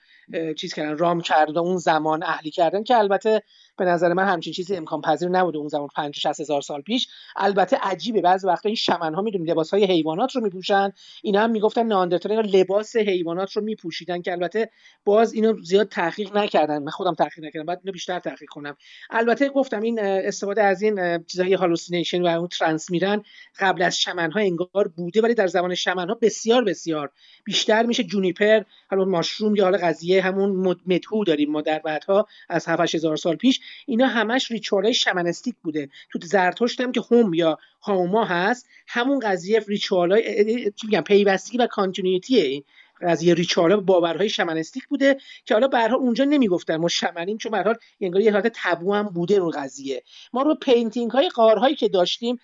چیز 0.57 0.75
کردن 0.75 0.99
رام 0.99 1.21
کردن 1.21 1.59
اون 1.59 1.77
زمان 1.77 2.23
اهلی 2.23 2.51
کردن 2.51 2.83
که 2.83 2.97
البته 2.97 3.43
به 3.79 3.85
نظر 3.85 4.13
من 4.13 4.25
همچین 4.25 4.53
چیزی 4.53 4.77
امکان 4.77 5.01
پذیر 5.01 5.29
نبوده 5.29 5.59
اون 5.59 5.69
زمان 5.69 5.89
50 5.97 6.13
60 6.13 6.41
هزار 6.41 6.61
سال 6.61 6.81
پیش. 6.81 7.09
البته 7.37 7.77
عجیبه 7.83 8.21
بعضی 8.21 8.47
وقتا 8.47 8.69
این 8.69 8.77
شمن 8.77 9.15
ها 9.15 9.23
می‌دونید 9.23 9.51
لباس 9.51 9.75
های 9.75 9.85
حیوانات 9.85 10.37
رو 10.37 10.43
میپوشن. 10.43 10.93
اینا 11.23 11.41
هم 11.41 11.51
می‌گفتن 11.51 11.87
ناندرتال 11.87 12.47
لباس 12.47 12.97
حیوانات 12.97 13.53
رو 13.53 13.63
میپوشیدن 13.63 14.23
که 14.23 14.33
البته 14.33 14.71
باز 15.05 15.33
اینو 15.33 15.63
زیاد 15.63 15.89
تحقیق 15.89 16.37
نکردن. 16.37 16.79
من 16.79 16.91
خودم 16.91 17.15
تحقیق 17.15 17.45
نکردم 17.45 17.67
بعد 17.67 17.81
اینو 17.83 17.93
بیشتر 17.93 18.19
تحقیق 18.19 18.49
کنم. 18.49 18.77
البته 19.11 19.49
گفتم 19.49 19.81
این 19.81 20.01
استفاده 20.01 20.63
از 20.63 20.83
این 20.83 21.25
چیزای 21.25 21.55
hallucination 21.55 22.23
و 22.23 22.27
اون 22.27 22.49
trance 22.49 22.91
میرن 22.91 23.23
قبل 23.59 23.83
از 23.83 24.01
شمن 24.01 24.33
ها 24.33 24.41
انگار 24.41 24.89
بوده 24.97 25.21
ولی 25.21 25.35
در 25.35 25.47
زمان 25.47 25.75
شمن 25.75 26.09
ها 26.09 26.15
بسیار 26.23 26.65
بسیار 26.65 27.11
بیشتر 27.45 27.87
میشه. 27.87 28.05
جونیپر 28.05 28.63
حالا 28.91 29.05
ماشروم 29.05 29.57
یا 29.57 29.65
حالا 29.65 29.79
قضیه 29.79 30.16
همون 30.21 30.79
مدهو 30.87 31.25
داریم. 31.25 31.51
ما 31.51 31.61
در 31.61 31.79
بعدها 31.79 32.27
از 32.49 32.69
7000 32.69 33.17
سال 33.17 33.37
پیش 33.37 33.61
اینا 33.87 34.07
همش 34.07 34.51
ریچوالای 34.51 34.95
شمنستیک 34.95 35.55
بوده. 35.63 35.89
تو 36.11 36.19
زرتشت 36.23 36.81
هم 36.81 36.93
که 36.93 37.03
هم 37.11 37.35
یا 37.35 37.59
هاوما 37.83 38.25
هست 38.25 38.69
همون 38.87 39.19
قضیه 39.19 39.61
ریچوالای 39.69 40.23
چی 40.71 40.87
میگم 40.87 41.01
پیوستگی 41.01 41.59
و 41.59 41.67
کانتینیوتیه 41.67 42.65
قضیه 43.03 43.35
ریچارا 43.35 43.81
باورهای 43.81 44.29
شمنستیک 44.29 44.87
بوده 44.87 45.17
که 45.45 45.55
حالا 45.55 45.69
به 45.69 45.93
اونجا 45.93 46.25
نمی‌گفتن 46.25 46.77
ما 46.77 46.89
شمنیم 46.89 47.39
چون 47.39 47.53
به 47.53 47.63
حال 47.63 47.75
انگار 48.01 48.23
یه 48.23 48.33
حالت 48.33 48.53
تبو 48.55 48.95
هم 48.95 49.03
بوده 49.03 49.39
رو 49.39 49.51
قضیه. 49.51 50.03
ما 50.33 50.43
رو 50.43 50.55
painting 50.55 51.11
های 51.11 51.29
غارهایی 51.29 51.75
که 51.75 51.89
داشتیم 51.89 52.39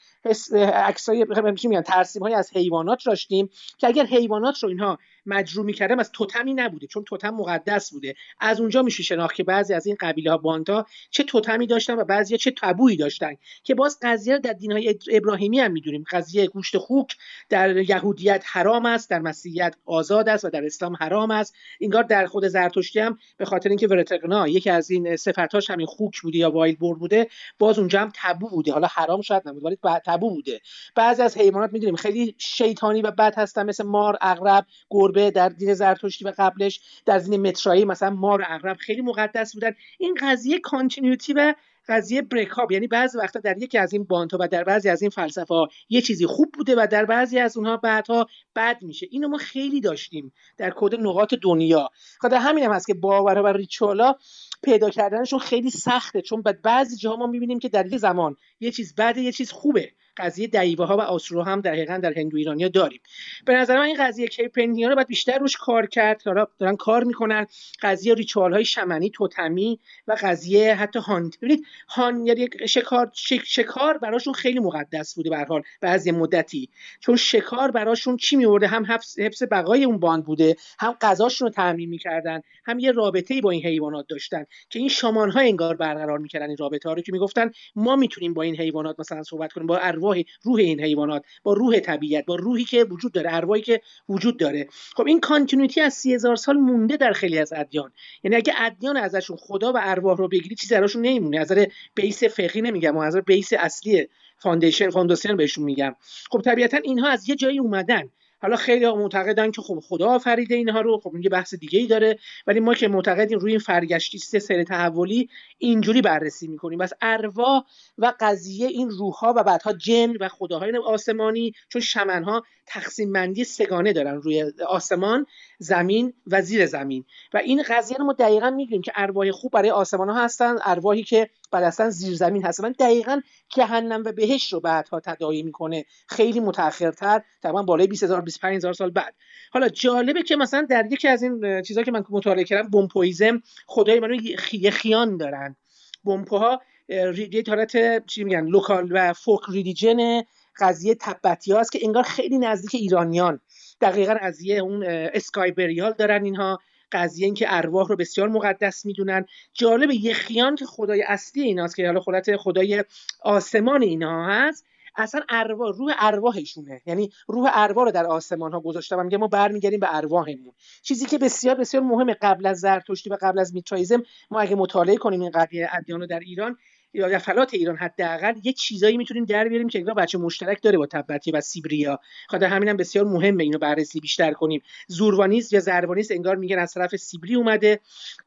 عکسای 0.75 1.27
میگن؟ 1.65 1.83
ترسیم 1.83 2.23
های 2.23 2.35
از 2.35 2.51
حیوانات 2.55 3.03
داشتیم 3.07 3.51
که 3.79 3.87
اگر 3.87 4.07
حیوانات 4.07 4.59
رو 4.59 4.69
اینها 4.69 4.99
مجروح 5.27 5.67
می‌کردن 5.67 5.99
از 5.99 6.13
توتمی 6.13 6.55
نبوده 6.55 6.87
چون 6.87 7.05
توتم 7.05 7.31
مقدس 7.31 7.91
بوده. 7.93 8.15
از 8.41 8.61
اونجا 8.61 8.83
میشه 8.83 9.03
شناخت 9.03 9.35
که 9.35 9.45
بعضی 9.45 9.75
از 9.75 9.87
این 9.87 9.97
قبیله 10.01 10.31
ها 10.31 10.37
بانتا 10.37 10.87
چه 11.11 11.25
توتمی 11.25 11.67
داشتن 11.67 11.99
و 11.99 12.05
بعضی 12.05 12.39
چه 12.39 12.55
تابویی 12.63 12.97
داشتن. 12.97 13.35
که 13.65 13.75
باز 13.75 13.99
قضیه 14.03 14.39
در 14.39 14.53
دین 14.53 14.73
های 14.73 14.99
ابراهیمی 15.13 15.61
هم 15.61 15.73
می‌دونیم. 15.73 16.05
قضیه 16.11 16.47
گوشت 16.47 16.79
خوک 16.79 17.17
در 17.49 17.77
یهودیت 17.77 18.45
حرام 18.47 18.87
است 18.87 19.11
در 19.11 19.19
مسیحیت 19.19 19.77
آزاد 19.87 20.29
است 20.29 20.45
و 20.45 20.51
در 20.51 20.65
اسلام 20.65 20.97
حرام 20.97 21.31
است. 21.31 21.55
انگار 21.79 22.03
در 22.03 22.27
خود 22.27 22.49
زرتشتی 22.49 23.01
هم 23.01 23.19
به 23.37 23.45
خاطر 23.45 23.69
اینکه 23.69 23.89
ورثرغنا 23.89 24.49
یکی 24.49 24.71
از 24.71 24.91
این 24.91 25.17
صفتاش 25.17 25.71
همین 25.71 25.87
خوک 25.87 26.21
بوده 26.21 26.39
یا 26.39 26.51
wild 26.51 26.77
boar 26.77 26.99
بوده 26.99 27.29
باز 27.59 27.79
اونجا 27.79 28.01
هم 28.01 28.13
تبو 28.15 28.49
بوده. 28.49 28.73
حالا 28.73 28.87
حرام 28.87 29.21
شاید 29.21 29.43
نبود 29.49 29.65
ولی 29.65 29.77
تبو 30.13 30.31
بوده. 30.31 30.61
بعضی 30.95 31.23
از 31.23 31.39
حیوانات 31.39 31.73
می‌دونیم 31.73 31.97
خیلی 31.97 32.35
شیطانی 32.39 33.03
و 33.03 33.11
بد 33.11 33.35
هستن 33.37 33.67
مثل 33.67 33.85
مار 33.85 34.17
عقرب 34.21 34.67
گربه 34.91 35.31
در 35.31 35.49
دین 35.49 35.75
زرتشتی 35.75 36.25
و 36.25 36.33
قبلش 36.39 36.81
در 37.07 37.19
دین 37.19 37.49
مترایی 37.49 37.85
مثلا 37.85 38.11
مار 38.11 38.43
عقرب 38.43 38.77
خیلی 38.77 39.03
مقدس 39.03 39.55
بودن. 39.55 39.73
این 39.99 40.17
قضیه 40.21 40.59
کانتینیوتی 40.59 41.33
و 41.33 41.55
قضیه 41.89 42.23
بریک 42.23 42.49
یعنی 42.71 42.87
بعضی 42.87 43.19
وقتا 43.19 43.41
در 43.41 43.59
یکی 43.59 43.79
از 43.79 43.93
این 43.93 44.05
بانت 44.05 44.35
و 44.35 44.49
در 44.49 44.65
بعضی 44.65 44.89
از 44.89 45.03
این 45.03 45.11
فلسفه 45.11 45.55
ها 45.55 45.69
یه 45.89 46.01
چیزی 46.01 46.27
خوب 46.27 46.53
بوده 46.53 46.75
و 46.75 46.87
در 46.91 47.05
بعضی 47.05 47.39
از 47.39 47.57
اونها 47.57 47.77
بعدها 47.77 48.27
بد 48.57 48.77
میشه. 48.83 49.07
اینو 49.11 49.29
ما 49.29 49.39
خیلی 49.39 49.81
داشتیم 49.81 50.33
در 50.59 50.73
کد 50.77 50.95
نقاط 50.95 51.35
دنیا. 51.35 51.89
خاطر 52.19 52.37
همین 52.37 52.65
هم 52.65 52.73
هست 52.73 52.87
که 52.87 52.95
باور 52.95 53.39
و 53.39 53.47
ریچولا 53.47 54.15
پیدا 54.63 54.91
کردنشون 54.91 55.39
خیلی 55.39 55.71
سخته 55.71 56.23
چون 56.23 56.43
بعضی 56.63 56.97
جاها 56.97 57.17
ما 57.17 57.27
می‌بینیم 57.27 57.59
که 57.59 57.69
در 57.69 57.87
یه 57.87 57.99
زمان 57.99 58.37
یه 58.61 58.71
چیز 58.71 58.95
بده 58.95 59.21
یه 59.21 59.33
چیز 59.33 59.53
خوبه. 59.53 59.93
قضیه 60.17 60.47
دیوه 60.47 60.87
ها 60.87 60.97
و 60.97 61.01
آسرو 61.01 61.43
هم 61.43 61.61
دقیقا 61.61 62.01
در 62.03 62.13
هندو 62.17 62.37
ایرانیا 62.37 62.69
داریم. 62.69 63.01
به 63.47 63.55
نظر 63.55 63.77
من 63.79 63.85
این 63.85 63.97
قضیه 64.07 64.29
کیپندیا 64.29 64.89
رو 64.89 64.95
باید 64.95 65.07
بیشتر 65.07 65.39
روش 65.39 65.57
کار 65.57 65.87
کرد. 65.87 66.23
دارن 66.59 66.77
کار 66.77 67.05
می‌کنن. 67.05 67.47
قضیه 67.83 68.15
ریچوال 68.15 68.53
های 68.53 68.65
شمنی 68.65 69.11
توتمی 69.11 69.81
و 70.07 70.17
قضیه 70.21 70.75
حتی 70.75 70.99
هانت. 70.99 71.39
ببینید 71.39 71.65
هان 71.89 72.27
یعنی 72.27 72.49
شکار 72.69 73.11
شکار 73.45 73.99
براشون 73.99 74.33
خیلی 74.33 74.59
مقدس 74.59 75.15
بوده 75.15 75.31
به 75.31 75.45
حال 75.49 75.63
بعضی 75.81 76.11
مدتی. 76.11 76.69
چون 77.01 77.17
شکار 77.17 77.71
براشون 77.71 78.17
چی 78.17 78.37
میورده؟ 78.37 78.67
هم 78.67 78.87
حفظ, 79.19 79.43
بقای 79.51 79.85
اون 79.85 79.99
باند 79.99 80.25
بوده 80.25 80.57
هم 80.79 80.97
غذاشون 81.01 81.49
رو 81.49 81.55
تامین 81.55 81.89
می‌کردن 81.89 82.41
هم 82.65 82.79
یه 82.79 82.93
رابطه 82.93 83.41
با 83.41 83.51
این 83.51 83.63
حیوانات 83.67 84.07
داشتن 84.09 84.45
که 84.71 84.79
این 84.79 84.89
شامان 84.89 85.31
ها 85.31 85.41
انگار 85.41 85.77
برقرار 85.77 86.19
می‌کردن 86.19 86.47
این 86.49 86.57
رابطه 86.57 86.89
ها 86.89 86.95
رو 86.95 87.03
که 87.03 87.13
می‌گفتن 87.13 87.51
ما 87.77 87.97
می‌تونیم 87.97 88.35
با 88.35 88.43
این 88.43 88.57
حیوانات 88.57 89.01
مثلا 89.01 89.23
صحبت 89.23 89.53
کنیم 89.53 89.67
با 89.67 89.79
ارواح 90.03 90.23
روح 90.43 90.61
این 90.61 90.81
حیوانات 90.81 91.25
با 91.43 91.53
روح 91.53 91.81
طبیعت 91.81 92.25
با 92.25 92.35
روحی 92.35 92.65
که 92.65 92.85
وجود 92.85 93.13
داره 93.13 93.35
ارواحی 93.35 93.63
که 93.63 93.81
وجود 94.09 94.39
داره. 94.39 94.69
خب 94.97 95.07
این 95.07 95.21
continuity 95.21 95.81
از 95.81 95.95
سی 95.95 96.15
هزار 96.15 96.37
سال 96.37 96.57
مونده 96.57 96.97
در 96.97 97.13
خیلی 97.13 97.39
از 97.39 97.53
ادیان. 97.53 97.93
یعنی 98.25 98.37
اگه 98.37 98.53
ادیان 98.57 98.97
ازشون 98.97 99.37
خدا 99.37 99.73
و 99.73 99.79
ارواح 99.81 100.17
رو 100.17 100.29
بگیری 100.29 100.55
چیزی 100.55 100.75
ازشون 100.75 101.03
نمیمونه. 101.03 101.41
از 101.41 101.53
base 101.95 102.25
فقهی 102.25 102.63
نمیگم 102.63 102.97
از 102.97 103.17
base 103.17 103.53
اصلی 103.53 104.09
foundation 104.39 104.91
فانداسیون 104.91 105.37
بهشون 105.37 105.65
میگم. 105.65 105.97
خب 106.31 106.41
طبیعتا 106.41 106.77
اینها 106.77 107.09
از 107.09 107.29
یه 107.29 107.37
جایی 107.37 107.59
اومدن. 107.59 108.11
حالا 108.43 108.57
خیلی 108.57 108.87
معتقدن 108.87 109.51
که 109.51 109.63
خب 109.63 109.81
خدا 109.81 110.07
آفریده 110.09 110.55
اینها 110.55 110.81
رو. 110.81 111.01
خب 111.05 111.17
یه 111.23 111.31
بحث 111.31 111.55
دیگه 111.55 111.79
ای 111.79 111.87
داره. 111.87 112.19
ولی 112.47 112.61
ما 112.61 112.75
که 112.75 112.89
معتقدیم 112.89 113.39
روی 113.39 113.53
این 113.53 113.59
فرگشتی 113.59 114.19
سر 114.19 114.65
تحولی 114.65 115.29
اینجوری 115.59 116.03
بررسی 116.03 116.49
می‌کنیم. 116.49 116.79
بس 116.79 116.93
ارواح 117.01 117.63
و 117.99 118.13
قضیه 118.21 118.67
این 118.67 118.91
روحها 118.91 119.35
و 119.37 119.43
بعدها 119.43 119.73
جن 119.73 120.17
و 120.21 120.29
خداهای 120.29 120.77
آسمانی 120.77 121.53
چون 121.69 121.83
شمنها 121.83 122.43
تقسیم 122.73 123.13
بندی 123.13 123.45
سگانه 123.45 123.93
دارن 123.93 124.15
روی 124.15 124.53
آسمان 124.69 125.27
زمین 125.59 126.13
و 126.27 126.43
زیر 126.43 126.67
زمین. 126.67 127.05
و 127.35 127.39
این 127.39 127.63
قضیه 127.69 127.97
رو 127.97 128.05
ما 128.05 128.13
دقیقا 128.13 128.51
میگیم 128.51 128.83
که 128.83 128.93
ارواح 128.95 129.31
خوب 129.31 129.53
برای 129.53 129.71
آسمان 129.71 130.09
ها 130.09 130.25
هستن 130.25 130.57
ارواحی 130.65 131.03
که 131.03 131.31
بعد 131.51 131.65
اصلا 131.65 131.91
زیر 131.91 132.15
زمین 132.15 132.45
هستن. 132.45 132.65
من 132.65 132.75
دقیقا 132.79 133.21
جهنم 133.49 134.03
و 134.07 134.13
بهش 134.13 134.53
رو 134.53 134.61
بعدها 134.61 135.01
تداعی 135.01 135.43
می‌کنه. 135.43 135.85
خیلی 136.09 136.41
متأخرتر 136.41 137.23
تقریبا 137.43 137.63
بالای 137.63 137.87
20000 137.87 138.23
25000 138.23 138.73
سال 138.73 138.91
بعد. 138.91 139.15
حالا 139.53 139.69
جالبه 139.69 140.23
که 140.23 140.37
مثلا 140.37 140.67
در 140.71 140.87
یکی 140.93 141.09
از 141.09 141.23
این 141.23 141.63
چیزا 141.63 141.83
که 141.83 141.91
من 141.91 142.05
مطالعه 142.11 142.45
کردم 142.45 142.71
بمپویزم 142.71 143.43
خدای 143.67 144.01
منو 144.01 144.17
یه 144.53 144.71
خیان 144.71 145.17
دارن. 145.17 145.57
بمپوها 146.05 146.61
یه 146.89 147.45
حالت 147.49 148.07
چی 148.07 148.25
میگن 148.25 148.47
لوکال 148.47 148.89
و 148.91 149.13
فوک 149.13 149.41
ریلیجن 149.49 150.23
قضیه 150.59 150.95
تبتی 150.95 151.53
است 151.53 151.73
که 151.73 151.79
انگار 151.83 152.03
خیلی 152.03 152.39
نزدیک 152.39 152.75
ایرانیان. 152.75 153.41
دقیقا 153.81 154.15
قضیه 154.23 154.59
اون 154.59 154.85
اسکایبریال 154.87 155.93
دارن 155.93 156.25
اینها. 156.25 156.59
قضیه 156.93 157.25
این 157.25 157.35
که 157.35 157.47
ارواح 157.49 157.89
رو 157.89 157.97
بسیار 157.97 158.29
مقدس 158.29 158.87
می‌دونن. 158.87 159.27
جالب 159.55 159.91
یخیان 159.91 160.57
که 160.57 160.67
خدای 160.67 161.03
اصلی 161.03 161.43
ایناست 161.43 161.77
که 161.77 161.87
حالا 161.87 162.01
خودت 162.01 162.37
خدای 162.37 162.85
آسمان 163.23 163.83
اینها 163.83 164.27
هست. 164.27 164.67
اصلا 164.97 165.21
ارواح 165.29 165.73
روح 165.77 165.93
ارواحشونه. 165.99 166.81
یعنی 166.87 167.11
روح 167.29 167.51
ارواح 167.55 167.85
رو 167.85 167.91
در 167.91 168.07
آسمان 168.07 168.53
ها 168.53 168.63
و 168.93 169.05
میگه 169.05 169.19
ما 169.19 169.27
برمیگردیم 169.27 169.81
به 169.81 169.97
ارواحمون. 169.97 170.53
چیزی 170.83 171.07
که 171.07 171.19
بسیار 171.19 171.55
بسیار 171.55 171.83
مهمه 171.83 172.17
قبل 172.23 172.47
از 172.47 172.61
زرتشتی 172.61 173.11
و 173.11 173.19
قبل 173.23 173.39
از 173.39 173.55
میترائیزم 173.55 174.03
ما 174.31 174.41
اگه 174.41 174.57
مطالعه 174.57 174.97
کنیم 174.97 175.21
این 175.21 175.31
قضیه 175.31 175.69
ادیان 175.73 176.01
رو 176.01 176.07
در 176.07 176.21
ایران 176.21 176.57
یا 176.95 177.19
فلات 177.19 177.55
ایران 177.55 177.77
حداقل 177.77 178.35
یه 178.43 178.53
چیزایی 178.53 178.97
می‌تونیم 178.97 179.25
در 179.25 179.49
بیاریم 179.49 179.69
که 179.69 179.79
اینا 179.79 179.95
بچه 179.95 180.19
مشترک 180.19 180.63
داره 180.63 180.79
با 180.79 180.87
تبتی 180.87 181.31
و 181.31 181.41
سیبریا. 181.41 182.01
خاطر 182.29 182.47
همینم 182.47 182.77
بسیار 182.77 183.05
مهمه 183.05 183.45
اینو 183.45 183.59
بررسی 183.59 184.01
بیشتر 184.01 184.33
کنیم. 184.33 184.63
زوروانیز 184.87 185.53
یا 185.53 185.61
زروانیز 185.61 186.13
انگار 186.13 186.37
میگن 186.37 186.59
از 186.59 186.73
طرف 186.73 186.97
سیبری 186.97 187.35
اومده. 187.35 187.81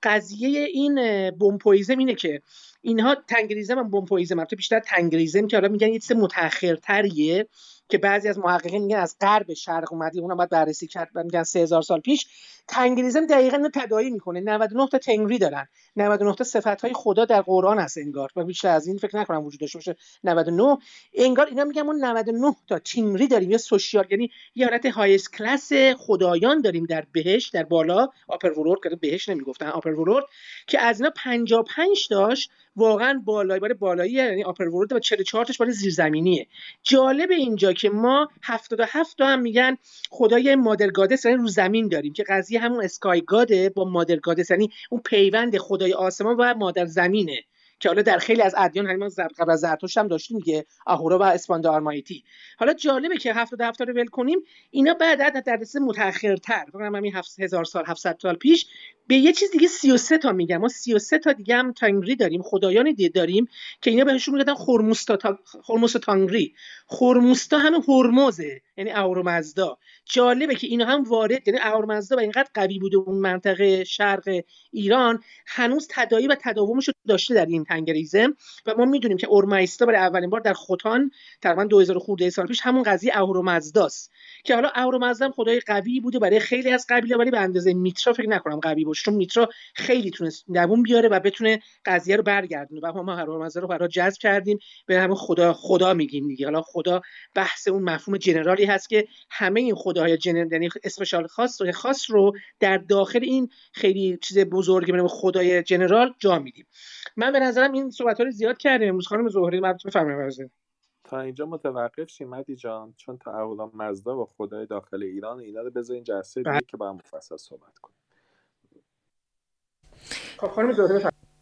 قضیه 0.04 0.60
این 0.60 0.96
بمپویزم 1.32 1.98
اینه 1.98 2.16
که 2.16 2.42
اینها 2.86 3.16
تنگریزم 3.28 3.80
هم 3.80 3.91
بمپویزم 3.91 4.40
البته 4.40 4.56
بیشتر 4.56 4.80
تنگریزم 4.80 5.48
که 5.48 5.57
حالا 5.57 5.68
میگن 5.68 5.88
یه 5.88 5.99
چیز 5.99 6.12
متأخرتریه 6.12 7.48
که 7.90 7.98
بعضی 7.98 8.30
از 8.30 8.40
محققین 8.40 8.84
میگن 8.84 8.98
از 8.98 9.16
غرب 9.22 9.53
شرق 9.53 9.94
اومده 9.94 10.20
اونم 10.20 10.38
باید 10.38 10.49
بررسی 10.49 10.88
کرد 10.88 11.18
میگن 11.18 11.44
3000 11.44 11.82
سال 11.82 11.99
پیش. 11.99 12.28
تنگریزم 12.68 13.26
دقیقا 13.26 13.57
اینو 13.57 13.70
تداعی 13.74 14.10
می‌کنه. 14.10 14.40
99 14.40 14.88
تا 14.88 14.98
تنگری 14.98 15.38
دارن. 15.38 15.68
99 15.95 16.36
تا 16.36 16.44
صفت 16.44 16.82
های 16.82 16.94
خدا 16.94 17.26
در 17.26 17.41
قرآن 17.41 17.80
هست 17.80 17.98
انگار. 17.98 18.30
و 18.36 18.44
بیشتر 18.44 18.70
از 18.70 18.88
این 18.88 18.98
فکر 18.98 19.18
نکنم 19.18 19.45
وجود 19.45 19.62
داشته 19.62 19.78
باشه. 19.78 19.95
99 20.24 20.78
انگار 21.14 21.45
اینا 21.45 21.64
میگن 21.64 21.82
ما 21.82 21.94
99 21.94 22.56
تا 22.68 22.80
تنگری 22.80 23.28
داریم. 23.28 23.52
یا 23.52 23.57
سوشیال 23.57 24.06
یعنی 24.12 24.32
یه 24.56 24.68
حالت 24.68 24.86
هایست 24.86 25.34
کلاس 25.34 25.72
خدایان 25.98 26.62
داریم 26.62 26.86
در 26.86 27.06
بهش 27.12 27.49
در 27.49 27.64
بالا. 27.64 28.07
آپر 28.28 28.52
ورورد 28.60 28.80
که 28.84 28.95
بهش 28.95 29.30
نمی‌گفتن 29.30 29.68
آپر 29.68 29.91
ورورد 29.91 30.26
که 30.68 30.80
از 30.80 31.02
اینا 31.02 31.14
55 31.16 32.07
تاش 32.10 32.49
واقعا 32.76 33.22
بالایی 33.26 33.60
باره 33.60 33.73
بالایی 33.73 34.11
یعنی 34.11 34.43
آپر 34.43 34.68
ورورد 34.68 34.93
و 34.93 34.99
44 34.99 35.45
تاش 35.45 35.57
باره 35.57 35.72
زیرزمینیه. 35.72 36.47
جالب 36.84 37.31
اینجا 37.31 37.73
که 37.73 37.89
ما 37.89 38.30
77 38.43 39.18
تا 39.18 39.27
هم 39.27 39.41
میگن 39.41 39.77
خدای 40.10 40.56
مادر 40.56 40.88
گادس 40.88 41.26
یعنی 41.26 41.38
رو 41.38 41.47
زمین 41.47 41.88
داریم 41.88 42.14
که 42.14 42.23
قضیه 42.23 42.60
همون 42.60 42.84
اسکای 42.84 43.22
گاده 43.22 43.69
با 43.69 43.85
مادر 43.85 44.15
گادس 44.15 44.52
یعنی 44.52 44.69
اون 44.89 45.02
پیوند 45.02 45.57
خدای 45.57 45.93
آسمان 45.93 46.35
و 46.35 46.53
مادر 46.53 46.85
زمینه. 46.85 47.43
که 47.80 47.89
حالا 47.89 48.02
در 48.02 48.18
خیلی 48.18 48.41
از 48.41 48.56
ادیان 48.57 48.88
همین 48.88 49.10
قبل 49.39 49.52
از 49.52 49.60
زرتشت 49.60 49.97
هم 49.97 50.07
داشتیم 50.07 50.39
دیگه 50.39 50.65
اهورا 50.88 51.19
و 51.19 51.23
اسپاندا 51.23 51.72
آرمایتی. 51.72 52.23
حالا 52.57 52.73
جالبه 52.73 53.18
که 53.18 53.34
هفت 53.34 53.61
هفت 53.61 53.81
رو 53.81 53.93
ول 53.93 54.07
کنیم 54.07 54.39
اینا 54.72 54.93
بعد 54.93 55.45
در 55.45 55.57
دسته 55.57 55.80
متأخرتر. 55.80 56.64
فکر 56.65 56.72
کنم 56.72 56.95
همین 56.95 57.15
7000 57.15 57.65
سال 57.65 57.84
700 57.88 58.18
سال 58.22 58.35
پیش 58.35 58.65
به 59.07 59.15
یه 59.15 59.34
چیز 59.34 59.52
دیگه 59.52 59.68
33 59.68 60.18
تا 60.18 60.32
میگم. 60.32 60.57
ما 60.57 60.68
33 60.68 61.18
تا 61.19 61.32
دیگه 61.32 61.56
هم 61.56 61.72
تانگری 61.72 62.15
داریم 62.15 62.41
خدایان 62.41 62.86
دیگه 62.94 63.10
داریم 63.10 63.48
که 63.82 63.91
اینا 63.91 64.03
بهشون 64.03 64.38
میگن 64.38 64.53
خرموستا 64.53 65.18
تا... 65.18 65.40
خرموستا 65.64 65.99
تانگری. 65.99 66.53
خرموستا 66.88 67.57
همه 67.57 67.80
هرمزه 67.88 68.61
یعنی 68.77 68.91
اورمزدا 68.91 69.77
جالبه 70.06 70.56
که 70.56 70.68
اینا 70.68 70.86
هم 70.86 71.03
وارد 71.03 71.48
یعنی 71.48 71.60
اورمزدا 71.60 72.15
و 72.15 72.19
اینقدر 72.19 72.49
قوی 72.53 72.80
بوده 72.80 72.98
اون 72.98 73.15
منطقه 73.15 73.84
شرق 73.84 74.44
ایران 74.72 75.19
هنوز 75.48 75.88
تداعی 75.91 76.27
و 76.27 76.36
تداومش 76.41 76.88
رو 76.88 76.94
داشته 77.07 77.34
در 77.34 77.45
این 77.45 77.64
تنگریزم 77.64 78.36
و 78.65 78.73
ما 78.77 78.86
می‌دونیم 78.86 79.18
که 79.18 79.27
اورمایستا 79.27 79.86
برای 79.86 79.99
اولین 79.99 80.30
بار 80.30 80.40
در 80.40 80.53
خوتان 80.53 81.11
تقریبا 81.41 81.64
2000 81.64 81.99
خورده 81.99 82.30
سال 82.30 82.48
پیش 82.48 82.60
همون 82.64 82.84
قضیه 82.84 83.22
اورمزداست 83.22 84.11
که 84.44 84.56
حالا 84.56 84.72
اورمزدا 84.76 85.32
خدای 85.32 85.60
قوی 85.60 85.99
بوده 85.99 86.19
برای 86.19 86.40
خیلی 86.40 86.72
از 86.72 86.86
قبیله 86.90 87.18
ولی 87.18 87.32
به 87.32 87.40
اندازه 87.40 87.73
میترا 87.73 88.14
فکر 88.14 88.30
نکنم 88.30 88.60
قوی 88.60 88.84
باشه 88.95 89.03
چون 89.03 89.13
میترا 89.13 89.49
خیلی 89.76 90.11
تونست 90.11 90.45
دووم 90.53 90.84
بیاره 90.84 91.09
و 91.09 91.19
بتونه 91.19 91.59
قضیه 91.85 92.15
رو 92.15 92.23
برگردونه. 92.23 92.81
و 92.81 93.03
ما 93.03 93.22
اورمزدا 93.22 93.61
رو 93.61 93.67
برای 93.67 93.89
جذب 93.89 94.17
کردیم. 94.17 94.59
به 94.85 94.99
همون 94.99 95.15
خدا 95.15 95.53
خدا 95.53 95.93
میگیم 95.93 96.27
دیگه. 96.27 96.45
حالا 96.45 96.61
خدا 96.61 97.01
بحث 97.35 97.67
اون 97.67 97.84
مفهوم 97.84 98.17
جنرالی 98.17 98.65
هست 98.65 98.89
که 98.89 99.07
همه 99.30 99.59
این 99.59 99.76
خداهای 99.76 100.17
جنرال 100.17 100.51
یعنی 100.51 100.69
اسپشال 100.84 101.27
خاص 101.27 101.61
رو 101.61 101.72
خاص 101.72 102.11
رو 102.11 102.31
در 102.59 102.77
داخل 102.77 103.23
این 103.23 103.49
خیلی 103.73 104.17
چیز 104.22 104.39
بزرگی 104.39 104.91
به 104.91 105.07
خدای 105.07 105.63
جنرال 105.63 106.13
جا 106.19 106.39
میدیم. 106.39 106.67
من 107.17 107.31
به 107.31 107.39
نظرم 107.39 107.72
این 107.72 107.89
صحبت 107.89 108.22
رو 108.22 108.31
زیاد 108.31 108.57
کردیم. 108.57 108.89
امروز 108.89 109.07
خانم 109.07 109.30
زهری 109.30 109.59
من 109.59 109.77
بفرمایید 109.85 110.51
تا 111.05 111.19
اینجا 111.19 111.45
متوقف 111.45 112.09
شیم 112.09 112.30
مدی 112.30 112.55
جان. 112.55 112.93
چون 112.97 113.17
تا 113.17 113.31
اولا 113.31 113.72
مزدا 113.73 114.17
و 114.17 114.26
خدای 114.26 114.65
داخل 114.65 115.03
ایران 115.03 115.39
اینا 115.39 115.61
رو 115.61 115.72
بذارین 115.72 116.03
جلسه 116.03 116.43
دیگه 116.43 116.59
که 116.67 116.77
با 116.77 116.89
هم 116.89 116.95
مفصل 116.95 117.38
صحبت 117.38 117.80
کنیم. 117.80 118.05
خب 120.38 120.48
خانم 120.48 120.73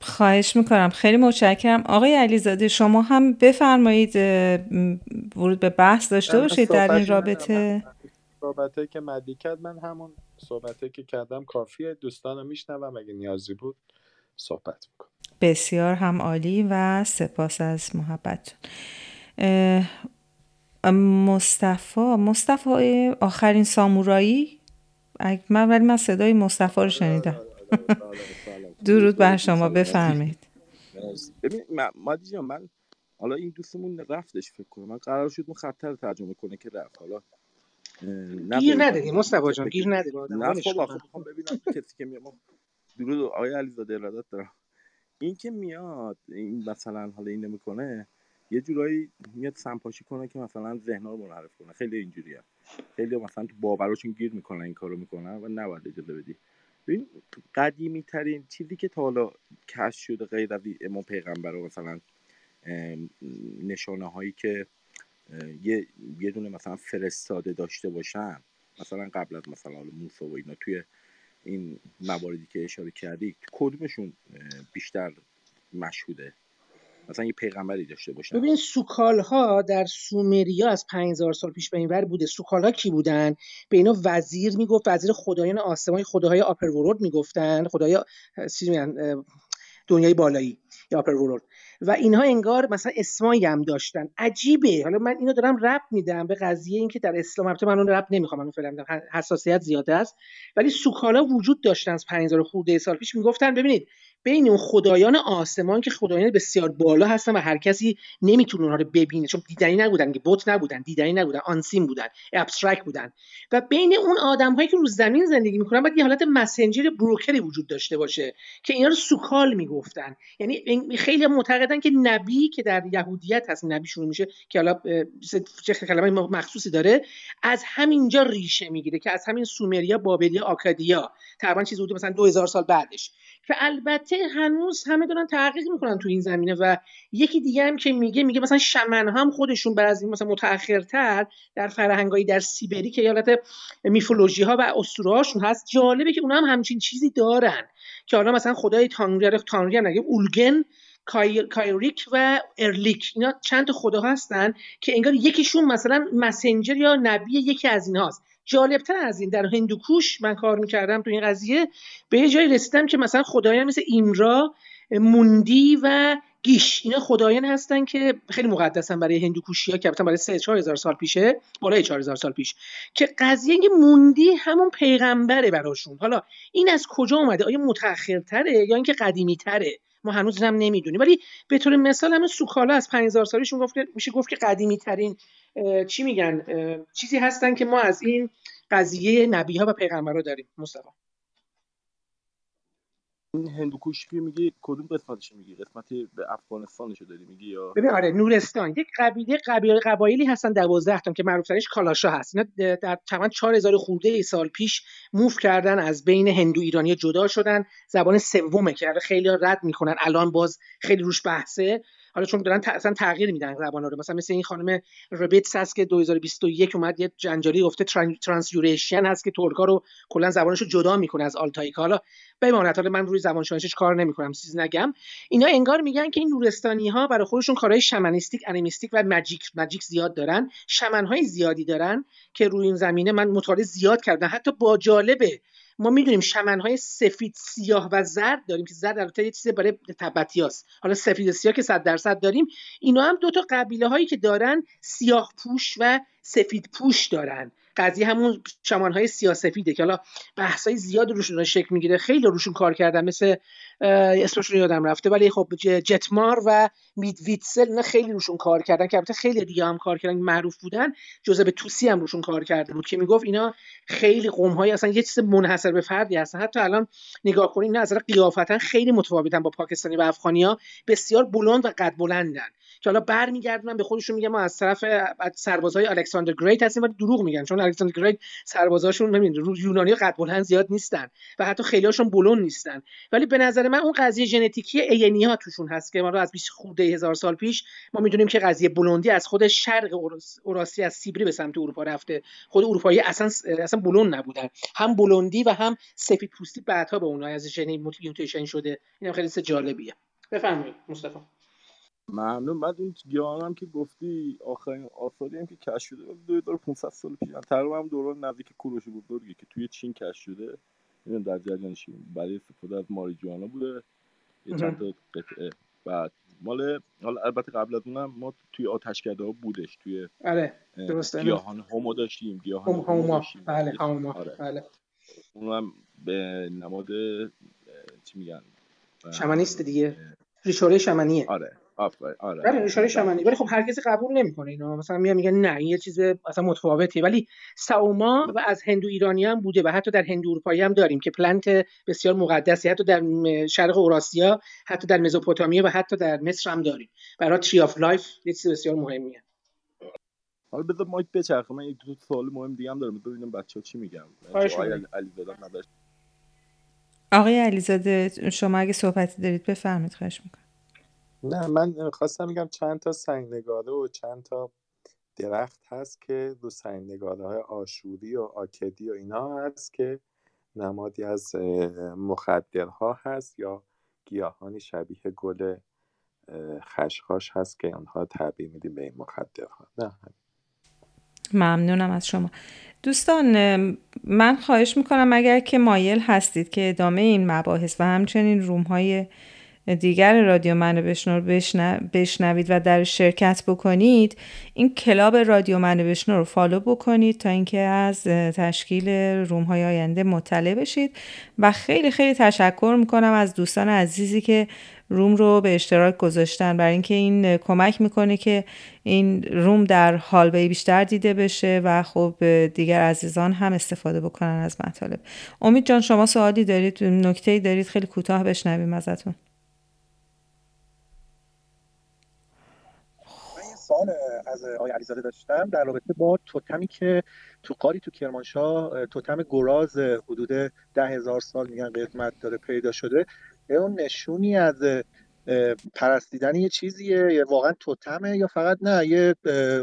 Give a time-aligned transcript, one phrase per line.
[0.02, 0.90] خواهش می‌کنم.
[0.90, 1.84] خیلی متشکرم.
[1.86, 4.16] آقای علیزاده شما هم بفرمایید
[5.36, 7.84] ورود به بحث داشته باشید در این رابطه.
[8.42, 10.12] صحبته که مدی کرد من همون
[10.48, 11.94] صحبته که کردم کافیه.
[11.94, 12.98] دوستان رو میشنوم.
[12.98, 13.76] اگه نیازی بود
[14.36, 15.10] صحبت می‌کنم.
[15.42, 18.54] بسیار هم عالی و سپاس از محبت
[20.94, 24.60] مصطفی مصطفی آخرین سامورایی؟
[25.50, 27.40] من ولی من صدای مصطفی رو شنیدم.
[28.86, 30.48] درود بر شما بفرمایید.
[31.44, 31.62] ببین
[31.96, 32.70] مادی جان من
[33.18, 34.86] حالا این دوستمون رفتش فکر کنم.
[34.86, 36.98] من قرار شد اون خطر رو ترجمه کنه که رفت.
[37.00, 37.22] حالا
[38.60, 42.24] گیر نداری مصطفی جان گیر نداری نه خب آخه می‌خوام ببینم کسی که میاد.
[43.00, 44.52] درود آقای علیزاده ارادت دارم.
[45.20, 48.08] این که میاد این مثلا حالا این نمی‌کنه
[48.52, 51.74] یه جورایی میاد سمپاشی کنه که مثلا ذهنها رو منحرف کنه.
[51.74, 52.42] خیلی اینجوریه.
[52.96, 56.36] خیلی مثلا تو باوراشون گیر می‌کنن این کارو می‌کنن و نباید اجازه بدی.
[56.88, 57.08] ببین
[57.56, 59.32] قدیمی ترین چیزی که تا حالا
[59.68, 62.00] کشف شده غیر از امام پیغمبر مثلا
[63.64, 64.68] نشانه هایی که
[65.62, 65.88] یه
[66.20, 68.40] یه دونه مثلا فرستاده داشته باشن
[68.80, 70.84] مثلا قبل از مثلا موسی و اینا توی
[71.44, 74.14] این مواردی که اشاره کردی کدومشون
[74.74, 75.14] بیشتر
[75.74, 76.34] مشهوده؟
[77.10, 78.38] مثلا یه پیغمبری داشته باشن.
[78.38, 82.26] ببین سوکال ها در سومریا از 5000 سال پیش به این ور بوده.
[82.26, 83.36] سوکال ها کی بودن؟
[83.70, 88.00] به اینا وزیر می‌گفت وزیر خدایان آسمان خداهای upper world می‌گفتن خدای
[89.88, 90.60] دنیای بالایی
[90.92, 91.42] یا upper world.
[91.88, 94.08] و اینها انگار مثلا اسمایی هم داشتن.
[94.18, 94.82] عجیبه.
[94.84, 98.08] حالا من اینو دارم ربط میدم به قضیه اینکه در اسلام البته من اون ربط
[98.12, 98.76] نمی‌خوام من فعلا
[99.14, 100.16] حساسیت زیاده است.
[100.56, 103.16] ولی سوکالا وجود داشتن از 5000 خورده سال پیش.
[103.16, 103.88] می‌گفتن ببینید
[104.24, 108.86] بین اون خدایان آسمان که خدایان بسیار بالا هستن و هر کسی نمی‌تونه اونها رو
[108.90, 109.28] ببینه.
[109.28, 113.12] چون دیدنی نبودن که بت نبودن دیدنی نبودن unseen بودن abstract بودن.
[113.52, 117.34] و بین اون آدم هایی که رو زمین زندگی می‌کنن باید یه حالت messenger broker
[117.34, 118.34] ی وجود داشته باشه
[118.64, 120.16] که اینا رو سوکال می‌گفتن.
[120.40, 121.28] یعنی خیلی
[121.74, 124.80] معتقدن که نبی که در یهودیت هست نبی شروع میشه که حالا
[125.64, 127.02] چه کلمه مخصوصی داره
[127.44, 131.12] از همینجا ریشه می‌گیره که از همین سومریا بابلیا آکادیا.
[131.40, 133.12] تقریبا چیزی بوده مثلا 2000 سال بعدش.
[133.48, 136.78] که البته هنوز همه دارن تحقیق می‌کنن تو این زمینه و
[137.12, 141.26] یکی دیگه هم که میگه میگه مثلا شمن هم خودشون بعضی مثلا متأخرتر
[141.56, 143.40] در فرهنگایی در سیبری که حالت
[143.84, 147.68] میفولوژی ها و اسطوره هاشون هست جالبه که اونا هم همچین چیزی دارن.
[148.06, 150.64] که حالا مثلا خدای تانری هم نگه اولگن
[151.50, 157.68] کایریک و ارلیک اینا چند خدا هستن که انگار یکیشون مثلا مسنجر یا نبی یکی
[157.68, 161.68] از اینهاست جالبتر از این در هندوکوش من کار می‌کردم تو این قضیه
[162.10, 164.54] به یه جایی رسیدم که مثلا خدایان مثل ایمرا
[164.92, 170.34] موندی و گیش اینا خدایان هستن که خیلی مقدسن برای هندوکوشی ها که برای 3
[170.34, 172.56] هزار سال پیشه بالای هزار سال پیش.
[172.94, 175.98] که قضیه اینکه موندی همون پیغمبره براشون.
[176.02, 176.22] حالا
[176.52, 181.02] این از کجا اومده؟ آیا متأخرتره یا اینکه قدیمی تره ما هنوز هم نمی‌دونیم.
[181.02, 185.18] ولی به طور مثال همون سوکالا از 5000 سالشون گفت میشه گفت که قدیمی ترین
[185.88, 186.46] چی میگن
[186.94, 188.30] چیزی هستن که ما از این
[188.72, 190.90] قضیه نبی ها و پیغمبرها داریم مصطفی.
[193.36, 198.70] این هندوکوش میگی کدوم قسمتش میگی؟ قسمتی به افغانستانشو داری میگی یا؟ ببین آره نورستان.
[198.78, 202.36] یک قبیله قبیله قبایلی هستن 12 تا که معروف ترش کالاشا هست.
[202.36, 204.84] اینا در تقریبا 4000 خورده ای سال پیش
[205.14, 207.66] move کردن از بین هندو ایرانی جدا شدن.
[207.88, 209.96] زبان سومه که خیلی رد می‌کنن.
[210.00, 211.82] الان باز خیلی روش بحثه.
[212.14, 213.98] حالا چون دارن اصلا تغییر میدن زبان رو.
[213.98, 214.80] مثلا مثل این خانم
[215.12, 217.84] ربیتس هست که 2021 اومد یه جنجالی گفته
[218.22, 221.82] Transeurasian هست که ترکا رو کلا زبانش رو جدا می‌کنه از آلتایکا.
[221.82, 222.00] حالا
[222.42, 224.94] بماند حالا من روی زبان شناسیش کار نمی‌کنم چیزی نگم.
[225.30, 229.84] اینا انگار میگن که این نورستانی ها برای خودشون کارهای shamanistic animistic و magic magic
[229.84, 230.50] زیاد دارن.
[230.68, 234.30] شمن های زیادی دارن که روی این زمینه من مطالعه زیاد کردم.
[234.32, 235.42] حتی با جالبه
[235.80, 236.22] ما می‌دونیم
[236.62, 241.32] های سفید سیاه و زرد داریم که زرد البته یه چیز برای تبتیاست حالا سفید
[241.32, 242.48] سیاه که 100 درصد داریم
[242.82, 247.52] اینا هم دو تا قبیله هایی که دارن سیاه پوش و سفید پوش دارن.
[247.78, 249.98] قضیه همون شمان های سیاسفیده که حالا
[250.36, 253.36] بحث های زیاد روشون شکل می‌گیره خیلی روشون کار کردن مثل
[253.82, 255.48] اسمشون یادم رفته ولی خب
[255.86, 260.18] جتمار و میدویتسل اینا خیلی روشون کار کردن که البته خیلی دیگه هم کار کردن
[260.18, 260.88] معروف بودن
[261.46, 263.54] به توسی هم روشون کار کرده بود که می‌گفت اینا
[263.88, 266.42] خیلی قوم های اصلا یه چیز منحصر به فردی هستن.
[266.42, 266.88] حتی الان
[267.24, 271.94] نگاه کنید اینا از قیافتا خیلی متفاوتن با پاکستانی و افغانیا بسیار بلند و قد
[271.98, 272.48] بلندن.
[272.84, 274.84] که حالا برمیگردونن به خودشون میگن ما از طرف
[275.36, 277.44] سربازهای الکساندر گریت هستیم ولی دروغ میگن.
[277.44, 281.08] چون الکساندر گریت سربازاشون نمی‌دونن یونانی قد بلند زیاد نیستن
[281.40, 282.82] و حتی خیلیاشون بلند نیستن.
[283.12, 286.32] ولی به نظر من اون قضیه ژنتیکی اینی ها توشون هست که ما رو از
[286.32, 289.94] 20 خورده هزار سال پیش ما می‌دونیم که قضیه بلندی از خود شرق
[290.44, 292.22] اوراسی از سیبری به سمت اروپا رفته.
[292.50, 293.30] خود اروپایی اصلا
[293.60, 294.48] اصلا بلند نبودن.
[294.76, 298.80] هم بلندی و هم سفید پوستی بعدها به اونها از ژن موتیشن شده.
[299.02, 299.94] این خیلی جالبیه.
[300.32, 301.20] بفرمایید مصطفی.
[302.10, 307.16] ممنون بعد این گیاهان هم که گفتی آخرین آثاری هم که کشف شده 2500 سال
[307.16, 310.58] پیش تقریبا هم دوران نزدیک کوروش بزرگی که توی چین کشف شده.
[311.06, 313.84] این در جریانشیم برای استفاده از ماریجوانا بوده.
[314.46, 315.50] یه چند تا قطعه.
[315.86, 316.12] بعد
[316.42, 321.24] مال حالا البته قبل از اونم ما توی آتشکده ها بودش توی آره درسته.
[321.24, 323.44] گیاهان هومو داشتیم گیاهان هومو داشتیم.
[323.46, 324.36] بله هومو آره.
[324.40, 324.64] بله.
[325.34, 325.74] اونم
[326.06, 326.88] به نماد
[328.04, 328.42] چی میگن؟
[329.12, 329.98] شمنیست دیگه.
[330.46, 331.26] ریشوره شمنیه.
[331.28, 331.58] آره.
[331.76, 332.16] آفرین.
[332.20, 334.76] آره بله اشاره شمنی ولی خب هر کسی قبول نمی‌کنه اینو.
[334.76, 337.02] مثلا میاد میگن نه این یه چیز اصلا متفاوته.
[337.02, 341.00] ولی ساوما و از هندو ایرانی هم بوده و حتی در هندو اروپایی هم داریم
[341.00, 343.02] که پلنت بسیار مقدسی حتی در
[343.48, 346.90] شرق اوراسیا حتی در مزوپوتامیا و حتی در مصر هم داریم.
[347.20, 349.24] برای tree of life یه چیز بسیار مهمیه.
[350.52, 351.54] حالا بذار mic بچرخه.
[351.54, 353.00] من یک دو سوال مهم دیگه هم دارم.
[353.00, 354.04] ببینم بچه‌ها چی میگن.
[357.12, 359.94] آقای علیزاده شما اگه صحبتی دارید بفرمایید.
[359.94, 360.43] خواهش می‌کنم.
[361.24, 364.52] نه من خواستم میگم چند تا سنگ نگاره و چند تا
[365.16, 370.00] درخت هست که دو سنگ نگاره های آشوری و آکدی و اینا هست که
[370.56, 371.36] نمادی از
[371.98, 373.64] مخدرها هست یا
[374.06, 375.56] گیاهانی شبیه گل
[376.62, 379.68] خشخاش هست که اونها تعبیر میدیم به این مخدرها.
[379.78, 379.92] نه.
[381.34, 382.30] ممنونم از شما.
[382.84, 383.36] دوستان
[384.04, 389.08] من خواهش می‌کنم اگر که مایل هستید که ادامه این مباحث و همچنین room های
[389.80, 391.22] دیگر رادیو منو بشنو
[391.94, 394.18] بشنوید و در شرکت بکنید
[394.54, 398.90] این club رادیو منو بشنو رو follow بکنید تا اینکه از تشکیل
[399.30, 400.92] روم های آینده مطلع بشید.
[401.40, 404.48] و خیلی خیلی تشکر می‌کنم از دوستان عزیزی که
[404.90, 406.58] روم رو به اشتراک گذاشتن.
[406.58, 408.44] برای اینکه این کمک می‌کنه که
[408.84, 412.16] این روم در هالوی بیشتر دیده بشه و خب
[412.54, 415.00] دیگر عزیزان هم استفاده بکنن از مطالب.
[415.42, 419.16] امید جان شما سوالی دارید نکته دارید خیلی کوتاه بشنویم ازتون.
[423.86, 423.96] سوال
[424.28, 425.50] از آقای علیزاده داشتم.
[425.50, 427.04] در رابطه با توتمی که
[427.44, 430.30] تو قاری تو کرمانشاه توتم گراز حدود
[430.74, 433.06] ده هزار سال میگن قدمت داره پیدا شده.
[433.50, 434.64] اون نشونی از
[435.76, 437.14] پرستیدن یه چیزیه.
[437.14, 439.16] یا واقعا توتمه یا فقط نه یه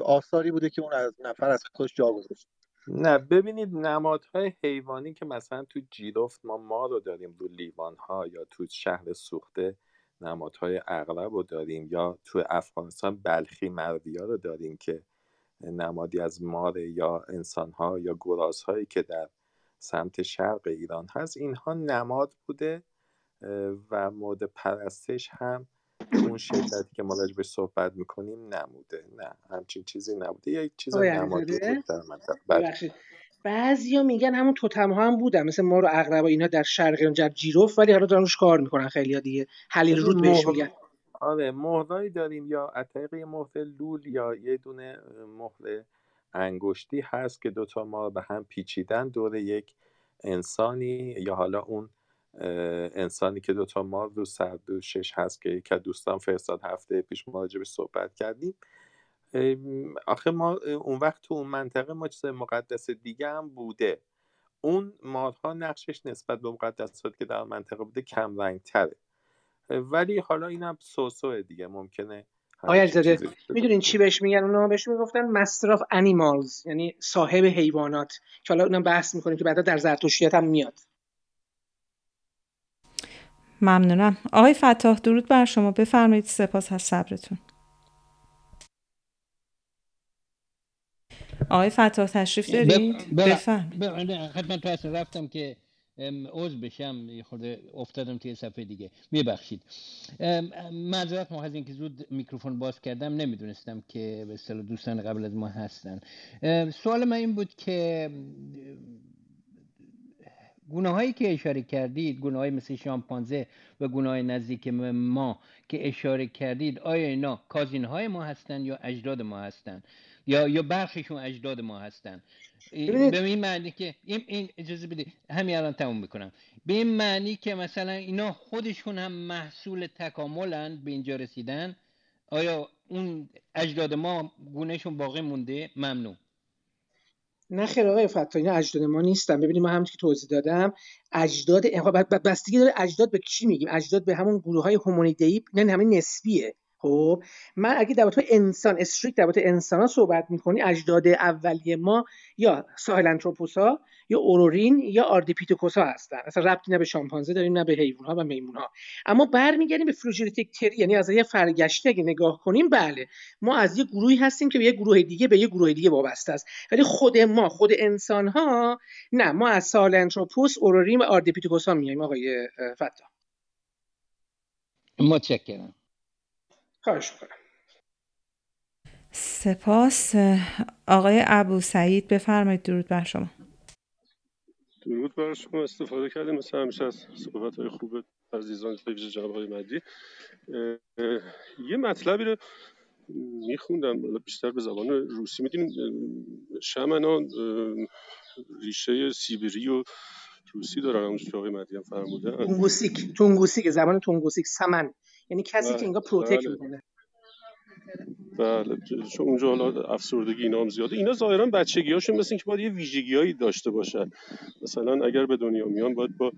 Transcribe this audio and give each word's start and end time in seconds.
آثاری 0.05 0.51
بوده 0.51 0.71
که 0.71 0.83
اون 0.83 0.93
از 0.93 1.15
نفر 1.25 1.51
از 1.51 1.63
خودش 1.73 1.95
جا 1.95 2.13
گذاشت. 2.13 2.49
نه 2.89 3.19
ببینید 3.19 3.69
نمادهای 3.75 4.53
حیوانی 4.65 5.15
که 5.15 5.25
مثلا 5.25 5.65
تو 5.65 5.81
جیرفت 5.91 6.41
ما 6.45 6.57
ما 6.57 6.87
رو 6.87 7.01
داریم 7.01 7.37
رو 7.39 7.49
لیوان 7.49 7.97
ها 7.97 8.27
یا 8.27 8.45
تو 8.51 8.67
شهر 8.71 9.13
سوخته 9.13 9.77
نمادهای 10.21 10.81
اغلب 10.89 11.33
رو 11.33 11.43
داریم 11.43 11.89
یا 11.91 12.19
تو 12.25 12.45
افغانستان 12.51 13.17
بلخی 13.17 13.69
مردیا 13.69 14.25
رو 14.25 14.37
داریم 14.37 14.77
که 14.77 15.03
نمادی 15.61 16.21
از 16.21 16.43
مار 16.43 16.79
یا 16.79 17.25
انسان 17.29 17.73
ها 17.73 17.99
یا 17.99 18.17
گراز 18.21 18.63
هایی 18.63 18.87
که 18.87 19.03
در 19.03 19.29
سمت 19.79 20.23
شرق 20.23 20.67
ایران 20.67 21.07
هست 21.13 21.37
اینها 21.37 21.75
نماد 21.75 22.35
بوده 22.47 22.83
و 23.91 24.11
مورد 24.11 24.43
پرستش 24.43 25.29
هم 25.33 25.67
اون 26.13 26.39
شدتی 26.39 26.95
که 26.95 27.03
ما 27.03 27.15
راجبش 27.15 27.47
صحبت 27.47 27.93
می‌کنیم 27.95 28.55
نموده 28.55 29.05
نه 29.17 29.31
همچین 29.51 29.85
چیزی 29.85 30.17
نبوده. 30.17 30.51
یک 30.51 30.73
چیز 30.77 30.97
نمادی 30.97 31.53
بود 31.53 31.85
در 31.89 32.03
منطقه 32.09 32.91
بعضیا 33.43 34.03
میگن 34.03 34.35
همون 34.35 34.55
توتم 34.55 34.93
ها 34.93 35.07
هم 35.07 35.17
بودن 35.17 35.43
مثل 35.43 35.63
ما 35.63 35.81
رو 35.81 35.89
اقربا 35.93 36.29
اینا 36.29 36.47
در 36.47 36.63
شرق 36.63 37.13
در 37.17 37.29
جیروف 37.29 37.79
ولی 37.79 37.93
حالا 37.93 38.07
دارن 38.07 38.23
روش 38.23 38.37
کار 38.37 38.61
می‌کنن 38.61 38.89
خیلی 38.89 39.21
دیگه. 39.21 39.47
حلیل 39.71 39.99
رود 39.99 40.23
بهش 40.23 40.47
میگن. 40.47 40.71
آره 41.21 41.51
مهرایی 41.51 42.11
داریم 42.11 42.47
یا 42.47 42.73
عتیق 42.77 43.15
مهر 43.15 43.59
لول 43.79 44.07
یا 44.07 44.35
یه 44.35 44.57
دونه 44.57 44.99
مهر 45.39 45.83
انگشتی 46.35 47.01
هست 47.01 47.43
که 47.43 47.51
دوتا 47.51 47.85
ما 47.85 48.11
به 48.11 48.23
هم 48.23 48.45
پیچیدن 48.49 49.09
دور 49.09 49.37
یک 49.37 49.75
انسانی 50.25 51.15
یا 51.19 51.35
حالا 51.35 51.61
اون 51.61 51.91
انسانی 52.95 53.41
که 53.41 53.53
دوتا 53.53 53.83
مار 53.83 54.11
رو 54.15 54.25
سر 54.25 54.59
دوشش 54.67 55.13
هست 55.15 55.43
که 55.43 55.51
یک 55.51 55.73
از 55.73 55.83
دوستان 55.83 56.19
فرستاد 56.19 56.61
هفته 56.65 57.03
پیش 57.03 57.29
ما 57.29 57.49
صحبت 57.65 58.15
کردیم. 58.15 58.55
آخه 60.07 60.31
ما 60.31 60.53
اون 60.81 60.99
وقت 60.99 61.23
تو 61.23 61.35
اون 61.35 61.47
منطقه 61.47 61.93
ما 61.93 62.09
چیز 62.09 62.25
مقدس 62.25 62.91
دیگه 62.91 63.29
هم 63.29 63.49
بوده. 63.49 64.01
اون 64.61 64.93
مارها 65.03 65.53
نقشش 65.53 66.07
نسبت 66.07 66.41
به 66.41 66.51
مقدسات 66.51 67.17
که 67.17 67.25
در 67.25 67.43
منطقه 67.43 67.85
بوده 67.85 68.03
کم 68.03 68.41
رنگ 68.41 68.63
تره 68.63 68.97
ولی 69.71 70.19
حالا 70.19 70.47
اینم 70.47 70.77
سوسوه 70.81 71.43
دیگه 71.43 71.67
ممکنه 71.67 72.27
آیا 72.63 72.87
زده 72.87 73.19
می‌دونین 73.49 73.81
چی 73.81 73.99
بهش 73.99 74.23
میگن؟ 74.23 74.45
اونا 74.45 74.69
بهش 74.69 74.89
می‌گفتن 74.89 75.21
مستر 75.21 75.73
آف 75.73 75.83
انیمالز 75.91 76.67
یعنی 76.67 76.97
صاحب 76.99 77.45
حیوانات. 77.45 78.13
که 78.45 78.55
حالا 78.55 78.65
اونم 78.65 78.83
بحث 78.83 79.15
می‌کنیم 79.15 79.37
که 79.37 79.45
بعدا 79.45 79.63
در 79.63 79.79
زرتشتیت 79.79 80.35
هم 80.35 80.45
میاد. 80.45 80.79
ممنونم. 83.63 84.17
آقای 84.33 84.55
فتاح 84.55 84.99
درود 84.99 85.29
بر 85.29 85.45
شما. 85.45 85.71
بفرمایید 85.71 86.25
سپاس 86.25 86.73
از 86.73 86.83
صبرتون. 86.83 87.39
آقای 91.49 91.71
فتاح 91.71 92.07
تشریف 92.07 92.51
دارید؟ 92.51 93.15
بفرم 93.15 93.71
خدمت 94.35 94.87
رفتم 94.87 95.27
که 95.27 95.57
عوض 96.33 96.55
بشم. 96.55 97.23
خورده 97.23 97.61
افتادم 97.75 98.19
توی 98.19 98.35
صفحه 98.35 98.65
دیگه. 98.65 98.91
میبخشید 99.11 99.63
معذرت 100.73 101.33
ما 101.33 101.43
از 101.43 101.55
اینکه 101.55 101.73
زود 101.73 102.07
میکروفون 102.11 102.59
باز 102.59 102.81
کردم 102.81 103.17
نمی‌دونستم 103.17 103.83
که 103.89 104.25
به 104.29 104.35
اصطلاح 104.35 104.63
دوستان 104.63 105.03
قبل 105.03 105.25
از 105.25 105.35
ما 105.35 105.49
هستن. 105.49 106.01
سوال 106.71 107.05
من 107.05 107.17
این 107.17 107.35
بود 107.35 107.55
که 107.55 108.11
گناه 110.73 110.93
هایی 110.93 111.13
که 111.13 111.33
اشاره 111.33 111.63
کردید 111.63 112.21
گناه 112.21 112.39
های 112.39 112.51
مثل 112.51 112.77
شامپانزه 112.77 113.47
و 113.81 113.89
گناه 113.89 114.13
های 114.13 114.23
نزدیک 114.23 114.69
ما 114.69 115.39
که 115.69 115.89
اشاره 115.89 116.27
کردید 116.27 116.79
آیا 116.79 117.07
اینا 117.07 117.41
کازین 117.49 117.85
های 117.85 118.09
ما 118.09 118.25
هستند 118.25 118.67
یا 118.67 118.77
اجداد 118.77 119.23
ما 119.23 119.41
هستند 119.41 119.85
یا 120.31 120.49
یا 120.49 120.63
برخششون 120.63 121.19
اجداد 121.19 121.61
ما 121.61 121.79
هستند 121.79 122.23
به 122.71 123.25
این 123.25 123.41
معنی 123.41 123.71
که 123.71 123.95
این, 124.05 124.25
این 124.27 124.49
اجازه 124.59 124.87
بده 124.87 125.05
همین 125.31 125.57
الان 125.57 125.73
تموم 125.73 126.01
می‌کنم. 126.01 126.33
به 126.67 126.75
این 126.75 126.87
معنی 126.87 127.37
که 127.37 127.55
مثلا 127.55 127.93
اینا 127.93 128.33
خودشون 128.33 128.99
هم 128.99 129.13
محصول 129.13 129.89
تکاملند 129.99 130.85
به 130.85 130.91
اینجا 130.91 131.17
رسیدن 131.17 131.77
آیا 132.29 132.69
اون 132.89 133.29
اجداد 133.55 133.95
ما 133.95 134.33
گونهشون 134.55 134.97
باقی 134.97 135.21
مونده؟ 135.21 135.71
ممنون. 135.77 136.17
نه 137.51 137.67
خیر 137.67 137.87
آقای 137.87 138.07
فتا 138.07 138.39
اینا 138.39 138.53
اجداد 138.53 138.83
ما 138.83 139.01
نیستن. 139.01 139.41
ببینید 139.41 139.63
ما 139.63 139.69
همونطور 139.69 139.93
که 139.93 139.99
توضیح 139.99 140.29
دادم 140.31 140.73
اجداد 141.13 141.67
بستگی 142.25 142.59
داره 142.59 142.73
اجداد 142.77 143.11
به 143.11 143.19
کی 143.19 143.47
میگیم؟ 143.47 143.69
اجداد 143.71 144.05
به 144.05 144.15
همون 144.15 144.39
گروه 144.39 144.63
های 144.63 144.75
هومونیدئی 144.75 145.45
نه 145.55 145.73
همین 145.73 145.95
نسبیه. 145.95 146.55
خب 146.83 147.23
من 147.57 147.75
اگه 147.79 147.95
در 147.95 148.11
انسان 148.31 148.77
استریک 148.79 149.15
در 149.15 149.33
انسان 149.37 149.81
ها 149.81 149.87
صحبت 149.87 150.27
می‌کنی 150.31 150.63
اجداد 150.63 151.09
اولیه 151.09 151.77
ما 151.77 152.05
یا 152.37 152.67
ساهلانتروپوس 152.79 153.59
ها 153.59 153.81
یا 154.09 154.19
اورورین 154.19 154.79
یا 154.79 155.05
آردیپیتوکوس 155.05 155.79
ها 155.79 155.85
هستن. 155.85 156.19
اصلا 156.27 156.53
ربطی 156.53 156.73
نه 156.73 156.79
به 156.79 156.85
شامپانزه 156.85 157.35
داریم 157.35 157.59
نه 157.59 157.65
به 157.65 157.73
حیوان 157.73 158.07
ها 158.07 158.15
و 158.15 158.25
میمون 158.25 158.57
ها 158.57 158.71
اما 159.07 159.27
برمیگردیم 159.27 159.87
به 159.87 159.93
phylogenetic 159.93 160.51
tree 160.51 160.77
یعنی 160.77 160.97
از 160.97 161.09
یه 161.09 161.23
فرگشته 161.23 161.89
اگه 161.89 162.03
نگاه 162.03 162.41
کنیم 162.45 162.69
بله 162.69 163.07
ما 163.43 163.57
از 163.57 163.79
یه 163.79 163.85
گروهی 163.85 164.17
هستیم 164.17 164.49
که 164.49 164.59
به 164.59 164.65
یه 164.65 164.73
گروه 164.73 165.03
دیگه 165.03 165.29
به 165.29 165.39
یه 165.39 165.47
گروه 165.47 165.73
دیگه 165.73 165.91
وابسته 165.91 166.33
است. 166.33 166.47
ولی 166.73 166.83
خود 166.83 167.19
ما 167.19 167.49
خود 167.49 167.71
انسان 167.79 168.29
ها 168.29 168.79
نه 169.13 169.33
ما 169.33 169.49
از 169.49 169.65
ساهلانتروپوس 169.65 170.59
اورورین 170.61 170.99
و 170.99 171.03
آردیپیتوکوس 171.03 171.69
ها 171.69 171.75
میایم 171.75 172.03
آقای 172.03 172.49
فتا. 172.75 173.05
متشکرم. 174.99 175.75
خواهش 176.81 177.11
کنم 177.11 177.29
سپاس 179.13 180.15
آقای 180.87 181.23
ابو 181.27 181.61
سعید 181.61 182.09
بفرمایید 182.09 182.63
درود 182.63 182.89
بر 182.89 183.05
شما. 183.05 183.31
درود 184.83 185.15
بر 185.15 185.35
شما. 185.35 185.63
استفاده 185.63 186.11
کردیم 186.11 186.35
مثل 186.35 186.59
همیشه 186.59 186.85
از 186.85 187.07
صحبت 187.15 187.57
های 187.57 187.69
خوب 187.69 188.05
عزیزان 188.33 188.77
ویژه 188.87 189.11
جناب 189.11 189.35
های 189.35 189.47
مدی 189.47 189.81
یه 191.71 191.77
مطلبی 191.77 192.25
رو 192.25 192.37
میخوندم 193.49 194.19
بیشتر 194.19 194.51
به 194.51 194.61
زبان 194.61 194.89
روسی 194.89 195.43
می‌دونیم. 195.43 195.71
شمنان 196.63 197.29
ریشه 198.63 199.11
سیبری 199.11 199.69
و 199.69 199.85
روسی 200.55 200.81
دارن 200.81 201.05
همون 201.05 201.17
که 201.17 201.37
آقای 201.37 201.51
مدی 201.51 201.77
هم 201.77 201.83
فرمودن 201.83 202.37
تونگوسیک 202.37 203.15
تونگوسیک 203.17 203.71
زبان 203.71 204.01
تونگوسیک 204.01 204.47
سمن. 204.47 204.95
یعنی 205.31 205.43
کسی 205.43 205.75
که 205.75 205.87
انگار 205.87 206.03
پروتک 206.03 206.39
بله. 206.39 206.51
می‌کنه. 206.51 206.83
بله 208.39 208.77
چون 209.13 209.29
اونجا 209.29 209.57
حالا 209.57 209.83
افسردگی 209.83 210.43
اینا 210.43 210.61
هم 210.61 210.69
زیاده. 210.69 210.97
اینا 210.97 211.13
ظاهرا 211.13 211.47
بچگی 211.47 211.93
هاشون 211.93 212.17
مثل 212.17 212.29
اینکه 212.33 212.45
باید 212.45 212.61
یه 212.61 212.71
ویژگی 212.71 213.15
هایی 213.15 213.33
داشته 213.33 213.71
باشن. 213.71 214.11
مثلا 214.63 215.07
اگر 215.07 215.27
به 215.27 215.37
دنیا 215.37 215.65
میان 215.65 215.95
باید 215.95 216.17
با 216.17 216.33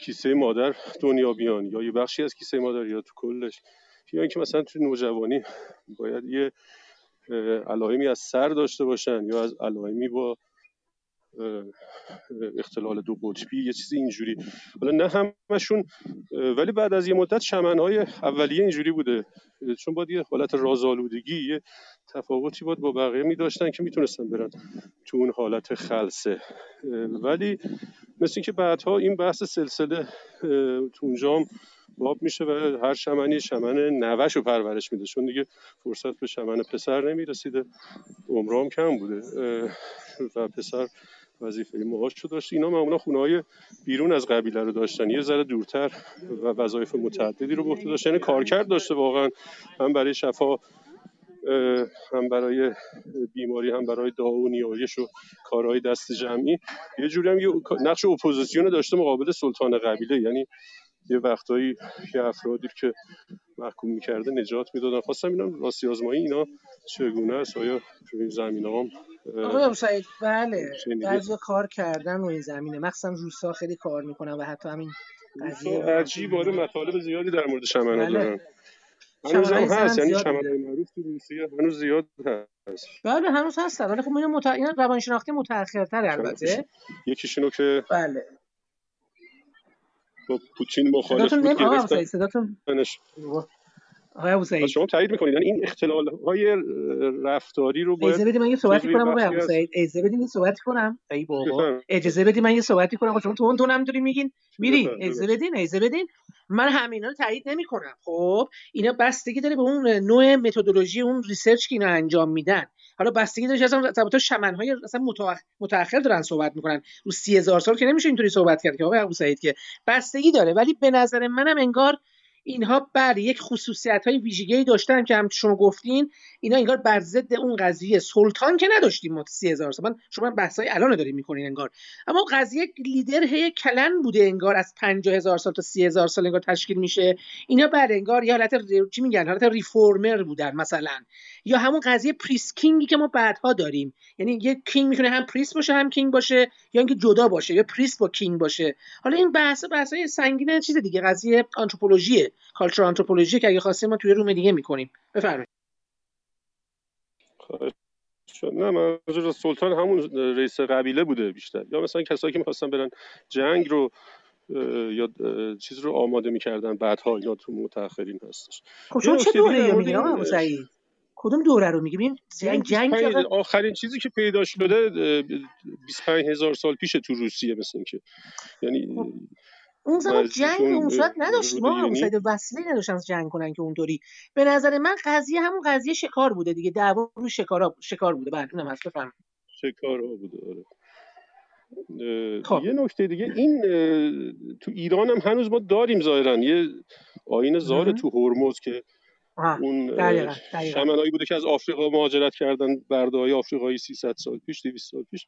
کیسه 0.00 0.34
مادر 0.34 0.74
دنیا 1.00 1.32
بیان 1.32 1.66
یا 1.66 1.82
یه 1.82 1.92
بخشی 1.92 2.22
از 2.22 2.34
کیسه 2.34 2.58
مادر 2.58 2.86
یا 2.86 3.00
تو 3.00 3.12
کلش. 3.16 3.62
یا 4.12 4.20
اینکه 4.20 4.40
مثلا 4.40 4.62
تو 4.62 4.78
نوجوانی 4.78 5.42
باید 5.98 6.24
یه 6.24 6.52
علائمی 7.66 8.06
از 8.06 8.18
سر 8.18 8.48
داشته 8.48 8.84
باشن 8.84 9.24
یا 9.24 9.42
از 9.42 9.54
علائمی 9.60 10.08
با 10.08 10.36
اختلال 12.58 13.00
دو 13.00 13.14
قطبی 13.14 13.64
یه 13.64 13.72
چیزی 13.72 13.96
اینجوری. 13.96 14.36
حالا 14.80 15.04
نه 15.04 15.32
همشون 15.50 15.84
ولی 16.56 16.72
بعد 16.72 16.94
از 16.94 17.08
یه 17.08 17.14
مدت 17.14 17.40
شمنهای 17.40 17.98
اولیه 17.98 18.60
اینجوری 18.60 18.92
بوده. 18.92 19.24
چون 19.78 19.94
باید 19.94 20.10
یه 20.10 20.22
حالت 20.30 20.54
رازآلودگی 20.54 21.48
یه 21.48 21.62
تفاوتی 22.14 22.64
باید 22.64 22.78
با 22.78 22.92
بقیه 22.92 23.22
می 23.22 23.36
داشتن 23.36 23.70
که 23.70 23.82
می‌تونستن 23.82 24.28
برن 24.28 24.50
تو 25.04 25.16
اون 25.16 25.32
حالت 25.36 25.74
خلصه. 25.74 26.40
ولی 27.22 27.58
مثل 28.20 28.40
که 28.40 28.52
بعدها 28.52 28.98
این 28.98 29.16
بحث 29.16 29.42
سلسله 29.42 30.08
تو 30.92 31.06
اونجا 31.06 31.38
باب 31.98 32.22
میشه 32.22 32.44
و 32.44 32.78
هر 32.82 32.94
شمنی 32.94 33.40
شمن 33.40 33.76
نوش 33.76 34.36
رو 34.36 34.42
پرورش 34.42 34.92
میده. 34.92 35.04
چون 35.04 35.26
دیگه 35.26 35.46
فرصت 35.84 36.20
به 36.20 36.26
شمن 36.26 36.62
پسر 36.62 37.10
نمی‌رسیده 37.10 37.64
عمرام 38.28 38.68
کم 38.68 38.98
بوده 38.98 39.20
و 40.36 40.48
پسر 40.48 40.86
وظیفه 41.40 41.78
معاش 41.78 42.18
رو 42.18 42.30
داشت. 42.30 42.52
اینا 42.52 42.70
معمولا 42.70 42.98
خونه 42.98 43.18
های 43.18 43.42
بیرون 43.84 44.12
از 44.12 44.26
قبیله 44.26 44.60
رو 44.60 44.72
داشتن. 44.72 45.10
یه 45.10 45.20
ذره 45.20 45.44
دورتر 45.44 45.92
و 46.42 46.46
وظایف 46.46 46.94
متعددی 46.94 47.54
رو 47.54 47.64
به 47.64 47.70
عهده 47.70 47.84
داشتن. 47.84 48.10
یعنی 48.10 48.20
کارکرد 48.20 48.68
داشته 48.68 48.94
واقعا. 48.94 49.28
هم 49.80 49.92
برای 49.92 50.14
شفا 50.14 50.56
هم 52.12 52.28
برای 52.28 52.72
بیماری 53.34 53.70
هم 53.70 53.86
برای 53.86 54.10
دعا 54.18 54.32
و 54.32 54.48
نیایش 54.48 54.98
و 54.98 55.06
کارهای 55.44 55.80
دست 55.80 56.12
جمعی. 56.12 56.58
یه 56.98 57.08
جوری 57.08 57.28
هم 57.28 57.62
نقش 57.80 58.04
اپوزیسیون 58.04 58.68
داشته 58.68 58.96
مقابل 58.96 59.30
سلطان 59.30 59.78
قبیله. 59.78 60.20
یعنی 60.20 60.46
یه 61.10 61.18
وقتایی 61.18 61.74
یه 62.14 62.24
افرادی 62.24 62.68
که 62.80 62.92
محکوم 63.58 63.90
می‌کرده 63.90 64.30
نجات 64.30 64.68
می‌دادن. 64.74 65.00
خواستم 65.00 65.28
اینم 65.28 65.62
راستی 65.62 65.88
آزمایی 65.88 66.22
اینا 66.22 66.44
چگونه 66.88 67.34
است؟ 67.34 67.56
آیا 67.56 67.78
تو 68.10 68.16
این 68.16 68.28
زمین 68.28 68.66
هم 68.66 68.88
آقای 69.44 69.74
سعید 69.74 70.04
بله؟ 70.22 70.70
بعضی 71.02 71.32
کار 71.40 71.66
کردن 71.66 72.18
رو 72.18 72.26
این 72.26 72.40
زمینه. 72.40 72.78
مخصوصا 72.78 73.08
روسا 73.08 73.52
خیلی 73.52 73.76
کار 73.76 74.02
می‌کنن 74.02 74.32
و 74.32 74.42
حتی 74.42 74.68
همین 74.68 74.90
عجیب 75.88 76.34
آره 76.34 76.52
مطالب 76.52 77.00
زیادی 77.00 77.30
در 77.30 77.46
مورد 77.46 77.64
شمن 77.64 77.96
بله. 77.96 78.18
دارن. 78.18 78.40
هنوز 79.24 79.52
هم 79.52 79.62
هست 79.62 79.98
یعنی 79.98 80.14
شمن. 80.14 80.56
معروف 80.56 80.90
تو 80.94 81.02
روسیه 81.02 81.48
هنوز 81.58 81.78
زیاد 81.78 82.06
هست. 82.26 82.86
بله 83.04 83.30
هنوز 83.30 83.58
هستن 83.58 83.84
ولی 83.90 84.02
خب 84.02 84.16
اینا 84.16 84.28
مت... 84.28 84.46
اینا 84.46 84.74
روانشناختی 84.78 85.32
متأخرتر 85.32 86.04
البته. 86.06 86.64
یکیشونو 87.06 87.50
که 87.50 87.84
بله. 87.90 88.26
با 90.28 90.38
پوتین 90.58 90.90
مخالف 90.90 91.34
بود 91.34 91.58
گرفتن 91.58 92.04
صداتون. 92.04 92.56
آقای 94.16 94.68
شما 94.68 94.86
تایید 94.86 95.10
می‌کنید. 95.10 95.34
یعنی 95.34 95.46
این 95.46 95.60
اختلال 95.62 96.04
های 96.26 96.56
رفتاری 97.24 97.82
رو 97.82 97.96
باید 97.96 98.14
اجازه 98.14 98.30
بدید 98.30 98.40
من 98.40 98.50
یه 98.50 98.56
صحبتی 98.56 98.92
کنم 98.92 99.08
آقای 99.08 99.40
سعید. 99.40 99.70
اجازه 99.74 100.02
بدید 100.02 100.20
یه 100.20 100.26
صحبتی 100.26 100.62
کنم. 100.64 100.98
ای 101.10 101.24
بابا. 101.24 101.80
اجازه 101.88 102.24
بدید 102.24 102.42
من 102.42 102.54
یه 102.54 102.60
صحبتی 102.60 102.96
کنم. 102.96 103.20
شما 103.20 103.34
تون 103.34 103.56
تون 103.56 103.70
هم 103.70 103.84
داری 103.84 104.00
میگین. 104.00 104.32
میرین 104.58 104.84
بفرمایید. 104.84 105.12
اجازه 105.12 105.26
بدین 105.26 105.56
اجازه 105.56 105.80
بدین. 105.80 106.06
من 106.48 106.68
همینا 106.68 107.08
رو 107.08 107.14
تایید 107.14 107.48
نمی 107.48 107.64
کنم 107.64 107.94
خب 108.04 108.48
اینا 108.72 108.92
بستگی 109.00 109.40
داره 109.40 109.56
به 109.56 109.62
اون 109.62 109.88
نوع 109.88 110.36
متدولوژی 110.36 111.00
اون 111.00 111.22
research 111.28 111.66
که 111.68 111.74
اینا 111.74 111.86
انجام 111.88 112.30
میدن. 112.30 112.64
حالا 112.98 113.10
بستگی 113.10 113.58
که 113.58 113.64
اصلا 113.64 113.92
البته 113.96 114.18
شمنهای 114.18 114.76
اصلا 114.84 115.00
متأخ- 115.06 115.42
متأخر 115.60 116.00
دارن 116.00 116.22
صحبت 116.22 116.52
می‌کنن. 116.54 116.82
رو 117.04 117.12
سی 117.12 117.36
هزار 117.36 117.60
سال 117.60 117.76
که 117.76 117.86
نمیشه 117.86 118.08
اینطوری 118.08 118.28
صحبت 118.28 118.62
کرد 118.62 118.76
که 118.76 118.84
آقای 118.84 118.98
ابو 118.98 119.12
سعید 119.12 119.38
که 119.38 119.54
بستگی 119.86 120.32
داره. 120.32 120.52
ولی 120.52 120.74
به 120.80 120.90
نظر 120.90 121.26
منم 121.26 121.58
انگار 121.58 121.96
اینها 122.46 122.90
بله 122.94 123.22
یک 123.22 123.40
خصوصیت 123.40 124.02
های 124.06 124.18
ویژگی 124.18 124.64
داشتن 124.64 125.04
که 125.04 125.16
هم 125.16 125.28
شما 125.28 125.56
گفتین. 125.56 126.10
اینا 126.40 126.56
انگار 126.56 126.76
بر 126.76 127.00
ضد 127.00 127.34
اون 127.34 127.56
قضیه 127.56 127.98
سلطان 127.98 128.56
که 128.56 128.68
نداشتیم 128.76 129.14
ما 129.14 129.24
سی 129.28 129.50
هزار 129.50 129.72
سال 129.72 129.94
شما 130.10 130.30
بحث 130.30 130.58
های 130.58 130.68
الان 130.68 130.90
رو 130.90 130.96
دارین 130.96 131.14
می‌کنین 131.14 131.46
انگار. 131.46 131.70
اما 132.06 132.24
قضیه 132.32 132.66
لیدر 132.86 133.24
هی 133.24 133.50
clan 133.50 134.02
بوده 134.02 134.22
انگار 134.22 134.56
از 134.56 134.74
پنجاه 134.80 135.14
هزار 135.14 135.38
سال 135.38 135.52
تا 135.52 135.62
سی 135.62 135.84
هزار 135.84 136.06
سال 136.06 136.26
انگار 136.26 136.40
تشکیل 136.40 136.78
میشه. 136.78 137.16
اینا 137.48 137.66
بله 137.66 137.94
انگار 137.94 138.24
یه 138.24 138.32
حالت 138.32 138.50
چی 138.90 139.00
میگن؟ 139.00 139.28
حالت 139.28 139.42
reformer 139.42 140.22
بودن 140.22 140.54
مثلا. 140.54 141.00
یا 141.44 141.58
همون 141.58 141.80
قضیه 141.84 142.12
priest 142.12 142.54
king 142.54 142.80
ی 142.80 142.86
که 142.86 142.96
ما 142.96 143.06
بعدها 143.06 143.52
داریم. 143.52 143.94
یعنی 144.18 144.38
یه 144.42 144.62
king 144.66 144.88
می‌تونه 144.88 145.10
هم 145.10 145.26
priest 145.26 145.54
باشه 145.54 145.72
هم 145.72 145.90
king 145.90 146.12
باشه 146.12 146.50
یا 146.72 146.80
اینکه 146.80 146.94
جدا 146.94 147.28
باشه 147.28 147.54
یا 147.54 147.62
priest 147.62 147.96
با 147.98 148.08
king 148.08 148.40
باشه. 148.40 148.76
حالا 149.02 149.16
این 149.16 149.32
بحث 149.32 149.64
بحث 149.70 149.92
های 149.92 150.06
سنگین 150.06 150.60
چیز 150.60 150.76
دیگه 150.76 151.00
قضیه 151.00 151.44
آنتروپولوژیه 151.56 152.32
کالچر 152.54 152.82
آنتروپولوژی 152.82 153.40
که 153.40 153.48
اگه 153.48 153.60
خواستیم 153.60 153.90
ما 153.90 153.96
توی 153.96 154.14
روم 154.14 154.32
دیگه 154.32 154.52
می‌کنیم. 154.52 154.90
بفرمایید. 155.14 155.48
نه 158.42 158.70
منظور 158.70 159.26
از 159.28 159.36
سلطان 159.36 159.72
همون 159.72 160.10
رئیس 160.36 160.60
قبیله 160.60 161.04
بوده 161.04 161.32
بیشتر. 161.32 161.64
یا 161.72 161.80
مثلا 161.80 162.02
کسایی 162.02 162.32
که 162.32 162.38
می‌خواستن 162.38 162.70
برن 162.70 162.90
جنگ 163.28 163.68
رو 163.68 163.90
یا 164.92 165.08
چیز 165.60 165.78
رو 165.78 165.92
آماده 165.92 166.30
می‌کردن 166.30 166.76
بعدها 166.76 167.16
اینا 167.16 167.34
تو 167.34 167.52
متأخرین 167.52 168.20
هستش. 168.28 168.62
خب 168.90 169.00
شما 169.00 169.16
چه 169.16 169.32
دوره 169.32 169.72
میگین 169.72 169.96
آقا 169.96 170.24
کدوم 171.24 171.42
دوره 171.42 171.70
رو 171.70 171.80
میگی 171.80 171.96
ببین 171.96 172.16
این 172.42 172.62
جنگ 172.62 172.62
جنگ 172.62 172.90
25 172.90 173.22
که 173.22 173.28
آخرین 173.30 173.72
چیزی 173.72 173.98
که 173.98 174.08
پیدا 174.08 174.44
شده 174.44 174.76
اه، 174.76 175.22
25 175.86 176.26
هزار 176.28 176.54
سال 176.54 176.74
پیش 176.74 176.92
تو 176.92 177.14
روسیه 177.14 177.54
مثل 177.54 177.78
اینکه. 177.78 178.00
یعنی 178.62 178.94
خب، 178.94 179.12
اون 179.82 179.98
زمان 179.98 180.28
جنگ 180.28 180.58
به 180.58 180.64
اون 180.64 180.74
اون 180.74 180.88
صورت 180.88 181.14
نداشتیم 181.16 181.64
آقا 181.64 181.74
ابو 181.74 181.80
رودینی 181.80 182.00
سعید 182.00 182.22
وسیله 182.24 182.62
نداشتن 182.72 182.98
جنگ 183.08 183.28
کنن 183.28 183.52
که 183.52 183.62
اونطوری. 183.62 184.00
به 184.34 184.44
نظر 184.44 184.78
من 184.78 184.96
قضیه 185.04 185.40
همون 185.40 185.60
قضیه 185.66 185.94
شکار 185.94 186.32
بوده 186.32 186.52
دیگه. 186.52 186.70
دعوا 186.70 187.10
رو 187.16 187.28
شکارا 187.28 187.76
شکار 187.80 188.14
بوده. 188.14 188.30
بله 188.30 188.48
اونم 188.52 188.68
هست. 188.68 188.88
بفرمایید. 188.88 189.14
شکارها 189.46 190.16
بوده 190.16 190.38
آره. 190.48 190.64
خب. 192.42 192.62
یه 192.64 192.72
نکته 192.72 193.06
دیگه. 193.06 193.32
این 193.36 193.62
تو 194.60 194.70
ایران 194.70 195.10
هم 195.10 195.18
هنوز 195.18 195.50
ما 195.50 195.58
داریم 195.58 196.00
ظاهرا. 196.00 196.36
یه 196.36 196.68
آین 197.26 197.56
مهم. 197.56 197.92
تو 197.92 198.10
هرمز 198.10 198.60
که 198.60 198.82
اون 199.36 199.90
اه، 199.90 199.96
دقیقا 199.96 200.34
دقیقا. 200.52 200.80
شمنایی 200.80 201.10
بوده 201.10 201.24
که 201.24 201.34
از 201.34 201.44
آفریقا 201.44 201.88
مهاجرت 201.88 202.34
کردن 202.34 202.66
برده 202.88 203.18
های 203.18 203.32
آفریقایی 203.32 203.78
300 203.78 204.14
سال 204.16 204.38
پیش 204.38 204.62
200 204.66 204.90
سال 204.90 205.02
پیش. 205.10 205.26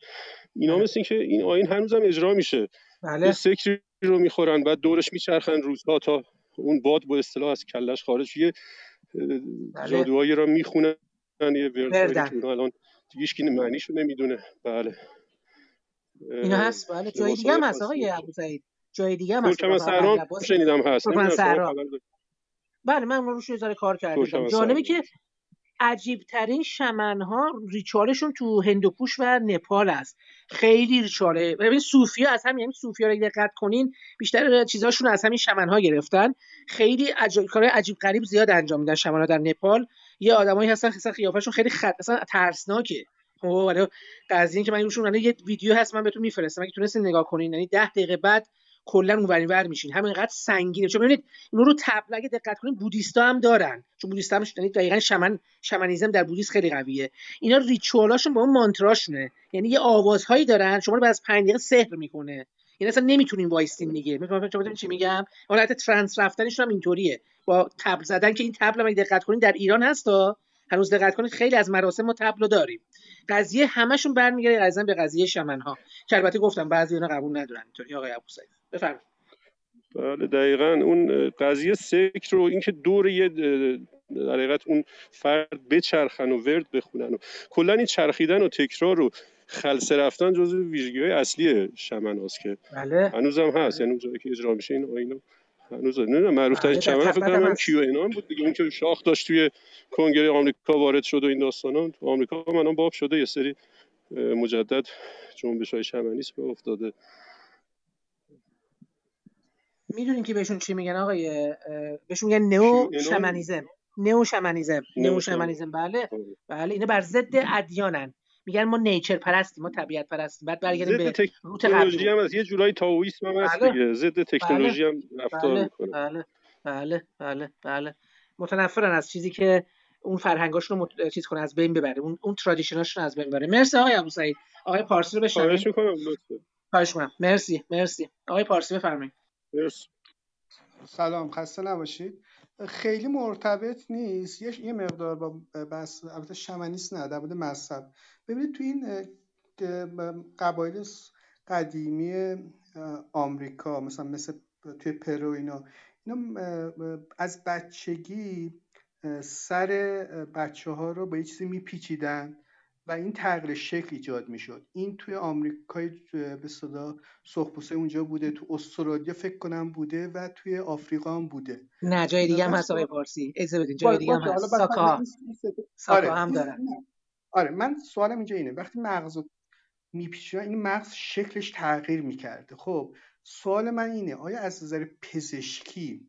اینا 0.57 0.75
بله. 0.75 0.83
مثل 0.83 0.93
این 0.97 1.05
که 1.05 1.15
این 1.15 1.43
آین 1.43 1.67
هنوز 1.67 1.95
هم 1.95 2.03
اجرا 2.03 2.35
میشه. 2.35 2.69
بله. 3.03 3.33
سکری 3.33 3.79
رو 4.03 4.19
می‌خورن 4.19 4.63
بعد 4.63 4.81
دورش 4.81 5.13
میچرخن 5.13 5.63
روزها 5.63 5.99
تا 5.99 6.23
اون 6.57 6.81
باد 6.81 7.05
با 7.05 7.19
اصطلاح 7.19 7.51
از 7.51 7.65
کلش 7.65 8.05
خارج 8.05 8.37
یه 8.37 8.53
بله. 9.15 9.89
جادوهایی 9.89 10.35
را 10.35 10.47
می‌خونن 10.47 10.95
یه 11.41 11.71
وردهایی 11.77 12.15
رو 12.15 12.41
که 12.41 12.47
الان 12.47 12.71
دیگه 13.13 13.27
کی 13.27 13.43
معنیشو 13.43 13.93
نمی‌دونه. 13.93 14.39
بله. 14.65 14.95
اینا 16.31 16.57
هست؟ 16.57 16.93
بله 16.93 17.11
جای 17.11 17.35
دیگه 17.35 17.53
هم 17.53 17.65
هست 17.65 17.83
آقای 17.83 18.11
ابو 18.11 18.33
سعید 18.33 18.65
جای 18.93 19.17
دیگه 19.17 19.37
هم 19.37 19.45
هست؟ 19.45 19.79
سهرام 19.79 20.21
لباس 20.21 20.45
شنیدم 20.45 20.83
هست. 20.83 21.07
بله 22.87 23.05
من 23.05 23.25
روش 23.25 23.49
یه 23.49 23.57
ذره 23.57 23.75
کار 23.75 23.97
ترکمن 23.97 24.49
جالبه 24.49 24.83
که 24.83 25.03
عجیب 25.81 26.21
ترین 26.31 26.63
شمن 26.63 27.23
ها 27.23 27.51
ریچوالشون 27.73 28.33
تو 28.33 28.63
هندوکوش 28.63 29.19
و 29.19 29.41
نپال 29.45 29.91
است. 29.91 30.17
خیلی 30.49 31.03
ریچواله 31.03 31.57
ببین 31.57 31.79
صوفیا 31.79 32.31
از 32.31 32.43
همین 32.47 32.59
یعنی 32.59 32.73
صوفیا 32.73 33.09
رو 33.09 33.17
دقت 33.17 33.51
کنین 33.57 33.93
بیشتر 34.19 34.65
چیزاشون 34.65 35.09
از 35.09 35.25
همین 35.25 35.39
شمن 35.39 35.69
ها 35.69 35.81
گرفتن. 35.81 36.33
خیلی 36.69 37.07
عجیب 37.07 37.45
کارهای 37.45 37.73
عجیب 37.73 37.97
غریب 37.97 38.25
زیاد 38.25 38.51
انجام 38.51 38.81
میدن 38.81 38.95
شمن 38.95 39.21
ها 39.21 39.27
در 39.27 39.39
نپال. 39.39 39.87
یه 40.21 40.35
آدمایی 40.35 40.71
هستن 40.71 40.91
که 40.91 41.11
قیافشون 41.11 41.53
خیلی 41.53 41.71
خط 41.71 41.95
اصلا 41.99 42.21
ترسناکه. 42.33 43.05
خب 43.41 43.89
قضیه 44.31 44.57
این 44.57 44.65
که 44.65 44.73
من 44.73 44.83
روشون 44.83 45.15
یه 45.15 45.35
ویدیو 45.47 45.75
هست 45.75 45.95
من 45.95 46.03
بهتون 46.03 46.23
میفرستم. 46.23 46.63
اگه 46.63 46.71
تونستین 46.75 47.07
نگاه 47.07 47.25
کنین 47.25 47.53
یعنی 47.53 47.67
10 47.67 47.91
دقیقه 47.91 48.17
بعد 48.17 48.47
کلا 48.87 49.15
اونوری 49.15 49.47
ور 49.47 49.67
میشین. 49.67 49.93
همینقدر 49.93 50.31
سنگینه. 50.33 50.89
چون 50.89 51.01
ببینید 51.01 51.25
اینو 51.53 51.65
رو 51.65 51.75
تبل 51.81 52.15
اگه 52.15 52.29
دقت 52.29 52.59
کنین 52.59 52.75
بودیستا 52.75 53.25
هم 53.25 53.41
دارن. 53.41 53.85
چون 53.99 54.11
بودیستا 54.11 54.37
هم 54.37 54.45
یعنی 54.57 54.71
دقیقاً 54.71 55.01
شمن 55.01 55.39
شمنیزم 55.63 56.11
در 56.11 56.25
بودیسم 56.25 56.53
خیلی 56.53 56.71
قویه. 56.71 57.11
اینا 57.41 57.57
ریچوالاشون 57.57 58.35
با 58.35 58.41
اون 58.41 58.53
مانتراشونه. 58.53 59.33
یعنی 59.53 59.69
یه 59.69 59.79
آوازهایی 59.79 60.45
دارن. 60.45 60.81
شما 60.81 60.95
رو 60.95 61.01
بعد 61.01 61.11
از 61.11 61.23
5 61.23 61.43
دقیقه 61.43 61.59
سحر 61.59 61.95
می‌کنه. 61.95 62.47
یعنی 62.81 62.89
اصلا 62.89 63.05
نمی‌تونین 63.07 63.49
وایستین 63.49 63.93
دیگه. 63.93 64.19
می‌فهمید 64.19 64.75
چی 64.75 64.87
میگم؟ 64.87 65.25
حالت 65.49 65.73
ترانس 65.73 66.19
رفتنشون 66.19 66.65
هم 66.65 66.71
اینطوریه. 66.71 67.21
با 67.45 67.71
تبل 67.79 68.05
زدن 68.05 68.33
که 68.33 68.43
این 68.43 68.53
تبل 68.61 68.81
هم 68.81 68.93
دقت 68.93 69.25
کنین 69.25 69.39
در 69.39 69.53
ایران 69.53 69.83
هستا 69.83 70.37
هنوز 70.71 70.95
دقت 70.95 71.15
کنید 71.15 71.33
خیلی 71.33 71.57
از 71.57 71.71
مراسم 71.71 72.03
ما 72.03 72.13
تبل 72.13 72.41
رو 72.41 72.49
داریم. 72.49 72.81
قضیه 73.29 73.67
همشون 73.67 74.15
برمیگرده 74.15 74.61
قضیه 74.61 74.85
به 74.85 74.95
قضیه 74.95 75.27
شمن 75.27 75.61
ها 75.61 75.79
که 76.09 76.17
البته 76.17 76.39
گفتم 76.39 76.69
بعضی 76.69 76.95
اینا 76.95 77.09
قبول 77.09 77.39
ندارن. 77.39 77.63
اینطوری 77.65 77.95
آقای 77.95 78.13
ابو 78.13 78.25
سعید 78.27 78.56
بفرمایید. 78.73 79.01
بله 79.95 80.27
دقیقا 80.27 80.73
اون 80.73 81.31
قضیه 81.31 81.75
سکر 81.75 82.37
رو 82.37 82.43
اینکه 82.43 82.73
دور 82.73 83.09
یه 83.09 83.29
در 83.29 84.33
حقیقت 84.33 84.67
اون 84.67 84.85
فرد 85.11 85.69
بچرخن 85.71 86.33
و 86.33 86.37
ورد 86.37 86.71
بخونن 86.71 87.15
و 87.15 87.17
کلا 87.51 87.73
این 87.73 87.87
چرخیدن 87.87 88.43
و 88.43 88.49
تکرار 88.49 89.01
و 89.01 89.11
خلسه 89.47 89.97
رفتن 89.97 90.33
جزو 90.33 90.71
ویژگی 90.71 91.01
های 91.01 91.11
اصلی 91.11 91.69
شمن 91.75 92.19
هاست 92.19 92.41
که 92.41 92.57
بله. 92.73 93.09
هنوزم 93.09 93.51
هست. 93.51 93.81
یعنی 93.81 93.93
اون 93.93 93.99
جایی 93.99 94.19
که 94.19 94.31
اجرا 94.31 94.55
میشه 94.55 94.75
این 94.75 94.85
آینه 94.97 95.21
هنوز 95.71 95.99
نمی‌دونم 95.99 96.35
معروف 96.35 96.59
ترین 96.59 96.75
در 96.75 96.81
شمن 96.81 97.13
فکر 97.13 97.21
کنم 97.21 97.35
هم 97.35 97.43
هم 97.43 97.55
کیو 97.55 97.79
انام 97.79 98.11
بود 98.11 98.29
دیگه. 98.29 98.43
اون 98.43 98.53
که 98.53 98.71
شاخ 98.71 99.05
داشت 99.05 99.27
توی 99.27 99.51
کنگره 99.91 100.31
آمریکا 100.31 100.79
وارد 100.79 101.03
شد 101.03 101.25
و 101.25 101.27
این 101.27 101.39
داستانا. 101.39 101.89
تو 101.89 102.09
آمریکا 102.09 102.45
هم 102.49 102.57
الان 102.57 102.75
باب 102.75 102.93
شده 102.93 103.19
یه 103.19 103.25
سری 103.25 103.55
مجدد 104.11 104.87
جنبش 105.37 105.75
های 105.75 105.85
شمنیسم 105.85 106.35
راه 106.37 106.51
افتاده. 106.51 106.93
می‌دونین 109.97 110.23
که 110.23 110.35
بهشون 110.35 110.59
چی 110.59 110.75
میگن 110.75 110.97
آقای 110.97 111.55
بهشون 112.09 112.33
میگن 112.33 112.45
نئو 112.45 112.63
انام 112.65 112.99
شمنیزم. 112.99 113.65
نئو 113.99 114.25
شمنیزم. 114.25 114.83
نئو 114.97 115.15
نو 115.15 115.21
شمنیزم. 115.21 115.71
بله. 115.71 116.09
بله. 116.49 116.73
اینا 116.75 116.87
بر 116.87 117.01
ضد 117.01 117.29
ادیانن. 117.33 118.15
میگن 118.47 118.65
ما 118.65 118.77
نیچر 118.77 119.17
پرستیم 119.17 119.65
ما 119.65 119.71
طبیعت 119.71 120.09
پرستیم. 120.09 120.47
بعد 120.47 120.61
برگردیم 120.61 120.97
به 120.99 121.13
روت 121.45 121.67
تکنولوژی 121.67 122.09
هم 122.09 122.19
از 122.19 122.35
یه 122.35 122.45
جورایی 122.45 122.73
تاویسم 122.73 123.27
هم 123.27 123.37
هست 123.37 123.61
بله. 123.61 123.73
دیگه. 123.73 123.93
ضد 123.93 124.15
بله. 124.15 124.25
تکنولوژی 124.25 124.85
هم 124.85 125.01
رفتار 125.19 125.55
بله. 125.55 125.63
می‌کنه. 125.63 125.91
بله. 125.91 126.25
بله. 126.65 127.03
بله. 127.19 127.51
بله. 127.63 127.95
متنفرن 128.39 128.91
از 128.91 129.11
چیزی 129.11 129.31
که 129.31 129.67
اون 130.03 130.17
فرهنگاشون 130.17 130.79
رو 130.79 130.85
مت... 130.85 131.09
چیز 131.09 131.27
کنه 131.27 131.41
از 131.41 131.55
بین 131.55 131.73
ببره. 131.73 131.99
اون 131.99 132.19
اون 132.23 132.35
ترادیشناشون 132.35 133.05
از 133.05 133.15
بین 133.15 133.27
ببره. 133.27 133.47
مرسی 133.47 133.77
آقای 133.77 133.95
ابو 133.95 134.11
سعید 134.11 134.37
آقای 134.67 134.83
پارسی 134.83 135.17
رو 135.17 135.23
بشنویم. 135.23 135.49
خواهش 135.49 135.67
می‌کنم 135.67 135.93
لطفا. 135.93 136.45
خواهش 136.71 136.97
می‌کنم. 136.97 137.13
مرسی. 137.21 137.65
مرسی. 137.71 138.09
آقای 138.29 138.45
پارسی 138.45 138.75
بفرمایید. 138.75 139.13
سلام 140.89 141.31
خسته 141.31 141.63
نباشید. 141.63 142.25
خیلی 142.69 143.07
مرتبط 143.07 143.91
نیست. 143.91 144.43
یه 144.43 144.73
مقدار 144.73 145.15
با 145.15 145.31
بس 145.71 146.05
البته 146.05 146.35
شمنیست 146.35 146.95
نه 146.95 147.09
در 147.09 147.19
مورد 147.19 147.33
مذهب. 147.33 147.93
ببینید 148.29 148.55
تو 148.55 148.63
این 148.63 149.09
قبایل 150.39 150.85
قدیمی 151.49 152.37
آمریکا 153.13 153.81
مثلا 153.81 154.05
مثل 154.05 154.33
توی 154.81 154.93
پرو 154.93 155.31
اینا 155.31 155.65
اینا 156.05 156.41
از 157.19 157.45
بچگی 157.45 158.61
سر 159.21 159.67
بچه 160.35 160.71
ها 160.71 160.93
رو 160.93 161.07
با 161.07 161.17
یه 161.17 161.25
چیزی 161.25 161.45
میپیچیدن. 161.45 162.37
و 162.87 162.93
این 162.93 163.13
تغییر 163.13 163.55
شکل 163.55 163.97
ایجاد 163.97 164.29
می‌شد. 164.29 164.67
این 164.73 164.97
توی 164.97 165.15
آمریکای 165.15 165.91
به 166.13 166.49
صدا 166.49 166.97
سرخپوسته 167.25 167.75
اونجا 167.75 168.05
بوده 168.05 168.31
تو 168.31 168.47
استرالیا 168.51 169.15
فکر 169.15 169.39
کنم 169.39 169.73
بوده 169.73 170.09
و 170.09 170.29
توی 170.29 170.59
آفریقا 170.59 171.17
هم 171.17 171.29
بوده. 171.29 171.61
نه 171.83 172.07
جای 172.07 172.27
دیگه 172.27 172.45
هم 172.45 172.55
هست 172.55 172.71
آقای 172.71 172.87
پارسی 172.87 173.33
اجازه 173.37 173.65
بدین 173.65 173.77
جای 173.77 173.99
دیگه 173.99 174.15
هم 174.15 174.21
هست. 174.21 174.47
ساکا. 174.47 175.03
ساکا 175.75 175.97
آره. 175.99 176.13
هم 176.13 176.33
دارن. 176.33 176.67
آره 177.31 177.51
من 177.51 177.79
سوالم 177.79 178.17
اینجا 178.17 178.37
اینه. 178.37 178.53
وقتی 178.53 178.81
مغز 178.81 179.17
رو 179.17 179.29
میپیچونن 179.93 180.49
این 180.49 180.63
مغز 180.63 180.93
شکلش 180.93 181.51
تغییر 181.51 182.03
می‌کرده. 182.03 182.57
خب 182.57 182.95
سوال 183.23 183.71
من 183.71 183.91
اینه 183.91 184.15
آیا 184.15 184.41
از 184.41 184.65
نظر 184.65 184.87
پزشکی 185.03 186.09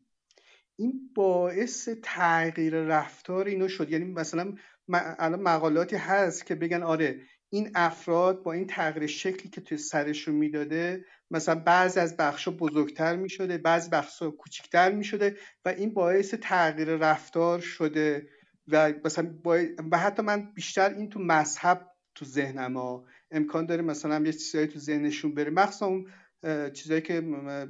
این 0.76 1.10
باعث 1.14 1.88
تغییر 2.02 2.74
رفتار 2.74 3.46
اینو 3.46 3.68
شد؟ 3.68 3.90
یعنی 3.90 4.04
مثلا 4.04 4.54
الان 4.94 5.42
مقالاتی 5.42 5.96
هست 5.96 6.46
که 6.46 6.54
بگن 6.54 6.82
آره 6.82 7.20
این 7.50 7.70
افراد 7.74 8.42
با 8.42 8.52
این 8.52 8.66
تغییر 8.66 9.06
شکلی 9.06 9.48
که 9.50 9.60
توی 9.60 9.78
سرشون 9.78 10.34
می‌داده 10.34 11.04
مثلا 11.30 11.54
بعضی 11.54 12.00
از 12.00 12.16
بخشا 12.16 12.50
بزرگتر 12.50 13.16
می‌شده 13.16 13.58
بعضی 13.58 13.90
بخشا 13.90 14.30
کوچیکتر 14.30 14.92
می‌شده 14.92 15.36
و 15.64 15.68
این 15.68 15.94
باعث 15.94 16.34
تغییر 16.34 16.88
رفتار 16.96 17.60
شده 17.60 18.28
و 18.68 18.92
مثلا 19.04 19.34
باع- 19.44 19.66
و 19.92 19.98
حتی 19.98 20.22
من 20.22 20.52
بیشتر 20.54 20.94
این 20.94 21.08
تو 21.08 21.20
مذهب 21.20 21.86
تو 22.14 22.24
ذهنم 22.24 22.76
ها. 22.76 23.04
امکان 23.30 23.66
داره 23.66 23.82
مثلا 23.82 24.26
یه 24.26 24.32
چیزایی 24.32 24.66
تو 24.66 24.78
ذهنشون 24.78 25.34
بره. 25.34 25.50
مخصوصا 25.50 26.00
چیزایی 26.74 27.00
که 27.00 27.20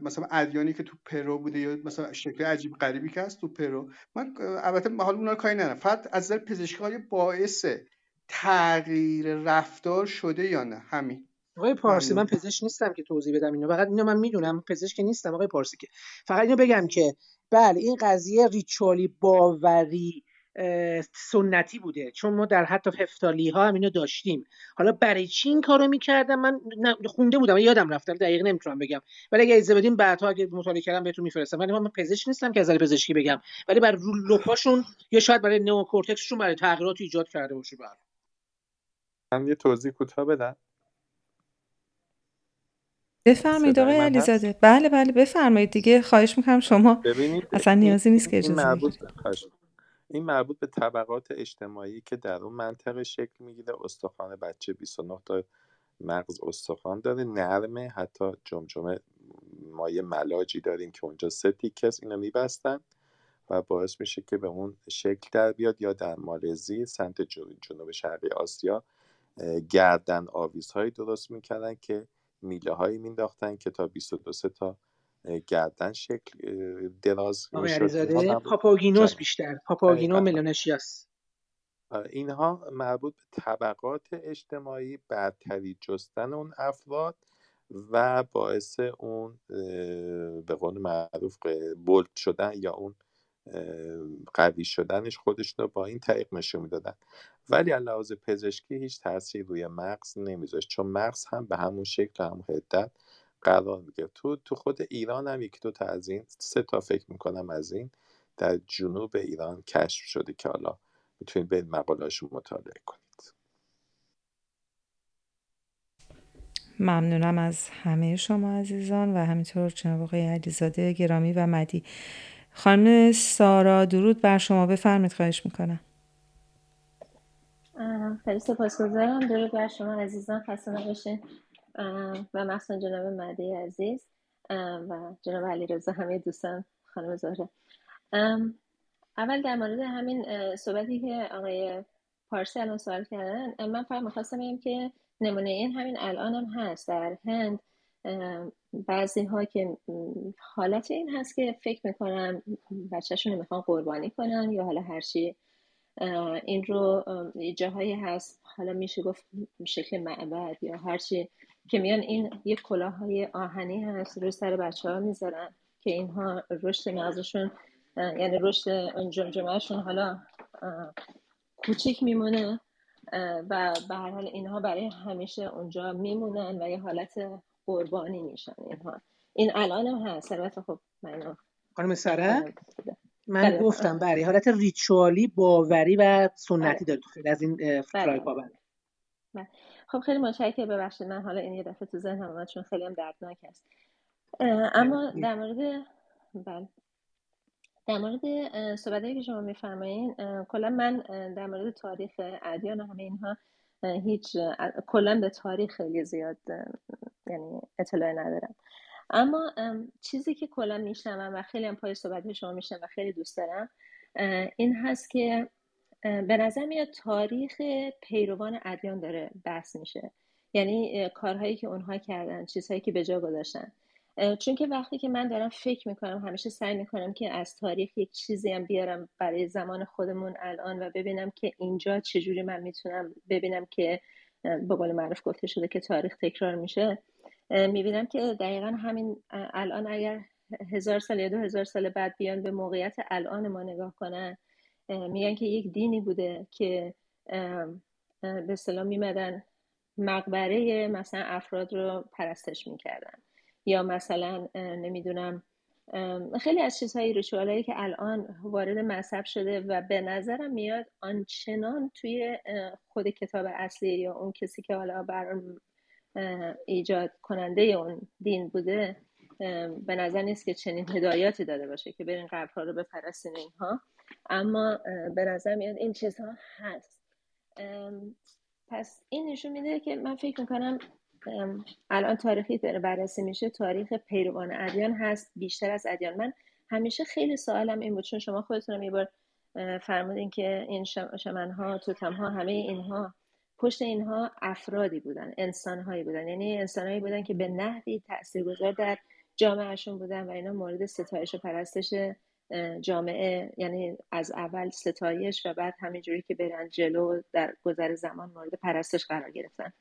مثلا 0.02 0.26
ادیانی 0.30 0.72
که 0.72 0.82
تو 0.82 0.96
پرو 1.04 1.38
بوده 1.38 1.58
یا 1.58 1.76
مثلا 1.84 2.12
شکل 2.12 2.44
عجیب 2.44 2.72
غریبی 2.72 3.08
که 3.08 3.20
هست 3.20 3.40
تو 3.40 3.48
پرو. 3.48 3.90
من 4.16 4.34
البته 4.40 4.90
حالا 4.96 5.18
اونا 5.18 5.30
رو 5.30 5.36
کاری 5.36 5.54
ندارم. 5.54 5.76
فقط 5.76 6.08
از 6.12 6.24
نظر 6.24 6.38
پزشکی 6.38 6.98
باعث 7.10 7.66
تغییر 8.28 9.34
رفتار 9.34 10.06
شده 10.06 10.50
یا 10.50 10.64
نه؟ 10.64 10.78
همین. 10.78 11.24
آقای 11.56 11.74
پارسی 11.74 12.14
من 12.14 12.26
پزشک 12.26 12.62
نیستم 12.62 12.92
که 12.92 13.02
توضیح 13.02 13.36
بدم 13.36 13.52
اینو. 13.52 13.68
فقط 13.68 13.88
اینو 13.88 14.04
من 14.04 14.16
می‌دونم 14.16 14.64
پزشک 14.68 15.00
نیستم 15.00 15.34
آقای 15.34 15.46
پارسی 15.46 15.76
که. 15.76 15.86
فقط 16.26 16.42
اینو 16.42 16.56
بگم 16.56 16.86
که 16.86 17.14
بله 17.50 17.80
این 17.80 17.96
قضیه 18.00 18.46
ritual 18.46 18.99
ی 18.99 19.08
باوری 19.20 20.24
سنتی 21.12 21.78
بوده. 21.78 22.10
چون 22.10 22.34
ما 22.34 22.46
در 22.46 22.64
حتی 22.64 22.90
هفتالی 22.98 23.50
ها 23.50 23.68
هم 23.68 23.74
اینو 23.74 23.90
داشتیم. 23.90 24.44
حالا 24.76 24.92
برای 24.92 25.26
چی 25.26 25.48
این 25.48 25.60
کارو 25.60 25.88
می‌کردم؟ 25.88 26.40
من 26.40 26.60
خونده 27.06 27.38
بودم 27.38 27.58
یادم 27.58 27.88
رفته 27.88 28.14
دقیق 28.14 28.46
نمی‌تونم 28.46 28.78
بگم. 28.78 29.00
ولی 29.32 29.42
اگه 29.42 29.54
اجازه 29.54 29.74
بدین 29.74 29.96
بعدها 29.96 30.28
اگه 30.28 30.48
مطالعه 30.52 30.80
کردم 30.80 31.04
بهتون 31.04 31.22
میفرستم. 31.22 31.58
ولی 31.58 31.72
من 31.72 31.88
پزشک 31.88 32.28
نیستم 32.28 32.52
که 32.52 32.60
از 32.60 32.70
نظر 32.70 32.78
پزشکی 32.78 33.14
بگم. 33.14 33.40
ولی 33.68 33.80
برای 33.80 33.98
رو 34.00 34.14
لپاشون 34.14 34.84
یا 35.10 35.20
شاید 35.20 35.42
برای 35.42 35.58
نئوکورتکسشون 35.58 36.38
برای 36.38 36.54
تغییرات 36.54 37.00
ایجاد 37.00 37.28
کرده 37.28 37.54
باشه 37.54 37.76
بله. 37.76 37.88
من 39.32 39.48
یه 39.48 39.54
توضیح 39.54 39.92
کوتاه 39.92 40.24
بدم. 40.24 40.56
بفرمایید 43.24 43.78
آقای 43.78 43.96
علیزاده. 43.96 44.56
بله 44.60 44.88
بله 44.88 45.12
بفرمایید 45.12 45.70
دیگه. 45.70 46.02
خواهش 46.02 46.38
می‌کنم 46.38 46.60
شما 46.60 46.94
ببینید 46.94 47.48
اصلا 47.52 47.74
نیازی 47.74 48.10
نیست 48.10 48.30
که 48.30 48.38
اجازه 48.38 48.78
این 50.10 50.24
مربوط 50.24 50.58
به 50.58 50.66
طبقات 50.66 51.26
اجتماعی 51.30 52.00
که 52.00 52.16
در 52.16 52.42
اون 52.42 52.52
منطقه 52.52 53.04
شکل 53.04 53.44
می‌گیره. 53.44 53.74
استخوان 53.84 54.36
بچه 54.36 54.72
29 54.72 55.18
تا 55.24 55.42
مغز 56.00 56.40
استخوان 56.42 57.00
داره. 57.00 57.24
نرمه 57.24 57.88
حتی 57.88 58.32
جمجمه 58.44 59.00
ما 59.72 59.90
یه 59.90 60.02
ملاجی 60.02 60.60
داریم 60.60 60.90
که 60.90 61.04
اونجا 61.04 61.28
سه 61.30 61.52
تیکه 61.52 61.86
است 61.86 62.02
اینو 62.02 62.16
میبستن 62.16 62.80
و 63.50 63.62
باعث 63.62 64.00
میشه 64.00 64.22
که 64.22 64.36
به 64.36 64.48
اون 64.48 64.76
شکل 64.88 65.28
در 65.32 65.52
بیاد 65.52 65.82
یا 65.82 65.92
در 65.92 66.16
مالزی 66.16 66.86
سمت 66.86 67.22
جنوب 67.22 67.90
شرقی 67.90 68.28
آسیا 68.28 68.84
گردن 69.70 70.26
آویزهایی 70.32 70.90
درست 70.90 71.30
می‌کردن 71.30 71.74
که 71.74 72.08
میله 72.42 72.72
هایی 72.72 72.98
مینداختن 72.98 73.56
که 73.56 73.70
تا 73.70 73.86
22 73.86 74.32
سه 74.32 74.48
تا 74.48 74.76
گردن 75.46 75.92
شکل 75.92 76.38
دراز 77.02 77.48
آقای 77.52 77.72
علیزاده 77.72 78.34
پاپاگینوس 78.34 79.14
بیشتر. 79.14 79.58
پاپاگینو 79.66 80.20
آره، 81.90 82.10
اینها 82.12 82.68
مربوط 82.72 83.14
به 83.14 83.42
طبقات 83.42 84.06
اجتماعی 84.12 84.98
برتری 85.08 85.78
جستن 85.80 86.32
اون 86.32 86.52
افراد 86.58 87.16
و 87.90 88.24
باعث 88.32 88.80
اون 88.80 89.38
به 90.46 90.54
قول 90.60 90.78
معروف 90.78 91.38
بولد 91.86 92.16
شدن 92.16 92.52
یا 92.56 92.72
اون 92.72 92.94
قوی 94.34 94.64
شدنش 94.64 95.18
خودشون 95.18 95.62
رو 95.62 95.68
با 95.68 95.86
این 95.86 95.98
طریق 95.98 96.34
نشون 96.34 96.62
می‌دادن. 96.62 96.94
ولی 97.48 97.72
از 97.72 97.82
لحاظ 97.82 98.12
پزشکی 98.12 98.74
هیچ 98.74 99.00
تاثیر 99.00 99.46
روی 99.46 99.66
مغز 99.66 100.18
نمیذاشت 100.18 100.68
چون 100.68 100.86
مغز 100.86 101.24
هم 101.26 101.46
به 101.46 101.56
همون 101.56 101.84
شکل 101.84 102.24
و 102.24 102.26
همون 102.26 102.44
حدت 102.48 102.90
قرار 103.42 103.80
می‌گرفت 103.80 104.14
تو 104.14 104.36
تو 104.36 104.54
خود 104.54 104.78
ایران 104.90 105.28
هم 105.28 105.42
یکی 105.42 105.58
دو 105.62 105.70
تا 105.70 105.84
از 105.84 106.08
این 106.08 106.24
سه 106.28 106.62
تا 106.62 106.80
فکر 106.80 107.04
می‌کنم 107.08 107.50
از 107.50 107.72
این 107.72 107.90
در 108.36 108.60
جنوب 108.66 109.16
ایران 109.16 109.62
کشف 109.62 110.04
شده 110.04 110.32
که 110.32 110.48
حالا 110.48 110.78
می‌تونید 111.20 111.48
برید 111.48 111.68
مقالهاشون 111.68 112.28
مطالعه 112.32 112.80
کنید. 112.86 112.98
ممنونم 116.80 117.38
از 117.38 117.68
همه 117.68 118.16
شما 118.16 118.58
عزیزان 118.58 119.16
و 119.16 119.24
همینطور 119.24 119.70
جناب 119.70 120.02
آقای 120.02 120.26
علیزاده 120.26 120.92
گرامی 120.92 121.32
و 121.32 121.46
مدی 121.46 121.84
خانم 122.52 123.12
سارا 123.12 123.84
درود 123.84 124.20
بر 124.20 124.38
شما. 124.38 124.66
بفرمید 124.66 125.12
خواهش 125.12 125.44
می‌کنم. 125.44 125.80
خیلی 128.24 128.40
سپاسگزارم. 128.40 129.20
درود 129.20 129.52
بر 129.52 129.68
شما 129.68 129.92
عزیزان. 129.92 130.42
خسته 130.46 130.70
نباشین. 130.70 131.22
و 132.34 132.44
مخصوصا 132.44 132.80
جناب 132.80 133.06
مهدی 133.06 133.54
عزیز 133.54 134.06
و 134.50 135.14
جناب 135.22 135.44
علیرضا 135.44 135.92
همه 135.92 136.18
دوستان 136.18 136.64
خانم 136.84 137.16
زهره. 137.16 137.48
اول 139.18 139.42
در 139.42 139.56
مورد 139.56 139.78
همین 139.78 140.24
صحبتی 140.56 141.00
که 141.00 141.28
آقای 141.32 141.84
پارسی 142.30 142.60
الان 142.60 142.78
سوال 142.78 143.04
کردن 143.04 143.66
من 143.66 143.82
فقط 143.82 144.02
می‌خواستم 144.02 144.38
بگم 144.38 144.58
که 144.58 144.92
نمونه 145.20 145.50
این 145.50 145.72
همین 145.72 145.96
الان 145.98 146.34
هم 146.34 146.44
هست 146.44 146.88
در 146.88 147.18
هند. 147.24 147.60
بعضی 148.72 149.24
ها 149.24 149.44
که 149.44 149.76
حالت 150.38 150.90
این 150.90 151.16
هست 151.16 151.36
که 151.36 151.56
فکر 151.62 151.80
می‌کنن 151.84 152.42
بچهشون 152.92 153.32
رو 153.32 153.38
می‌خوان 153.38 153.60
قربانی 153.60 154.10
کنن 154.10 154.52
یا 154.52 154.64
حالا 154.64 154.80
هرچی 154.80 155.36
این 156.44 156.64
رو 156.64 157.04
جاهایی 157.56 157.94
هست 157.94 158.40
حالا 158.42 158.72
میشه 158.72 159.02
گفت 159.02 159.26
شکل 159.66 159.98
معبد 159.98 160.56
یا 160.62 160.76
هرچی 160.76 161.30
که 161.70 161.78
میان 161.78 162.00
این 162.00 162.30
یه 162.44 162.56
کلاهای 162.56 163.28
آهنی 163.34 163.84
هست 163.84 164.18
روی 164.18 164.30
سر 164.30 164.56
بچه 164.56 164.88
ها 164.88 165.00
می‌ذارن 165.00 165.54
که 165.80 165.90
اینها 165.90 166.42
رشد 166.62 166.90
مغزشون 166.90 167.50
یعنی 167.96 168.38
رشد 168.38 168.92
جمجمهشون 169.10 169.80
حالا 169.80 170.18
کوچیک 171.66 172.02
میمونه 172.02 172.60
و 173.50 173.74
به 173.88 173.94
هر 173.94 174.10
حال 174.10 174.26
اینها 174.26 174.60
برای 174.60 174.90
همیشه 175.06 175.42
اونجا 175.42 175.92
میمونن 175.92 176.62
و 176.62 176.68
یه 176.68 176.80
حالت 176.80 177.14
قربانی 177.66 178.22
میشن 178.22 178.54
اینها. 178.58 179.00
این 179.32 179.52
الان 179.54 179.86
هم 179.86 180.06
هست. 180.06 180.32
البته 180.32 180.62
خب 180.62 180.80
من 181.02 181.36
خانم 181.76 181.94
حالا 182.06 182.44
من 183.26 183.42
بله. 183.42 183.58
گفتم 183.58 183.98
بله 183.98 184.24
حالت 184.24 184.48
ریچوالی 184.48 185.26
باوری 185.26 185.96
و 185.96 186.28
سنتی 186.34 186.62
بله. 186.62 186.84
داره 186.86 187.00
تو 187.00 187.08
خیلی 187.08 187.28
از 187.28 187.42
این 187.42 187.58
اه، 187.62 187.84
بله. 187.94 189.48
خب 189.90 190.00
خیلی 190.00 190.18
متشکرم. 190.18 190.68
ببخشید 190.68 191.06
من 191.06 191.22
حالا 191.22 191.40
این 191.40 191.54
یه 191.54 191.62
دفعه 191.62 191.86
تو 191.86 191.98
ذهنم 191.98 192.30
اومد 192.30 192.46
چون 192.46 192.62
خیلی 192.62 192.84
هم 192.84 192.92
دردناک 192.92 193.38
است. 193.48 193.66
اما 194.74 195.10
در 195.10 195.34
مورد 195.34 195.86
بله. 196.34 196.68
در 197.86 197.98
مورد 197.98 198.20
اه، 198.24 198.76
صحبتایی 198.76 199.14
که 199.14 199.22
شما 199.22 199.40
میفرمایین 199.40 200.14
کلا 200.48 200.70
من 200.70 200.96
در 201.36 201.46
مورد 201.46 201.74
تاریخ 201.74 202.10
ادیان 202.42 202.80
و 202.80 202.86
همه 202.86 203.02
اینها 203.02 203.36
هیچ 203.82 204.36
کلا 204.86 205.20
به 205.20 205.30
تاریخ 205.30 205.76
خیلی 205.76 206.04
زیاد 206.04 206.36
یعنی 207.26 207.60
اطلاع 207.78 208.12
ندارم. 208.12 208.54
اما 209.10 209.52
چیزی 210.00 210.34
که 210.34 210.46
کلا 210.46 210.78
میشنوم 210.78 211.34
و 211.34 211.42
خیلی 211.42 211.66
هم 211.66 211.76
پای 211.76 211.94
صحبت 211.94 212.32
شما 212.32 212.52
میشنم 212.52 212.78
و 212.82 212.86
خیلی 212.86 213.12
دوست 213.12 213.36
دارم 213.36 213.68
این 214.56 214.76
هست 214.76 215.10
که 215.10 215.48
به 216.02 216.36
نظر 216.36 216.66
میاد 216.66 216.88
تاریخ 216.90 217.60
پیروان 218.02 218.60
ادیان 218.64 219.00
داره 219.00 219.30
بحث 219.44 219.76
میشه. 219.76 220.10
یعنی 220.54 221.08
کارهایی 221.14 221.56
که 221.56 221.66
اونها 221.66 221.98
کردن 221.98 222.46
چیزهایی 222.46 222.80
که 222.80 222.92
به 222.92 223.04
جا 223.04 223.20
گذاشتن. 223.20 223.72
چون 224.38 224.54
که 224.54 224.66
وقتی 224.66 224.98
که 224.98 225.08
من 225.08 225.28
دارم 225.28 225.48
فکر 225.48 225.88
می‌کنم 225.88 226.26
همیشه 226.26 226.50
سعی 226.50 226.76
می‌کنم 226.76 227.12
که 227.12 227.30
از 227.30 227.56
تاریخ 227.56 227.98
یک 227.98 228.10
چیزی 228.10 228.52
هم 228.52 228.64
بیارم 228.64 229.08
برای 229.18 229.48
زمان 229.48 229.84
خودمون 229.84 230.34
الان 230.40 230.82
و 230.82 230.90
ببینم 230.94 231.30
که 231.30 231.52
اینجا 231.58 232.00
چجوری 232.00 232.42
من 232.42 232.60
می‌تونم 232.62 233.14
ببینم 233.30 233.66
که 233.70 234.00
به 234.42 234.74
قول 234.76 234.92
معروف 234.92 235.20
گفته 235.24 235.46
شده 235.46 235.68
که 235.68 235.80
تاریخ 235.80 236.16
تکرار 236.16 236.54
میشه. 236.54 236.98
می‌بینم 237.50 238.06
که 238.06 238.36
دقیقا 238.40 238.66
همین 238.66 239.22
الان 239.30 239.86
اگر 239.86 240.20
هزار 240.72 240.98
سال 240.98 241.20
یا 241.20 241.28
دو 241.28 241.38
هزار 241.38 241.64
سال 241.64 241.88
بعد 241.88 242.14
بیان 242.18 242.42
به 242.42 242.50
موقعیت 242.50 242.96
الان 243.10 243.48
ما 243.48 243.62
نگاه 243.62 243.94
کنن 243.94 244.38
میگن 244.88 245.34
که 245.34 245.46
یک 245.46 245.72
دینی 245.72 246.00
بوده 246.00 246.46
که 246.50 246.94
به 248.20 248.52
اصطلاح 248.52 248.84
میمدن 248.84 249.42
مقبره 249.98 250.88
مثلا 250.88 251.22
افراد 251.24 251.74
رو 251.74 252.04
پرستش 252.12 252.66
می‌کردن. 252.66 253.22
یا 253.66 253.82
مثلا 253.82 254.48
نمی‌دونم 254.54 255.42
خیلی 256.40 256.60
از 256.60 256.78
چیزهای 256.78 257.12
ریچوالایی 257.12 257.62
که 257.62 257.72
الان 257.76 258.36
وارد 258.42 258.78
مذهب 258.78 259.24
شده 259.24 259.60
و 259.60 259.82
به 259.88 260.00
نظرم 260.00 260.50
میاد 260.50 260.86
آنچنان 261.00 261.90
توی 261.94 262.38
خود 262.88 263.08
کتاب 263.08 263.46
اصلی 263.54 263.98
یا 263.98 264.14
اون 264.14 264.32
کسی 264.32 264.62
که 264.62 264.74
حالا 264.74 265.02
بر 265.02 265.40
ایجاد 266.66 267.10
کننده 267.22 267.62
اون 267.62 268.00
دین 268.20 268.48
بوده 268.48 268.96
به 269.86 269.96
نظر 269.96 270.22
نیست 270.22 270.44
که 270.44 270.54
چنین 270.54 270.90
هدایاتی 270.90 271.44
داده 271.44 271.66
باشه 271.66 271.92
که 271.92 272.04
برین 272.04 272.26
قبرها 272.26 272.62
رو 272.62 272.72
بپرستین 272.72 273.36
اینها. 273.36 273.80
اما 274.30 274.78
به 275.14 275.24
نظر 275.24 275.54
میاد 275.54 275.76
این 275.76 275.92
چیزها 275.92 276.34
هست. 276.56 277.02
پس 278.68 279.00
این 279.08 279.28
نشون 279.28 279.52
میده 279.52 279.80
که 279.80 279.96
من 279.96 280.16
فکر 280.16 280.40
می‌کنم 280.40 280.78
الان 281.90 282.16
تاریخی 282.16 282.58
داره 282.58 282.78
بررسی 282.78 283.22
میشه 283.22 283.50
تاریخ 283.50 283.92
پیروان 283.92 284.52
ادیان 284.52 284.92
هست 284.92 285.32
بیشتر 285.36 285.70
از 285.70 285.86
ادیان. 285.88 286.14
من 286.16 286.32
همیشه 286.70 287.04
خیلی 287.04 287.36
سوالم 287.36 287.80
این 287.80 287.94
بود 287.94 288.04
چون 288.04 288.18
شما 288.18 288.42
خودتونم 288.42 288.82
یه 288.82 288.90
بار 288.90 289.08
فرمودین 289.82 290.30
که 290.30 290.66
این 290.68 290.84
شمن 291.18 291.50
ها 291.50 291.78
توتم 291.78 292.12
ها 292.12 292.28
همه 292.28 292.52
اینها 292.52 293.14
پشت 293.58 293.82
اینها 293.82 294.30
افرادی 294.42 295.00
بودن 295.00 295.32
انسان 295.38 295.82
هایی 295.82 296.04
بودن. 296.04 296.28
یعنی 296.28 296.58
انسان 296.58 296.86
هایی 296.86 297.00
بودن 297.00 297.22
که 297.22 297.34
به 297.34 297.48
نحوی 297.48 298.02
تاثیرگذار 298.06 298.72
در 298.72 298.98
جامعهشون 299.36 299.98
بودن 299.98 300.26
و 300.26 300.30
اینا 300.30 300.52
مورد 300.52 300.86
ستایش 300.86 301.34
و 301.34 301.38
پرستش 301.38 301.94
جامعه 302.80 303.52
یعنی 303.56 303.96
از 304.12 304.30
اول 304.30 304.70
ستایش 304.70 305.46
و 305.46 305.54
بعد 305.54 305.74
همینجوری 305.78 306.22
که 306.22 306.34
برن 306.34 306.68
جلو 306.68 307.22
در 307.32 307.54
گذر 307.64 307.94
زمان 307.94 308.30
مورد 308.30 308.54
پرستش 308.54 309.06
قرار 309.06 309.30
گرفتن. 309.30 309.72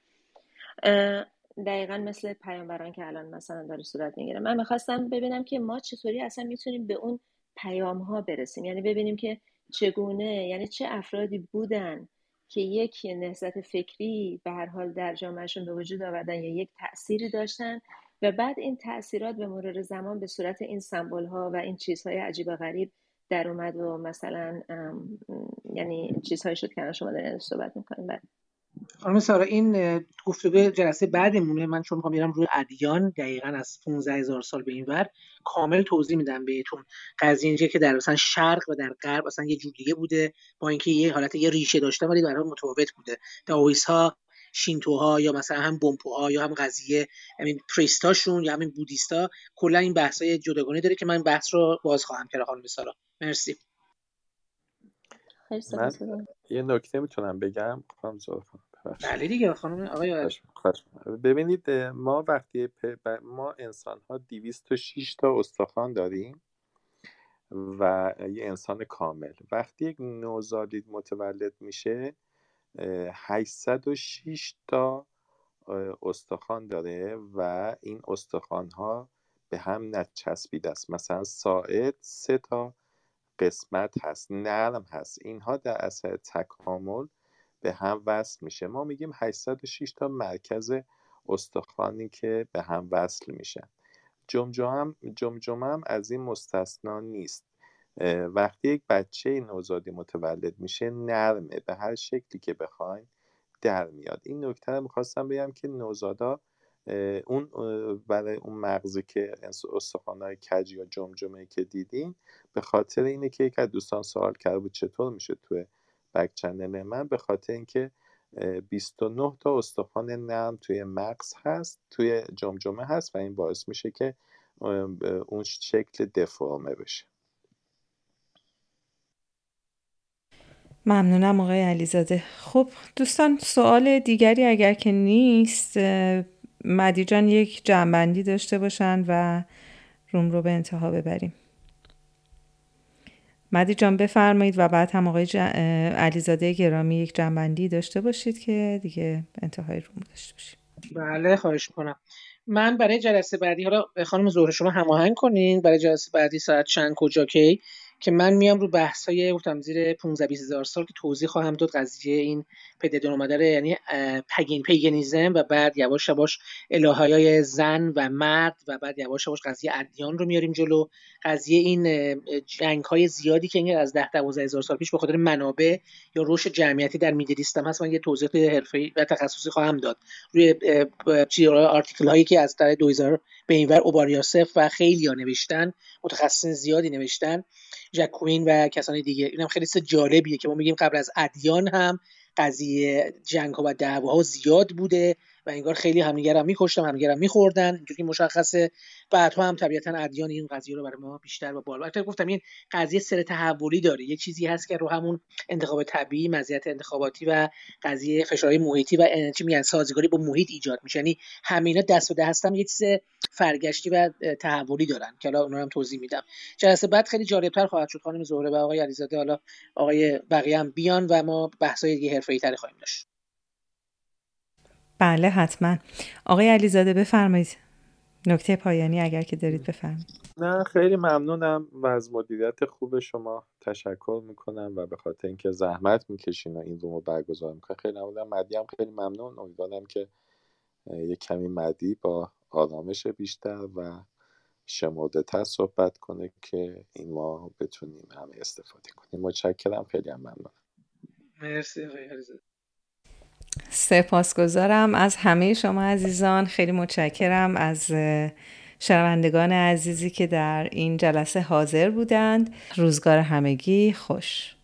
دقیقا 1.66 1.98
مثل 1.98 2.34
پیامبران 2.34 2.92
که 2.92 3.08
الان 3.08 3.26
مثلا 3.26 3.68
داره 3.68 3.84
صورت 3.84 4.18
می‌گیره. 4.18 4.40
من 4.40 4.58
می‌خواستم 4.58 5.10
ببینم 5.10 5.44
که 5.44 5.60
ما 5.60 5.80
چطوری 5.80 6.22
اصلا 6.22 6.44
می‌تونیم 6.44 6.88
به 6.88 6.94
اون 6.94 7.20
پیام 7.56 7.98
ها 7.98 8.22
برسیم. 8.22 8.66
یعنی 8.66 8.82
ببینیم 8.82 9.16
که 9.16 9.38
چگونه 9.74 10.48
یعنی 10.48 10.68
چه 10.68 10.86
افرادی 10.90 11.48
بودن 11.52 12.08
که 12.50 12.62
یک 12.62 13.02
نهضت 13.06 13.62
فکری 13.62 14.42
به 14.44 14.52
هر 14.52 14.66
حال 14.66 14.94
در 14.94 15.16
جامعهشون 15.16 15.66
به 15.66 15.74
وجود 15.74 16.02
آوردن 16.02 16.44
یا 16.44 16.56
یک 16.56 16.70
تأثیری 16.80 17.30
داشتن 17.30 17.82
و 18.22 18.32
بعد 18.32 18.60
این 18.60 18.78
تاثیرات 18.78 19.36
به 19.36 19.48
مرور 19.48 19.82
زمان 19.82 20.20
به 20.20 20.28
صورت 20.28 20.62
این 20.62 20.80
سمبل 20.80 21.26
ها 21.26 21.52
و 21.54 21.58
این 21.58 21.76
چیزهای 21.76 22.18
عجیب 22.18 22.48
و 22.48 22.56
غریب 22.56 22.92
در 23.30 23.48
اومد 23.48 23.76
و 23.76 23.98
مثلا 23.98 24.62
یعنی 25.74 26.22
چیزهایی 26.26 26.56
شد 26.56 26.74
که 26.74 26.92
شما 26.92 27.12
دارین 27.12 27.40
صحبت 27.40 27.78
می‌کنیم 27.78 28.08
بعد 28.08 28.22
خانم 29.00 29.20
سارا 29.20 29.44
این 29.44 30.00
گفتگو 30.26 30.70
جلسه 30.70 31.08
بعدمونه. 31.08 31.66
من 31.66 31.82
چون 31.82 31.98
می‌خوام 31.98 32.12
بیارم 32.12 32.32
روی 32.32 32.48
ادیان 32.54 33.10
دقیقا 33.10 33.48
از 33.48 33.80
15 33.86 34.14
هزار 34.14 34.42
سال 34.42 34.64
به 34.64 34.72
این 34.72 34.86
ور 34.86 35.08
کامل 35.46 35.82
توضیح 35.82 36.18
میدم 36.18 36.46
بهتون. 36.46 36.84
قضیه 37.20 37.48
اینجا 37.48 37.68
که 37.68 37.80
در 37.80 37.96
مثلا 37.96 38.16
شرق 38.16 38.70
و 38.70 38.76
در 38.76 38.96
غرب 39.04 39.28
اصلا 39.28 39.46
یه 39.46 39.56
جور 39.58 39.72
دیگه 39.78 39.94
بوده 39.94 40.34
با 40.60 40.70
اینکه 40.70 40.92
یه 40.92 41.14
حالت 41.14 41.36
یه 41.36 41.50
ریشه 41.50 41.80
داشته 41.80 42.08
ولی 42.08 42.22
در 42.22 42.38
متفاوت 42.38 42.92
بوده. 42.96 43.18
داویس 43.46 43.86
ها 43.86 44.18
شینتوها 44.54 45.20
یا 45.20 45.32
مثلا 45.32 45.62
هم 45.62 45.78
بومپوها 45.78 46.32
یا 46.32 46.44
هم 46.44 46.54
قضیه 46.54 47.08
همین 47.40 47.60
پریستاشون 47.76 48.44
یا 48.44 48.54
همین 48.54 48.70
بودیستا 48.70 49.30
کلا 49.56 49.80
این 49.80 49.94
بحث 49.94 50.22
های 50.22 50.38
جداگانه 50.38 50.82
داره 50.82 50.96
که 50.96 51.06
من 51.06 51.24
بحث 51.24 51.54
رو 51.54 51.80
باز 51.84 52.06
خواهم 52.06 52.28
کرد 52.32 52.44
خانم 52.44 52.64
سارا. 52.68 52.94
مرسی. 53.22 53.56
من 55.52 56.26
یه 56.50 56.62
نکته 56.62 57.00
می‌تونم 57.00 57.40
بگم؟ 57.40 57.84
خانم 58.02 58.20
بله 59.02 59.28
دیگه 59.28 59.54
خانم 59.54 59.88
آقای 59.88 60.30
ببینید 61.24 61.70
ما 61.72 62.26
وقتی 62.28 62.68
ما 63.22 63.56
انسان 63.60 64.02
ها 64.10 64.18
206 64.18 65.16
تا 65.16 65.40
استخوان 65.40 65.94
داریم 65.94 66.42
و 67.52 68.14
یه 68.30 68.46
انسان 68.46 68.84
کامل. 68.84 69.34
وقتی 69.52 69.86
یک 69.86 69.96
نوزادی 70.00 70.84
متولد 70.88 71.54
میشه 71.60 72.16
806 73.14 74.56
تا 74.68 75.08
استخوان 76.02 76.68
داره 76.68 77.16
و 77.16 77.76
این 77.82 78.02
استخوان 78.08 78.72
ها 78.72 79.10
به 79.50 79.58
هم 79.58 79.96
نچسبیده 79.96 80.70
است. 80.70 80.90
مثلا 80.90 81.24
ساعد 81.24 81.96
سه 82.02 82.38
تا 82.38 82.74
قسمت 83.40 84.06
هست 84.06 84.32
نرم 84.32 84.86
هست. 84.92 85.20
اینها 85.22 85.58
در 85.58 85.86
اثر 85.86 86.18
تکامل 86.18 87.08
به 87.62 87.74
هم 87.74 88.04
وصل 88.06 88.38
میشه. 88.42 88.68
ما 88.68 88.84
میگیم 88.84 89.12
806 89.16 89.92
تا 89.92 90.08
مرکز 90.08 90.72
استخوانی 91.30 92.10
که 92.10 92.48
به 92.52 92.62
هم 92.62 92.88
وصل 92.92 93.32
میشن 93.32 93.70
جمجمه 94.28 94.72
هم, 94.72 94.96
جمجمه 95.16 95.66
هم 95.66 95.82
از 95.86 96.12
این 96.12 96.22
مستثنا 96.22 97.00
نیست. 97.00 97.46
وقتی 98.34 98.68
یک 98.68 98.84
بچه 98.90 99.30
نوزادی 99.40 99.92
متولد 99.92 100.60
میشه 100.60 100.90
نرمه. 100.90 101.60
به 101.66 101.76
هر 101.76 101.96
شکلی 101.96 102.40
که 102.42 102.54
بخواین 102.54 103.08
در 103.62 103.88
میاد. 103.88 104.22
این 104.24 104.46
نکته 104.46 104.72
رو 104.72 104.82
می‌خواستم 104.82 105.28
بگم 105.28 105.52
که 105.52 105.68
نوزادا 105.68 106.40
اون 107.28 107.50
برای 108.08 108.36
اون 108.36 108.54
مغزی 108.54 109.02
که 109.02 109.32
استخوانهای 109.74 110.36
کج 110.36 110.74
یا 110.74 110.86
جمجمه 110.86 111.46
که 111.46 111.64
دیدین 111.64 112.16
به 112.54 112.62
خاطر 112.62 113.04
اینه 113.04 113.30
که 113.30 113.44
یک 113.44 113.60
از 113.60 113.72
دوستان 113.72 114.02
سوال 114.02 114.34
کرده 114.34 114.60
بود 114.60 114.72
چطور 114.72 115.14
میشه 115.14 115.36
توی 115.36 115.66
بک 116.16 116.32
چنل 116.36 116.84
من؟ 116.84 117.08
به 117.08 117.18
خاطر 117.18 117.54
اینکه 117.54 117.92
29 118.70 119.38
تا 119.40 119.58
استخوان 119.58 120.12
نرم 120.12 120.58
توی 120.62 120.84
مغز 120.84 121.34
هست 121.38 121.80
توی 121.90 122.24
جمجمه 122.36 122.86
هست 122.86 123.16
و 123.16 123.18
این 123.18 123.36
باعث 123.36 123.68
میشه 123.68 123.92
که 123.92 124.16
اون 125.28 125.44
شکل 125.44 126.06
دفرمه 126.06 126.76
بشه. 126.76 127.06
ممنونم 130.88 131.40
آقای 131.40 131.62
علیزاده. 131.62 132.24
خب 132.40 132.70
دوستان 132.96 133.38
سوال 133.42 134.00
دیگری 134.00 134.46
اگر 134.46 134.74
که 134.74 134.92
نیست 134.92 135.78
مدی 136.66 137.06
جان 137.06 137.30
یک 137.30 137.66
جنبندی 137.66 138.24
داشته 138.24 138.60
باشن 138.60 139.06
و 139.08 139.44
روم 140.12 140.32
رو 140.32 140.42
به 140.42 140.52
انتها 140.52 140.92
ببریم. 140.92 141.34
مدی 143.52 143.76
جان 143.76 143.98
بفرمایید 143.98 144.56
و 144.58 144.68
بعد 144.68 144.92
هم 144.92 145.08
آقای 145.08 145.26
جن... 145.26 145.48
علیزاده 145.96 146.54
گرامی 146.54 147.00
یک 147.00 147.16
جنبندی 147.16 147.68
داشته 147.68 148.02
باشید 148.02 148.40
که 148.40 148.80
دیگه 148.84 149.24
انتهای 149.42 149.80
روم 149.80 150.04
داشته 150.10 150.34
باشیم. 150.34 150.60
بله 150.96 151.36
خواهش 151.36 151.68
کنم 151.68 151.96
من 152.48 152.78
برای 152.78 153.00
جلسه 153.00 153.38
بعدی 153.38 153.64
حالا 153.64 153.84
خانم 154.06 154.30
زهره 154.30 154.52
شما 154.52 154.70
هماهنگ 154.70 155.16
کنین. 155.16 155.62
برای 155.62 155.80
جلسه 155.80 156.12
بعدی 156.14 156.40
ساعت 156.40 156.66
چند 156.66 156.94
کجا 156.96 157.26
کی؟ 157.26 157.62
که 158.00 158.12
من 158.12 158.34
میام 158.34 158.60
رو 158.60 158.68
بحث 158.68 159.10
های 159.10 159.34
گفتم 159.34 159.62
زیر 159.62 159.94
15 159.94 160.28
20 160.28 160.44
هزار 160.44 160.64
سال 160.64 160.86
که 160.86 160.94
توضیح 160.96 161.28
خواهم 161.28 161.54
داد 161.54 161.70
قضیه 161.70 162.16
این 162.16 162.46
پدیده 162.80 163.10
اومده 163.10 163.46
یعنی 163.46 163.78
پگین 164.38 164.62
پیگنیزم 164.62 165.34
و 165.34 165.44
بعد 165.44 165.78
یواش 165.78 166.10
یواش 166.10 166.40
الههای 166.72 167.44
زن 167.44 167.94
و 167.96 168.10
مرد 168.10 168.56
و 168.68 168.78
بعد 168.78 169.00
یواش 169.00 169.28
یواش 169.28 169.40
قضیه 169.46 169.72
ادیان 169.76 170.18
رو 170.18 170.26
میاریم 170.26 170.52
جلو. 170.52 170.88
قضیه 171.24 171.60
این 171.60 172.16
جنگ 172.46 172.84
های 172.84 173.08
زیادی 173.08 173.48
که 173.48 173.60
این 173.60 173.78
از 173.78 173.94
10 173.94 174.10
12 174.14 174.44
هزار 174.44 174.62
سال 174.62 174.78
پیش 174.78 174.92
به 174.92 174.98
خاطر 174.98 175.16
منابع 175.16 175.78
یا 176.16 176.24
رشد 176.28 176.50
جمعیتی 176.50 176.98
در 176.98 177.12
میدل 177.12 177.44
هست 177.66 177.82
من 177.82 177.92
یه 177.92 178.00
توضیح 178.00 178.30
حرفه‌ای 178.34 178.92
و 178.96 179.06
تخصصی 179.06 179.50
خواهم 179.50 179.78
داد. 179.78 179.98
روی 180.34 180.54
آرتیکل 181.50 182.08
هایی 182.08 182.24
که 182.24 182.40
از 182.40 182.56
در 182.56 182.76
2000 182.76 183.20
به 183.48 183.56
اینور 183.56 183.78
اوباریاسف 183.78 184.52
و 184.56 184.70
خیلی 184.70 185.06
ها 185.06 185.14
نوشتن 185.14 185.74
متخصصین 186.04 186.54
زیادی 186.54 186.90
نوشتن. 186.90 187.44
جکوین 187.92 188.44
و 188.48 188.68
کسانی 188.68 189.02
دیگه. 189.02 189.26
اینم 189.26 189.48
خیلی 189.48 189.66
جالبیه 189.86 190.38
که 190.38 190.48
ما 190.48 190.54
میگیم 190.54 190.76
قبل 190.76 190.98
از 190.98 191.10
ادیان 191.16 191.68
هم 191.68 192.00
قضیه 192.38 193.14
جنگ 193.24 193.54
ها 193.56 193.64
و 193.66 193.74
دعواها 193.74 194.24
زیاد 194.24 194.70
بوده. 194.70 195.16
و 195.48 195.50
انگار 195.50 195.74
خیلی 195.74 196.02
همدیگرم 196.02 196.46
میکشتن 196.46 196.86
همدیگرم 196.86 197.18
میخوردن. 197.18 197.76
اینجوری 197.76 198.04
مشخصه. 198.04 198.72
بعدها 199.12 199.44
هم 199.44 199.56
طبیعتا 199.56 199.92
ادیان 199.92 200.30
این 200.30 200.48
قضیه 200.52 200.76
رو 200.76 200.84
برای 200.84 200.98
ما 201.00 201.18
بیشتر 201.18 201.56
و 201.56 201.62
بالا. 201.62 201.90
گفتم 202.08 202.28
این 202.28 202.40
قضیه 202.72 203.00
سر 203.00 203.24
تحولی 203.24 203.82
داره. 203.82 204.04
یه 204.04 204.18
چیزی 204.18 204.46
هست 204.46 204.68
که 204.68 204.78
رو 204.78 204.90
همون 204.90 205.20
انتخاب 205.50 205.84
طبیعی 205.84 206.28
مزیت 206.28 206.68
انتخاباتی 206.68 207.26
و 207.26 207.50
قضیه 207.84 208.24
فشارهای 208.24 208.58
محیطی 208.58 208.98
و 208.98 209.32
چی 209.38 209.44
میگن 209.44 209.62
سازگاری 209.62 210.08
با 210.08 210.18
محیط 210.18 210.48
ایجاد 210.52 210.80
میشه. 210.84 211.00
یعنی 211.00 211.18
همینا 211.44 211.82
دست 211.82 212.14
به 212.14 212.24
دست 212.24 212.46
هم 212.46 212.56
یه 212.56 212.64
چیز 212.64 212.82
فرگشتی 213.32 213.90
و 213.90 214.10
تحولی 214.40 214.86
دارن 214.86 215.18
که 215.20 215.28
حالا 215.28 215.44
اونها 215.44 215.62
هم 215.62 215.70
توضیح 215.70 216.00
میدم. 216.00 216.22
جلسه 216.58 216.88
بعد 216.88 217.08
خیلی 217.08 217.26
جالبتر 217.26 217.68
خواهد 217.68 217.90
شد 217.90 218.00
خانم 218.04 218.24
زهره 218.24 218.50
و 218.50 218.56
آقای 218.56 218.80
علیزاده. 218.80 219.18
حالا 219.18 219.40
آقای 219.76 220.20
بقیه 220.32 220.60
هم 220.60 220.72
بیان 220.72 221.08
و 221.10 221.24
ما 221.24 221.52
بحث‌های 221.60 221.96
دیگه 221.96 222.14
حرفه‌ای 222.14 222.40
تری 222.40 222.56
خواهیم 222.56 222.78
داشت. 222.80 223.08
بله 225.00 225.30
حتما. 225.30 225.78
آقای 226.26 226.50
علیزاده 226.50 226.94
بفرمایید. 226.94 227.58
نکته 228.28 228.56
پایانی 228.56 229.02
اگر 229.02 229.22
که 229.22 229.36
دارید 229.36 229.64
بفرمایید. 229.64 230.08
نه 230.38 230.64
خیلی 230.64 230.96
ممنونم. 230.96 231.68
و 231.72 231.88
از 231.88 232.14
مدیریت 232.14 232.66
خوب 232.66 233.00
شما 233.00 233.48
تشکر 233.62 234.24
می‌کنم 234.28 234.74
و 234.76 234.86
به 234.86 234.96
خاطر 234.96 235.28
اینکه 235.28 235.52
زحمت 235.52 236.10
می‌کشین 236.10 236.58
و 236.58 236.60
این 236.60 236.80
رو 236.80 237.00
برگزار 237.02 237.54
می‌کنه 237.54 237.78
خیلی 237.82 238.00
ممنونم. 238.00 238.30
مدی 238.30 238.56
هم 238.56 238.66
خیلی 238.78 238.92
ممنون. 238.92 239.40
امیدوارم 239.40 239.86
که 239.86 240.08
یه 240.88 241.16
کمی 241.16 241.48
مدی 241.48 241.98
با 242.02 242.32
آرامش 242.50 243.08
بیشتر 243.08 243.68
و 243.76 244.00
شمرده 244.66 245.24
تر 245.24 245.44
صحبت 245.44 245.98
کنه 245.98 246.32
که 246.42 246.86
این 246.94 247.14
ما 247.14 247.52
بتونیم 247.60 248.08
همه 248.16 248.36
استفاده 248.42 248.90
کنیم. 248.96 249.24
متشکرم. 249.24 249.84
خیلی 249.84 250.10
هم 250.10 250.20
ممنونم. 250.20 250.52
مرسی 251.42 251.86
آقای 251.86 252.06
علیزاده. 252.06 252.42
سپاسگزارم 253.78 254.96
از 254.96 255.16
همه 255.16 255.54
شما 255.54 255.84
عزیزان. 255.84 256.46
خیلی 256.46 256.72
متشکرم 256.72 257.56
از 257.56 257.92
شنوندگان 258.80 259.52
عزیزی 259.52 260.10
که 260.10 260.28
در 260.28 260.68
این 260.72 260.98
جلسه 260.98 261.42
حاضر 261.42 261.90
بودند. 261.90 262.54
روزگار 262.76 263.18
همگی 263.18 263.94
خوش. 263.94 264.56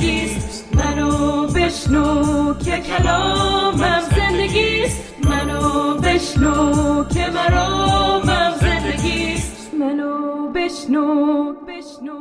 زندگیست. 0.00 0.64
منو 0.74 1.46
بشنو 1.46 2.54
که 2.54 2.80
کلامم 2.80 4.02
زندگیست. 4.16 5.14
منو 5.24 5.94
بشنو 5.94 7.04
که 7.04 7.30
مرامم 7.30 8.54
زندگیست. 8.60 9.74
منو 9.74 10.48
بشنو 10.52 11.52
بشنو 11.52 12.18